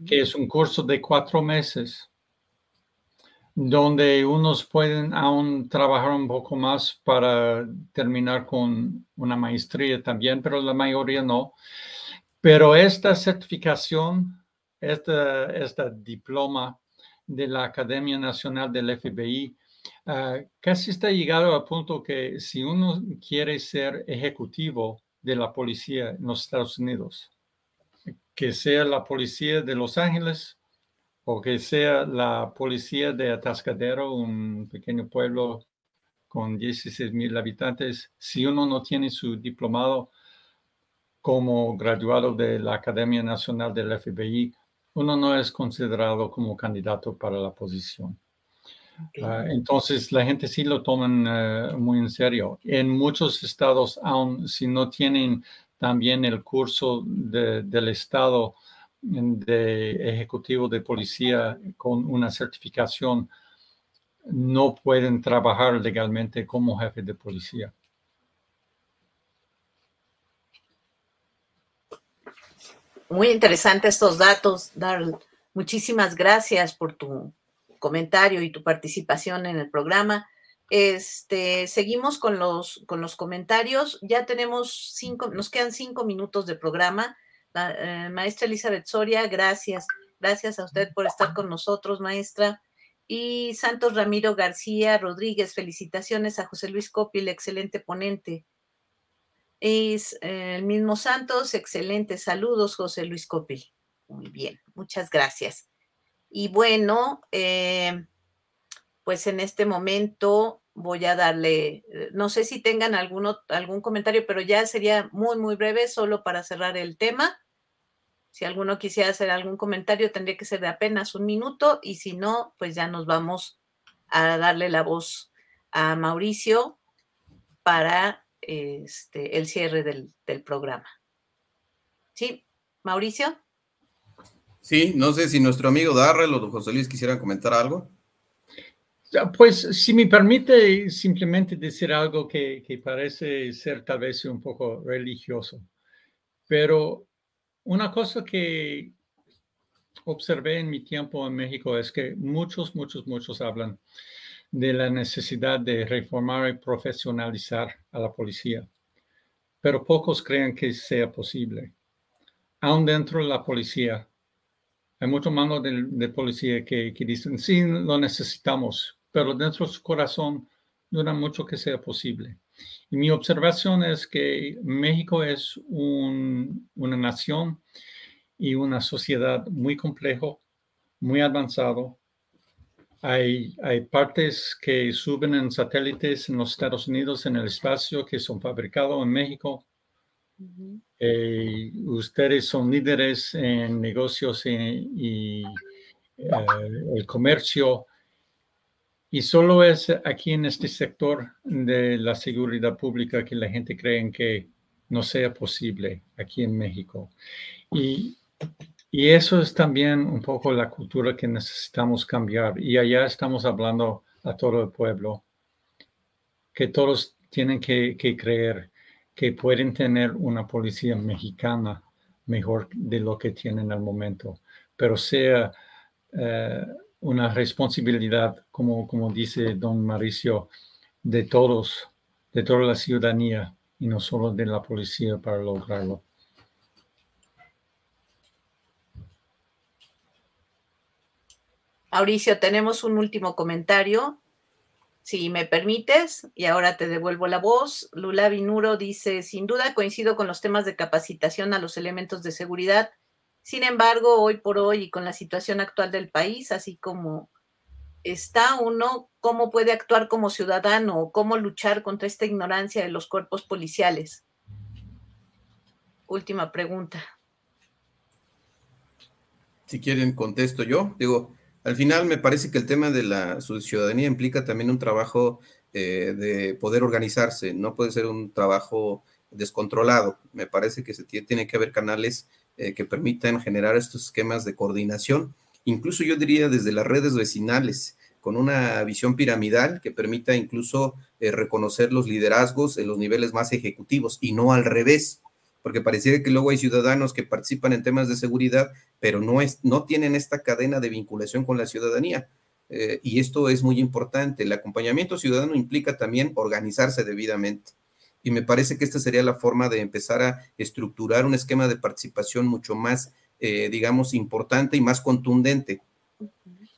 que 0.05 0.21
es 0.21 0.35
un 0.35 0.47
curso 0.47 0.83
de 0.83 1.01
cuatro 1.01 1.41
meses 1.41 2.09
donde 3.55 4.25
unos 4.25 4.65
pueden 4.65 5.13
aún 5.13 5.69
trabajar 5.69 6.11
un 6.11 6.27
poco 6.27 6.55
más 6.55 6.99
para 7.03 7.67
terminar 7.91 8.45
con 8.45 9.05
una 9.15 9.35
maestría 9.35 10.01
también, 10.01 10.41
pero 10.41 10.59
la 10.59 10.73
mayoría 10.73 11.21
no. 11.21 11.53
Pero 12.41 12.75
esta 12.75 13.15
certificación, 13.15 14.43
esta, 14.81 15.45
esta 15.53 15.89
diploma 15.89 16.77
de 17.25 17.47
la 17.47 17.65
Academia 17.65 18.17
Nacional 18.17 18.71
del 18.71 18.97
FBI, 18.99 19.55
ah, 20.05 20.39
casi 20.59 20.91
está 20.91 21.11
llegado 21.11 21.55
al 21.55 21.63
punto 21.63 22.03
que 22.03 22.39
si 22.39 22.63
uno 22.63 23.01
quiere 23.25 23.59
ser 23.59 24.03
ejecutivo 24.07 25.01
de 25.21 25.35
la 25.35 25.53
policía 25.53 26.11
en 26.11 26.23
los 26.23 26.41
Estados 26.41 26.77
Unidos, 26.79 27.31
que 28.35 28.51
sea 28.51 28.83
la 28.83 29.03
policía 29.03 29.61
de 29.61 29.75
Los 29.75 29.97
Ángeles 29.97 30.57
o 31.23 31.41
que 31.41 31.59
sea 31.59 32.05
la 32.05 32.53
policía 32.53 33.13
de 33.13 33.31
Atascadero, 33.31 34.13
un 34.13 34.67
pequeño 34.69 35.07
pueblo 35.07 35.65
con 36.27 36.57
16 36.57 37.13
mil 37.13 37.37
habitantes, 37.37 38.11
si 38.17 38.45
uno 38.45 38.65
no 38.65 38.81
tiene 38.81 39.09
su 39.09 39.37
diplomado 39.37 40.09
como 41.21 41.77
graduado 41.77 42.33
de 42.33 42.59
la 42.59 42.75
Academia 42.75 43.23
Nacional 43.23 43.73
del 43.73 43.97
FBI, 43.97 44.53
uno 44.95 45.15
no 45.17 45.37
es 45.37 45.51
considerado 45.51 46.29
como 46.29 46.55
candidato 46.55 47.17
para 47.17 47.37
la 47.37 47.51
posición. 47.51 48.17
Ah, 49.21 49.45
entonces, 49.49 50.11
la 50.11 50.23
gente 50.23 50.47
sí 50.47 50.63
lo 50.63 50.83
toman 50.83 51.25
eh, 51.27 51.75
muy 51.77 51.99
en 51.99 52.09
serio. 52.09 52.59
En 52.63 52.89
muchos 52.89 53.43
estados, 53.43 53.99
aun 54.03 54.47
si 54.47 54.67
no 54.67 54.89
tienen 54.89 55.43
también 55.79 56.23
el 56.25 56.43
curso 56.43 57.03
del 57.05 57.89
estado 57.89 58.55
de 59.01 59.91
ejecutivo 60.13 60.69
de 60.69 60.79
policía 60.79 61.59
con 61.75 62.05
una 62.05 62.31
certificación 62.31 63.29
no 64.25 64.75
pueden 64.75 65.21
trabajar 65.21 65.73
legalmente 65.81 66.45
como 66.45 66.77
jefe 66.77 67.01
de 67.01 67.13
policía. 67.13 67.73
Muy 73.13 73.29
interesantes 73.29 73.93
estos 73.93 74.17
datos, 74.17 74.71
Darl. 74.73 75.19
Muchísimas 75.53 76.15
gracias 76.15 76.73
por 76.73 76.93
tu 76.93 77.31
comentario 77.77 78.41
y 78.41 78.51
tu 78.51 78.63
participación 78.63 79.45
en 79.45 79.59
el 79.59 79.69
programa. 79.69 80.27
Este, 80.71 81.67
seguimos 81.67 82.17
con 82.17 82.39
los, 82.39 82.83
con 82.87 83.01
los 83.01 83.15
comentarios. 83.15 83.99
Ya 84.01 84.25
tenemos 84.25 84.95
cinco, 84.95 85.27
nos 85.27 85.51
quedan 85.51 85.73
cinco 85.73 86.05
minutos 86.05 86.47
de 86.47 86.55
programa. 86.55 87.15
Eh, 87.53 88.09
maestra 88.11 88.47
Elizabeth 88.47 88.87
Soria, 88.87 89.27
gracias. 89.27 89.85
Gracias 90.19 90.57
a 90.57 90.65
usted 90.65 90.89
por 90.95 91.05
estar 91.05 91.35
con 91.35 91.47
nosotros, 91.51 91.99
maestra. 91.99 92.63
Y 93.07 93.53
Santos 93.53 93.93
Ramiro 93.93 94.33
García 94.33 94.97
Rodríguez, 94.97 95.53
felicitaciones 95.53 96.39
a 96.39 96.47
José 96.47 96.69
Luis 96.69 96.89
Copil, 96.89 97.27
excelente 97.27 97.79
ponente. 97.79 98.47
Es 99.65 100.17
eh, 100.19 100.57
el 100.57 100.65
mismo 100.65 100.97
Santos, 100.97 101.53
excelente. 101.53 102.17
Saludos, 102.17 102.75
José 102.75 103.05
Luis 103.05 103.25
Copil. 103.25 103.63
Muy 104.09 104.27
bien, 104.27 104.59
muchas 104.75 105.09
gracias. 105.09 105.69
Y 106.29 106.49
bueno, 106.49 107.21
eh, 107.31 108.05
pues 109.05 109.25
en 109.25 109.39
este 109.39 109.65
momento 109.65 110.61
voy 110.73 111.05
a 111.05 111.15
darle, 111.15 111.85
no 112.11 112.27
sé 112.27 112.43
si 112.43 112.61
tengan 112.61 112.93
algún, 112.93 113.33
algún 113.47 113.79
comentario, 113.79 114.25
pero 114.27 114.41
ya 114.41 114.65
sería 114.65 115.09
muy, 115.13 115.37
muy 115.37 115.55
breve, 115.55 115.87
solo 115.87 116.25
para 116.25 116.43
cerrar 116.43 116.75
el 116.75 116.97
tema. 116.97 117.39
Si 118.31 118.43
alguno 118.43 118.77
quisiera 118.77 119.11
hacer 119.11 119.31
algún 119.31 119.55
comentario, 119.55 120.11
tendría 120.11 120.35
que 120.35 120.43
ser 120.43 120.59
de 120.59 120.67
apenas 120.67 121.15
un 121.15 121.25
minuto 121.25 121.79
y 121.81 121.95
si 121.95 122.17
no, 122.17 122.53
pues 122.59 122.75
ya 122.75 122.89
nos 122.89 123.05
vamos 123.05 123.61
a 124.09 124.37
darle 124.37 124.67
la 124.67 124.83
voz 124.83 125.31
a 125.71 125.95
Mauricio 125.95 126.79
para 127.63 128.22
este, 128.47 129.37
el 129.37 129.47
cierre 129.47 129.83
del, 129.83 130.43
programa. 130.43 130.87
¿Sí? 132.13 132.45
Mauricio. 132.83 133.37
Sí, 134.61 134.93
no 134.95 135.11
sé 135.13 135.27
si 135.27 135.39
nuestro 135.39 135.69
amigo 135.69 135.93
Darrell 135.93 136.33
o 136.33 136.49
José 136.49 136.71
Luis 136.71 136.87
quisieran 136.87 137.19
comentar 137.19 137.53
algo. 137.53 137.89
Pues 139.37 139.61
si 139.79 139.93
me 139.93 140.07
permite 140.07 140.89
simplemente 140.89 141.55
decir 141.55 141.93
algo 141.93 142.27
que, 142.27 142.63
que 142.65 142.79
parece 142.79 143.53
ser 143.53 143.85
tal 143.85 143.99
vez 143.99 144.25
un 144.25 144.41
poco 144.41 144.81
religioso, 144.83 145.61
pero 146.47 147.07
una 147.63 147.91
cosa 147.91 148.23
que 148.23 148.91
observé 150.05 150.59
en 150.59 150.69
mi 150.69 150.83
tiempo 150.83 151.25
en 151.27 151.35
México 151.35 151.77
es 151.77 151.91
que 151.91 152.15
muchos, 152.15 152.75
muchos, 152.75 153.07
muchos 153.07 153.41
hablan 153.41 153.79
de 154.51 154.73
la 154.73 154.89
necesidad 154.89 155.59
de 155.59 155.85
reformar 155.85 156.49
y 156.49 156.57
profesionalizar 156.57 157.82
a 157.93 157.99
la 157.99 158.11
policía, 158.11 158.67
pero 159.61 159.85
pocos 159.85 160.21
creen 160.21 160.53
que 160.53 160.73
sea 160.73 161.09
posible. 161.11 161.73
Aún 162.59 162.85
dentro 162.85 163.19
de 163.19 163.29
la 163.29 163.43
policía, 163.43 164.07
hay 164.99 165.07
muchos 165.07 165.31
mandos 165.31 165.63
de, 165.63 166.09
policía 166.09 166.63
que, 166.65 166.93
que, 166.93 167.05
dicen, 167.05 167.37
sí, 167.37 167.61
lo 167.61 167.97
necesitamos, 167.97 168.99
pero 169.11 169.33
dentro 169.33 169.65
de 169.65 169.71
su 169.71 169.81
corazón 169.81 170.47
duda 170.89 171.13
mucho 171.13 171.45
que 171.45 171.57
sea 171.57 171.81
posible. 171.81 172.37
Y 172.89 172.97
mi 172.97 173.09
observación 173.09 173.83
es 173.83 174.07
que 174.07 174.59
México 174.63 175.23
es 175.23 175.59
una 175.67 176.97
nación 176.97 177.61
y 178.37 178.55
una 178.55 178.79
sociedad 178.81 179.47
muy 179.47 179.75
complejo, 179.75 180.41
muy 180.99 181.21
avanzado. 181.21 181.99
Hay, 183.05 183.53
hay 183.61 183.81
partes 183.81 184.57
que 184.61 184.93
suben 184.93 185.35
en 185.35 185.51
satélites 185.51 186.29
en 186.29 186.37
los 186.37 186.51
Estados 186.51 186.87
Unidos 186.87 187.25
en 187.25 187.35
el 187.35 187.47
espacio 187.47 188.05
que 188.05 188.17
son 188.17 188.39
fabricados 188.39 189.03
en 189.03 189.09
México. 189.09 189.65
Eh, 190.99 191.73
ustedes 191.85 192.45
son 192.45 192.71
líderes 192.71 193.35
en 193.35 193.81
negocios 193.81 194.45
y, 194.45 195.43
eh, 196.17 196.29
el 196.95 197.05
comercio 197.05 197.85
Y 199.11 199.21
solo 199.21 199.65
es 199.65 199.89
aquí 200.05 200.31
en 200.31 200.45
este 200.45 200.69
sector 200.69 201.27
de 201.43 201.97
la 201.97 202.15
seguridad 202.15 202.77
pública 202.77 203.25
que 203.25 203.35
la 203.35 203.49
gente 203.49 203.75
cree 203.75 204.09
que 204.13 204.47
no 204.87 205.03
sea 205.03 205.33
posible 205.33 206.03
aquí 206.17 206.43
en 206.43 206.57
México. 206.57 207.09
Y, 207.69 208.17
y 208.95 209.09
eso 209.09 209.41
es 209.41 209.55
también 209.55 210.01
un 210.05 210.21
poco 210.21 210.53
la 210.53 210.69
cultura 210.69 211.15
que 211.15 211.27
necesitamos 211.27 212.05
cambiar. 212.05 212.59
Y 212.59 212.77
allá 212.77 213.05
estamos 213.05 213.43
hablando 213.43 214.03
a 214.21 214.37
todo 214.37 214.61
el 214.61 214.69
pueblo, 214.69 215.23
que 216.53 216.67
todos 216.67 217.17
tienen 217.31 217.59
que, 217.59 217.97
creer 218.15 218.69
que 219.15 219.31
pueden 219.31 219.73
tener 219.73 220.11
una 220.11 220.45
policía 220.45 220.95
mexicana 220.95 221.81
mejor 222.27 222.69
de 222.71 222.99
lo 222.99 223.17
que 223.17 223.31
tienen 223.31 223.71
al 223.71 223.79
momento, 223.79 224.41
pero 224.75 224.95
sea 224.95 225.51
eh, 226.15 226.63
una 226.99 227.33
responsabilidad, 227.33 228.45
como, 228.51 228.87
como 228.87 229.11
dice 229.11 229.55
don 229.55 229.83
Mauricio, 229.83 230.49
de 231.01 231.23
todos, 231.23 231.89
de 232.31 232.43
toda 232.43 232.59
la 232.59 232.75
ciudadanía 232.75 233.55
y 233.79 233.87
no 233.87 233.99
solo 233.99 234.31
de 234.31 234.45
la 234.45 234.61
policía 234.61 235.17
para 235.17 235.37
lograrlo. 235.37 236.03
Mauricio, 241.93 242.39
tenemos 242.39 242.83
un 242.83 242.97
último 242.97 243.35
comentario, 243.35 244.19
si 245.03 245.29
me 245.29 245.45
permites, 245.45 246.27
y 246.33 246.45
ahora 246.45 246.75
te 246.75 246.87
devuelvo 246.87 247.27
la 247.27 247.37
voz. 247.37 247.87
Lula 247.93 248.29
Vinuro 248.29 248.77
dice, 248.77 249.21
sin 249.21 249.45
duda 249.45 249.75
coincido 249.75 250.15
con 250.15 250.25
los 250.25 250.41
temas 250.41 250.65
de 250.65 250.75
capacitación 250.75 251.53
a 251.53 251.59
los 251.59 251.77
elementos 251.77 252.23
de 252.23 252.31
seguridad. 252.31 252.89
Sin 253.43 253.61
embargo, 253.61 254.23
hoy 254.23 254.37
por 254.37 254.57
hoy 254.57 254.85
y 254.85 254.89
con 254.89 255.05
la 255.05 255.13
situación 255.13 255.59
actual 255.59 255.91
del 255.91 256.09
país, 256.09 256.51
así 256.51 256.77
como 256.77 257.29
está 258.03 258.55
uno, 258.59 259.11
cómo 259.19 259.51
puede 259.51 259.71
actuar 259.71 260.07
como 260.07 260.31
ciudadano 260.31 260.99
o 260.99 261.11
cómo 261.11 261.37
luchar 261.37 261.83
contra 261.83 262.07
esta 262.07 262.25
ignorancia 262.25 262.81
de 262.81 262.89
los 262.89 263.05
cuerpos 263.05 263.43
policiales. 263.43 264.25
Última 266.07 266.51
pregunta. 266.51 267.03
Si 269.67 269.79
quieren, 269.79 270.13
contesto 270.13 270.63
yo. 270.63 270.95
Digo, 270.97 271.35
al 271.63 271.75
final 271.75 272.05
me 272.05 272.17
parece 272.17 272.51
que 272.51 272.57
el 272.57 272.65
tema 272.65 272.91
de 272.91 273.03
la 273.03 273.39
ciudadanía 273.41 274.07
implica 274.07 274.45
también 274.45 274.69
un 274.69 274.79
trabajo 274.79 275.39
eh, 275.73 276.13
de 276.17 276.53
poder 276.55 276.83
organizarse, 276.83 277.53
no 277.53 277.73
puede 277.75 277.91
ser 277.91 278.05
un 278.05 278.31
trabajo 278.31 279.03
descontrolado. 279.31 280.19
Me 280.31 280.45
parece 280.45 280.83
que 280.83 280.93
se 280.93 281.03
tiene 281.03 281.47
que 281.47 281.57
haber 281.57 281.71
canales 281.71 282.27
eh, 282.57 282.75
que 282.75 282.85
permitan 282.85 283.41
generar 283.41 283.75
estos 283.75 284.05
esquemas 284.05 284.45
de 284.45 284.55
coordinación, 284.55 285.33
incluso 285.65 286.03
yo 286.03 286.15
diría 286.17 286.49
desde 286.49 286.71
las 286.71 286.85
redes 286.85 287.15
vecinales, 287.15 287.97
con 288.21 288.37
una 288.37 288.81
visión 288.83 289.15
piramidal 289.15 289.81
que 289.81 289.91
permita 289.91 290.35
incluso 290.35 290.93
eh, 291.19 291.31
reconocer 291.31 291.91
los 291.91 292.07
liderazgos 292.07 292.77
en 292.77 292.87
los 292.87 292.97
niveles 292.97 293.33
más 293.33 293.51
ejecutivos 293.51 294.17
y 294.21 294.31
no 294.31 294.53
al 294.53 294.63
revés 294.63 295.22
porque 295.63 295.81
pareciera 295.81 296.21
que 296.21 296.29
luego 296.29 296.51
hay 296.51 296.57
ciudadanos 296.57 297.13
que 297.13 297.23
participan 297.23 297.73
en 297.73 297.83
temas 297.83 298.09
de 298.09 298.17
seguridad, 298.17 298.71
pero 298.99 299.21
no, 299.21 299.41
es, 299.41 299.59
no 299.63 299.85
tienen 299.85 300.13
esta 300.13 300.43
cadena 300.43 300.81
de 300.81 300.89
vinculación 300.89 301.45
con 301.45 301.57
la 301.57 301.65
ciudadanía. 301.65 302.29
Eh, 302.69 302.99
y 303.01 303.19
esto 303.19 303.47
es 303.47 303.63
muy 303.63 303.79
importante. 303.79 304.43
El 304.43 304.51
acompañamiento 304.51 305.17
ciudadano 305.17 305.55
implica 305.55 305.97
también 305.97 306.33
organizarse 306.35 307.05
debidamente. 307.05 307.71
Y 308.21 308.31
me 308.31 308.41
parece 308.41 308.77
que 308.77 308.83
esta 308.83 308.99
sería 308.99 309.23
la 309.23 309.35
forma 309.35 309.69
de 309.69 309.79
empezar 309.79 310.21
a 310.21 310.41
estructurar 310.57 311.25
un 311.25 311.33
esquema 311.33 311.69
de 311.69 311.77
participación 311.77 312.45
mucho 312.45 312.75
más, 312.75 313.13
eh, 313.39 313.69
digamos, 313.69 314.13
importante 314.13 314.75
y 314.75 314.81
más 314.81 314.99
contundente. 314.99 315.81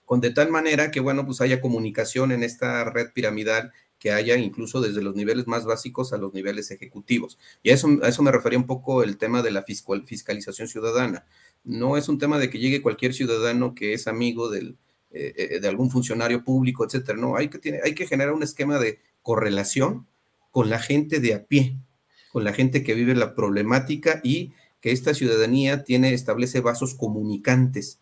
Con 0.06 0.22
de 0.22 0.30
tal 0.30 0.52
manera 0.52 0.92
que, 0.92 1.00
bueno, 1.00 1.26
pues 1.26 1.42
haya 1.42 1.60
comunicación 1.60 2.32
en 2.32 2.44
esta 2.44 2.84
red 2.84 3.08
piramidal 3.14 3.72
que 4.00 4.12
haya 4.12 4.38
incluso 4.38 4.82
desde 4.82 5.02
los 5.02 5.16
niveles 5.16 5.48
más 5.48 5.66
básicos 5.66 6.14
a 6.14 6.18
los 6.18 6.34
niveles 6.34 6.72
ejecutivos. 6.72 7.38
Y 7.64 7.70
a 7.70 7.74
eso, 7.74 7.88
eso 8.04 8.24
me 8.24 8.32
refería 8.32 8.60
un 8.60 8.66
poco 8.66 9.04
el 9.04 9.18
tema 9.18 9.42
de 9.42 9.52
la 9.52 9.64
fiscalización 9.64 10.68
ciudadana. 10.68 11.26
No 11.64 11.98
es 11.98 12.10
un 12.10 12.20
tema 12.20 12.38
de 12.38 12.50
que 12.50 12.60
llegue 12.60 12.82
cualquier 12.82 13.14
ciudadano 13.14 13.74
que 13.74 13.94
es 13.94 14.08
amigo 14.08 14.50
del, 14.50 14.78
eh, 15.12 15.34
eh, 15.38 15.60
de 15.62 15.68
algún 15.70 15.90
funcionario 15.90 16.44
público, 16.44 16.86
etcétera. 16.86 17.18
No, 17.18 17.38
hay 17.38 17.48
que, 17.48 17.58
tiene, 17.58 17.80
hay 17.84 17.96
que 17.96 18.06
generar 18.06 18.34
un 18.34 18.44
esquema 18.44 18.80
de 18.80 19.00
correlación 19.22 20.08
con 20.52 20.70
la 20.70 20.80
gente 20.80 21.20
de 21.20 21.34
a 21.34 21.46
pie, 21.46 21.78
con 22.32 22.44
la 22.44 22.54
gente 22.54 22.84
que 22.84 22.94
vive 22.94 23.16
la 23.16 23.34
problemática 23.34 24.20
y 24.24 24.52
que 24.82 24.92
esta 24.92 25.14
ciudadanía 25.14 25.84
tiene, 25.84 26.14
establece 26.14 26.60
vasos 26.60 26.96
comunicantes 26.96 28.00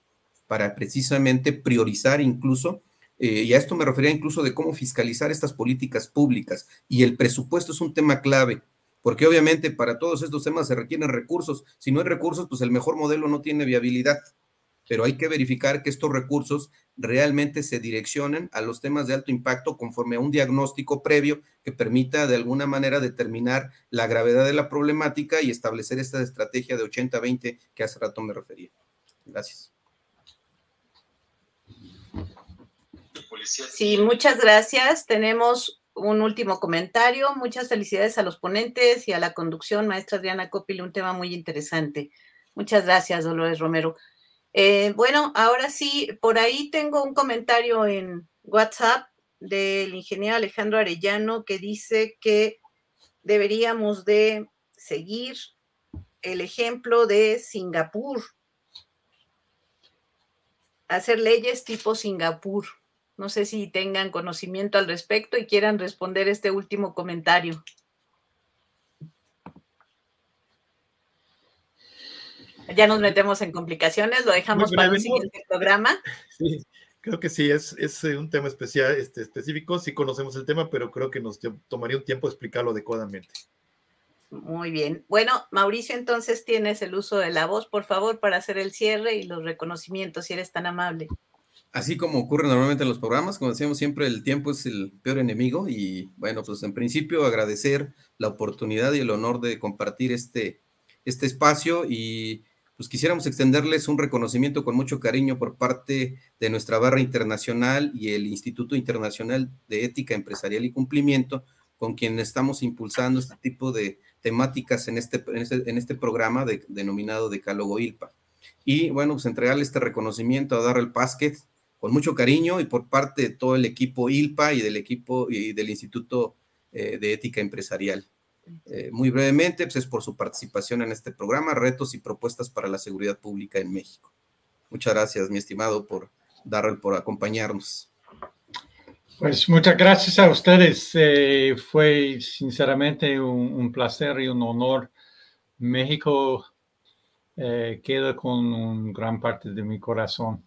para 0.47 0.75
precisamente 0.75 1.53
priorizar 1.53 2.19
incluso 2.19 2.81
eh, 3.19 3.43
y 3.43 3.53
a 3.53 3.57
esto 3.57 3.75
me 3.75 3.85
refería 3.85 4.11
incluso 4.11 4.43
de 4.43 4.53
cómo 4.53 4.73
fiscalizar 4.73 5.31
estas 5.31 5.53
políticas 5.53 6.07
públicas. 6.07 6.67
Y 6.87 7.03
el 7.03 7.15
presupuesto 7.15 7.71
es 7.71 7.81
un 7.81 7.93
tema 7.93 8.21
clave, 8.21 8.61
porque 9.01 9.27
obviamente 9.27 9.71
para 9.71 9.99
todos 9.99 10.23
estos 10.23 10.43
temas 10.43 10.67
se 10.67 10.75
requieren 10.75 11.09
recursos. 11.09 11.63
Si 11.77 11.91
no 11.91 11.99
hay 11.99 12.07
recursos, 12.07 12.47
pues 12.49 12.61
el 12.61 12.71
mejor 12.71 12.95
modelo 12.95 13.27
no 13.27 13.41
tiene 13.41 13.65
viabilidad. 13.65 14.19
Pero 14.87 15.05
hay 15.05 15.17
que 15.17 15.29
verificar 15.29 15.81
que 15.81 15.89
estos 15.89 16.11
recursos 16.11 16.69
realmente 16.97 17.63
se 17.63 17.79
direccionen 17.79 18.49
a 18.51 18.61
los 18.61 18.81
temas 18.81 19.07
de 19.07 19.13
alto 19.13 19.31
impacto 19.31 19.77
conforme 19.77 20.17
a 20.17 20.19
un 20.19 20.31
diagnóstico 20.31 21.01
previo 21.01 21.41
que 21.63 21.71
permita 21.71 22.27
de 22.27 22.35
alguna 22.35 22.67
manera 22.67 22.99
determinar 22.99 23.71
la 23.89 24.07
gravedad 24.07 24.45
de 24.45 24.53
la 24.53 24.69
problemática 24.69 25.41
y 25.41 25.49
establecer 25.49 25.99
esta 25.99 26.21
estrategia 26.21 26.75
de 26.75 26.83
80-20 26.83 27.59
que 27.73 27.83
hace 27.83 27.99
rato 27.99 28.21
me 28.21 28.33
refería. 28.33 28.69
Gracias. 29.25 29.72
Sí, 33.45 33.97
muchas 33.97 34.39
gracias. 34.39 35.05
Tenemos 35.05 35.81
un 35.93 36.21
último 36.21 36.59
comentario. 36.59 37.35
Muchas 37.35 37.69
felicidades 37.69 38.17
a 38.17 38.23
los 38.23 38.37
ponentes 38.37 39.07
y 39.07 39.13
a 39.13 39.19
la 39.19 39.33
conducción, 39.33 39.87
maestra 39.87 40.17
Adriana 40.17 40.49
Copil, 40.49 40.81
un 40.81 40.93
tema 40.93 41.13
muy 41.13 41.33
interesante. 41.33 42.11
Muchas 42.55 42.85
gracias, 42.85 43.23
Dolores 43.23 43.59
Romero. 43.59 43.95
Eh, 44.53 44.93
bueno, 44.95 45.31
ahora 45.35 45.69
sí, 45.69 46.09
por 46.21 46.37
ahí 46.37 46.69
tengo 46.69 47.03
un 47.03 47.13
comentario 47.13 47.85
en 47.85 48.27
WhatsApp 48.43 49.07
del 49.39 49.95
ingeniero 49.95 50.35
Alejandro 50.35 50.77
Arellano 50.77 51.43
que 51.43 51.57
dice 51.57 52.17
que 52.21 52.59
deberíamos 53.23 54.05
de 54.05 54.47
seguir 54.71 55.37
el 56.21 56.41
ejemplo 56.41 57.07
de 57.07 57.39
Singapur, 57.39 58.23
hacer 60.87 61.19
leyes 61.19 61.63
tipo 61.63 61.95
Singapur. 61.95 62.65
No 63.17 63.29
sé 63.29 63.45
si 63.45 63.67
tengan 63.67 64.09
conocimiento 64.09 64.77
al 64.77 64.87
respecto 64.87 65.37
y 65.37 65.45
quieran 65.45 65.79
responder 65.79 66.27
este 66.27 66.51
último 66.51 66.95
comentario. 66.95 67.63
Ya 72.75 72.87
nos 72.87 72.99
metemos 72.99 73.41
en 73.41 73.51
complicaciones, 73.51 74.25
lo 74.25 74.31
dejamos 74.31 74.71
para 74.71 74.91
el 74.91 74.99
siguiente 74.99 75.43
programa. 75.47 75.97
Sí, 76.37 76.65
creo 77.01 77.19
que 77.19 77.29
sí, 77.29 77.51
es, 77.51 77.75
es 77.77 78.03
eh, 78.05 78.17
un 78.17 78.29
tema 78.29 78.47
especial, 78.47 78.95
este, 78.95 79.21
específico, 79.21 79.77
sí 79.77 79.93
conocemos 79.93 80.35
el 80.35 80.45
tema, 80.45 80.69
pero 80.69 80.89
creo 80.89 81.11
que 81.11 81.19
nos 81.19 81.39
tomaría 81.67 81.97
un 81.97 82.05
tiempo 82.05 82.27
explicarlo 82.27 82.71
adecuadamente. 82.71 83.29
Muy 84.31 84.71
bien. 84.71 85.05
Bueno, 85.09 85.45
Mauricio, 85.51 85.95
entonces 85.95 86.43
tienes 86.43 86.81
el 86.81 86.95
uso 86.95 87.19
de 87.19 87.29
la 87.29 87.45
voz, 87.45 87.67
por 87.67 87.83
favor, 87.83 88.19
para 88.19 88.37
hacer 88.37 88.57
el 88.57 88.71
cierre 88.71 89.13
y 89.13 89.23
los 89.23 89.43
reconocimientos, 89.43 90.25
si 90.25 90.33
eres 90.33 90.51
tan 90.51 90.65
amable. 90.65 91.07
Así 91.73 91.97
como 91.97 92.19
ocurre 92.19 92.47
normalmente 92.47 92.83
en 92.83 92.89
los 92.89 92.99
programas, 92.99 93.39
como 93.39 93.49
decíamos 93.49 93.79
siempre, 93.79 94.05
el 94.05 94.21
tiempo 94.21 94.51
es 94.51 94.67
el 94.67 94.93
peor 95.01 95.17
enemigo 95.17 95.67
y 95.67 96.11
bueno, 96.17 96.43
pues 96.43 96.61
en 96.61 96.71
principio 96.71 97.25
agradecer 97.25 97.95
la 98.19 98.27
oportunidad 98.27 98.93
y 98.93 98.99
el 98.99 99.09
honor 99.09 99.41
de 99.41 99.57
compartir 99.57 100.11
este, 100.11 100.61
este 101.03 101.25
espacio 101.25 101.83
y 101.89 102.43
pues 102.77 102.89
quisiéramos 102.89 103.25
extenderles 103.25 103.87
un 103.87 103.97
reconocimiento 103.97 104.63
con 104.63 104.75
mucho 104.75 104.99
cariño 104.99 105.39
por 105.39 105.57
parte 105.57 106.19
de 106.39 106.49
nuestra 106.51 106.77
barra 106.77 106.99
internacional 106.99 107.91
y 107.95 108.09
el 108.09 108.27
Instituto 108.27 108.75
Internacional 108.75 109.51
de 109.67 109.83
Ética 109.83 110.13
Empresarial 110.13 110.65
y 110.65 110.71
Cumplimiento, 110.71 111.43
con 111.77 111.95
quien 111.95 112.19
estamos 112.19 112.61
impulsando 112.61 113.19
este 113.19 113.35
tipo 113.37 113.71
de 113.71 113.99
temáticas 114.21 114.87
en 114.87 114.99
este, 114.99 115.23
en 115.27 115.37
este, 115.37 115.67
en 115.67 115.77
este 115.79 115.95
programa 115.95 116.45
de, 116.45 116.63
denominado 116.67 117.29
Decálogo 117.29 117.79
ILPA. 117.79 118.11
Y 118.63 118.91
bueno, 118.91 119.13
pues 119.13 119.25
entregarle 119.25 119.63
este 119.63 119.79
reconocimiento 119.79 120.55
a 120.55 120.61
Darrell 120.61 120.91
Pasquet, 120.91 121.37
con 121.83 121.91
mucho 121.91 122.15
cariño 122.15 122.61
y 122.61 122.65
por 122.65 122.87
parte 122.87 123.23
de 123.23 123.29
todo 123.31 123.57
el 123.57 123.65
equipo 123.65 124.09
ILPA 124.09 124.53
y 124.53 124.61
del 124.61 124.77
equipo 124.77 125.29
y 125.29 125.51
del 125.51 125.69
Instituto 125.69 126.37
eh, 126.71 126.97
de 126.97 127.11
Ética 127.11 127.41
Empresarial. 127.41 128.07
Eh, 128.67 128.89
muy 128.93 129.09
brevemente, 129.09 129.65
pues 129.65 129.75
es 129.75 129.85
por 129.85 130.01
su 130.01 130.15
participación 130.15 130.81
en 130.81 130.93
este 130.93 131.11
programa, 131.11 131.53
retos 131.53 131.93
y 131.93 131.97
propuestas 131.97 132.49
para 132.49 132.69
la 132.69 132.77
seguridad 132.77 133.19
pública 133.19 133.59
en 133.59 133.73
México. 133.73 134.13
Muchas 134.69 134.93
gracias, 134.93 135.29
mi 135.29 135.39
estimado, 135.39 135.85
por 135.85 136.09
darle 136.45 136.77
por 136.77 136.95
acompañarnos. 136.95 137.91
Pues 139.19 139.49
muchas 139.49 139.75
gracias 139.75 140.17
a 140.19 140.29
ustedes. 140.29 140.91
Eh, 140.93 141.53
fue 141.69 142.21
sinceramente 142.21 143.19
un, 143.19 143.73
placer 143.73 144.21
y 144.21 144.29
un 144.29 144.41
honor. 144.41 144.89
México 145.57 146.45
queda 147.35 148.15
con 148.15 148.53
un 148.53 148.93
gran 148.93 149.19
parte 149.19 149.49
de 149.49 149.63
mi 149.63 149.81
corazón 149.81 150.45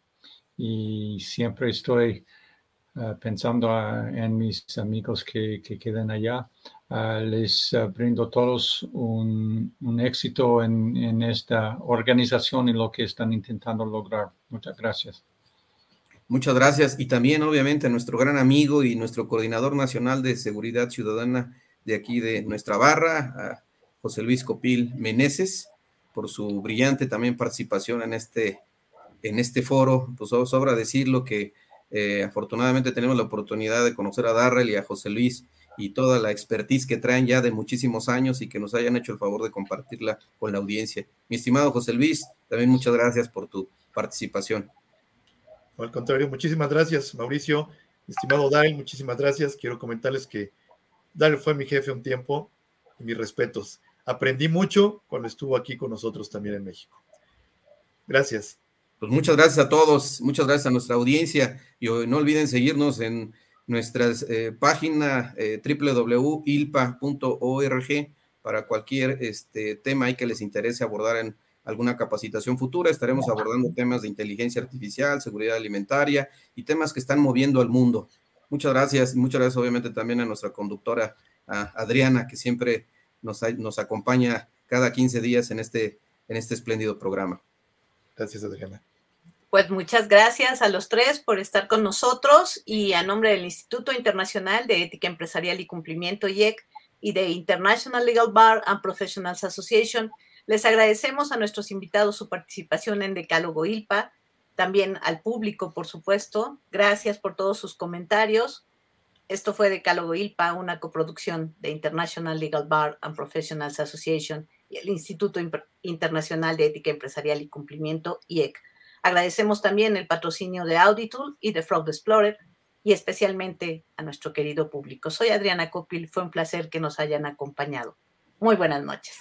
y 0.57 1.19
siempre 1.21 1.71
estoy 1.71 2.25
pensando 3.21 3.69
en 4.09 4.39
mis 4.39 4.65
amigos 4.79 5.23
que, 5.23 5.61
que 5.63 5.79
quedan 5.79 6.11
allá, 6.11 6.49
les 7.23 7.77
brindo 7.95 8.25
a 8.25 8.31
todos 8.31 8.89
un, 8.93 9.75
un 9.83 10.01
éxito 10.01 10.63
en, 10.63 10.97
en, 10.97 11.23
esta 11.23 11.77
organización 11.81 12.69
y 12.69 12.73
lo 12.73 12.91
que 12.91 13.05
están 13.05 13.33
intentando 13.33 13.85
lograr. 13.85 14.31
Muchas 14.49 14.77
gracias. 14.79 15.23
Muchas 16.29 16.55
gracias. 16.55 16.99
Y 16.99 17.07
también, 17.07 17.43
obviamente, 17.43 17.87
a 17.87 17.91
nuestro 17.91 18.19
gran 18.19 18.39
amigo 18.39 18.83
y 18.83 18.97
nuestro 18.97 19.29
coordinador 19.29 19.77
nacional 19.77 20.23
de 20.23 20.37
seguridad 20.37 20.89
ciudadana 20.89 21.55
de 21.85 21.95
aquí 21.95 22.21
de 22.21 22.43
nuestra 22.43 22.77
barra, 22.77 23.63
José 24.03 24.23
Luis 24.23 24.43
Copil 24.43 24.93
Meneses, 24.97 25.69
por 26.13 26.29
su 26.29 26.63
brillante 26.63 27.07
también 27.07 27.37
participación 27.37 28.03
en 28.03 28.15
este, 28.15 28.61
en 29.29 29.39
este 29.39 29.63
foro. 29.63 30.13
Pues 30.17 30.31
sobra 30.31 30.75
decirlo 30.75 31.25
que 31.25 31.53
eh, 31.91 32.25
afortunadamente 32.25 32.93
tenemos 32.93 33.17
la 33.17 33.25
oportunidad 33.25 33.85
de 33.85 33.95
conocer 33.95 34.27
a 34.27 34.33
Darrell 34.33 34.71
y 34.71 34.77
a 34.77 34.83
José 34.83 35.11
Luis 35.11 35.45
y 35.79 35.91
toda 35.91 36.19
la 36.19 36.31
expertise 36.31 36.87
que 36.87 36.97
traen 36.97 37.27
ya 37.27 37.43
de 37.43 37.51
muchísimos 37.51 38.09
años 38.09 38.41
y 38.41 38.49
que 38.49 38.59
nos 38.59 38.75
hayan 38.75 38.97
hecho 38.97 39.13
el 39.13 39.19
favor 39.19 39.43
de 39.43 39.51
compartirla 39.51 40.19
con 40.39 40.53
la 40.53 40.59
audiencia. 40.59 41.07
Mi 41.29 41.37
estimado 41.37 41.71
José 41.71 41.93
Luis, 41.93 42.27
también 42.49 42.71
muchas 42.71 42.95
gracias 42.95 43.29
por 43.29 43.47
tu 43.47 43.69
participación. 43.93 44.71
Al 45.79 45.91
contrario, 45.91 46.29
muchísimas 46.29 46.71
gracias, 46.71 47.15
Mauricio. 47.15 47.69
Estimado 48.09 48.49
Daryl, 48.49 48.77
muchísimas 48.77 49.19
gracias. 49.19 49.57
Quiero 49.57 49.79
comentarles 49.79 50.27
que 50.27 50.53
Daryl 51.13 51.39
fue 51.39 51.55
mi 51.55 51.67
jefe 51.67 51.91
un 51.91 52.03
tiempo 52.03 52.51
y 52.99 53.05
mis 53.05 53.17
respetos. 53.17 53.81
Aprendí 54.07 54.49
mucho 54.49 55.03
cuando 55.09 55.29
estuvo 55.29 55.57
aquí 55.57 55.77
con 55.77 55.91
nosotros 55.91 56.31
también 56.31 56.55
en 56.55 56.65
México. 56.65 57.03
Gracias. 58.07 58.59
Pues 59.07 59.15
muchas 59.15 59.37
gracias 59.37 59.65
a 59.65 59.69
todos, 59.69 60.21
muchas 60.21 60.49
gracias 60.49 60.67
a 60.67 60.71
nuestra 60.73 60.97
audiencia 60.97 61.63
y 61.79 61.87
no 61.87 62.17
olviden 62.17 62.49
seguirnos 62.49 62.99
en 62.99 63.33
nuestra 63.69 64.11
eh, 64.29 64.51
página 64.59 65.33
eh, 65.37 65.63
www.ilpa.org 65.65 66.49
para 68.43 68.67
cualquier 68.67 69.19
este, 69.23 69.77
tema 69.77 70.13
que 70.15 70.27
les 70.27 70.41
interese 70.41 70.83
abordar 70.83 71.19
en 71.19 71.37
alguna 71.63 71.97
capacitación 71.97 72.59
futura. 72.59 72.91
Estaremos 72.91 73.29
abordando 73.29 73.73
temas 73.73 74.03
de 74.03 74.09
inteligencia 74.09 74.61
artificial, 74.61 75.23
seguridad 75.23 75.55
alimentaria 75.55 76.29
y 76.57 76.65
temas 76.65 76.93
que 76.93 76.99
están 76.99 77.21
moviendo 77.21 77.61
al 77.61 77.69
mundo. 77.69 78.09
Muchas 78.51 78.73
gracias. 78.73 79.15
Muchas 79.15 79.41
gracias 79.41 79.57
obviamente 79.57 79.91
también 79.91 80.19
a 80.21 80.27
nuestra 80.27 80.51
conductora 80.51 81.15
Adriana, 81.47 82.27
que 82.27 82.37
siempre 82.37 82.87
nos, 83.23 83.41
nos 83.57 83.79
acompaña 83.79 84.49
cada 84.67 84.93
15 84.93 85.21
días 85.21 85.53
en 85.53 85.61
este, 85.61 86.01
en 86.27 86.37
este 86.37 86.55
espléndido 86.55 86.99
programa. 86.99 87.41
Gracias, 88.17 88.43
Adriana. 88.43 88.83
Pues 89.51 89.71
muchas 89.71 90.09
gracias 90.09 90.61
a 90.61 90.69
los 90.69 90.89
tres 90.89 91.21
por 91.21 91.39
estar 91.39 91.69
con 91.69 91.83
nosotros 91.83 92.63
y 92.65 92.93
a 92.95 93.03
nombre 93.05 93.31
del 93.31 93.45
Instituto 93.45 93.93
Internacional 93.93 94.67
de 94.67 94.83
Ética 94.83 95.07
Empresarial 95.07 95.61
y 95.61 95.67
Cumplimiento 95.67 96.27
IEC 96.29 96.67
y 97.01 97.13
de 97.13 97.29
International 97.29 98.05
Legal 98.05 98.33
Bar 98.33 98.63
and 98.67 98.83
Professionals 98.83 99.45
Association, 99.45 100.11
les 100.47 100.65
agradecemos 100.65 101.33
a 101.33 101.37
nuestros 101.37 101.71
invitados 101.71 102.17
su 102.17 102.29
participación 102.29 103.03
en 103.03 103.15
Decálogo 103.15 103.67
ILPA, 103.67 104.13
también 104.55 104.99
al 105.03 105.21
público, 105.21 105.75
por 105.75 105.87
supuesto. 105.87 106.61
Gracias 106.71 107.19
por 107.19 107.35
todos 107.35 107.59
sus 107.59 107.75
comentarios. 107.75 108.67
Esto 109.29 109.55
fue 109.55 109.71
Decálogo 109.71 110.15
ILPA, 110.15 110.53
una 110.53 110.79
coproducción 110.79 111.57
de 111.59 111.71
International 111.71 112.39
Legal 112.39 112.67
Bar 112.69 112.99
and 113.01 113.17
Professionals 113.17 113.81
Association 113.81 114.49
y 114.69 114.79
el 114.79 114.89
Instituto 114.89 115.41
Internacional 115.83 116.57
de 116.57 116.67
Ética 116.67 116.91
Empresarial 116.91 117.43
y 117.43 117.49
Cumplimiento, 117.49 118.21
IEC. 118.29 118.57
Agradecemos 119.07 119.63
también 119.63 119.97
el 119.97 120.09
patrocinio 120.09 120.65
de 120.65 120.79
Auditool 120.79 121.37
y 121.39 121.53
de 121.53 121.63
Fraud 121.63 121.89
Explorer 121.89 122.39
y 122.83 122.93
especialmente 122.93 123.85
a 123.97 124.03
nuestro 124.03 124.33
querido 124.33 124.69
público. 124.69 125.11
Soy 125.11 125.29
Adriana 125.29 125.71
Copil, 125.71 126.09
fue 126.09 126.25
un 126.25 126.33
placer 126.33 126.69
que 126.69 126.81
nos 126.81 126.99
hayan 126.99 127.25
acompañado. 127.25 127.97
Muy 128.41 128.57
buenas 128.57 128.83
noches. 128.83 129.17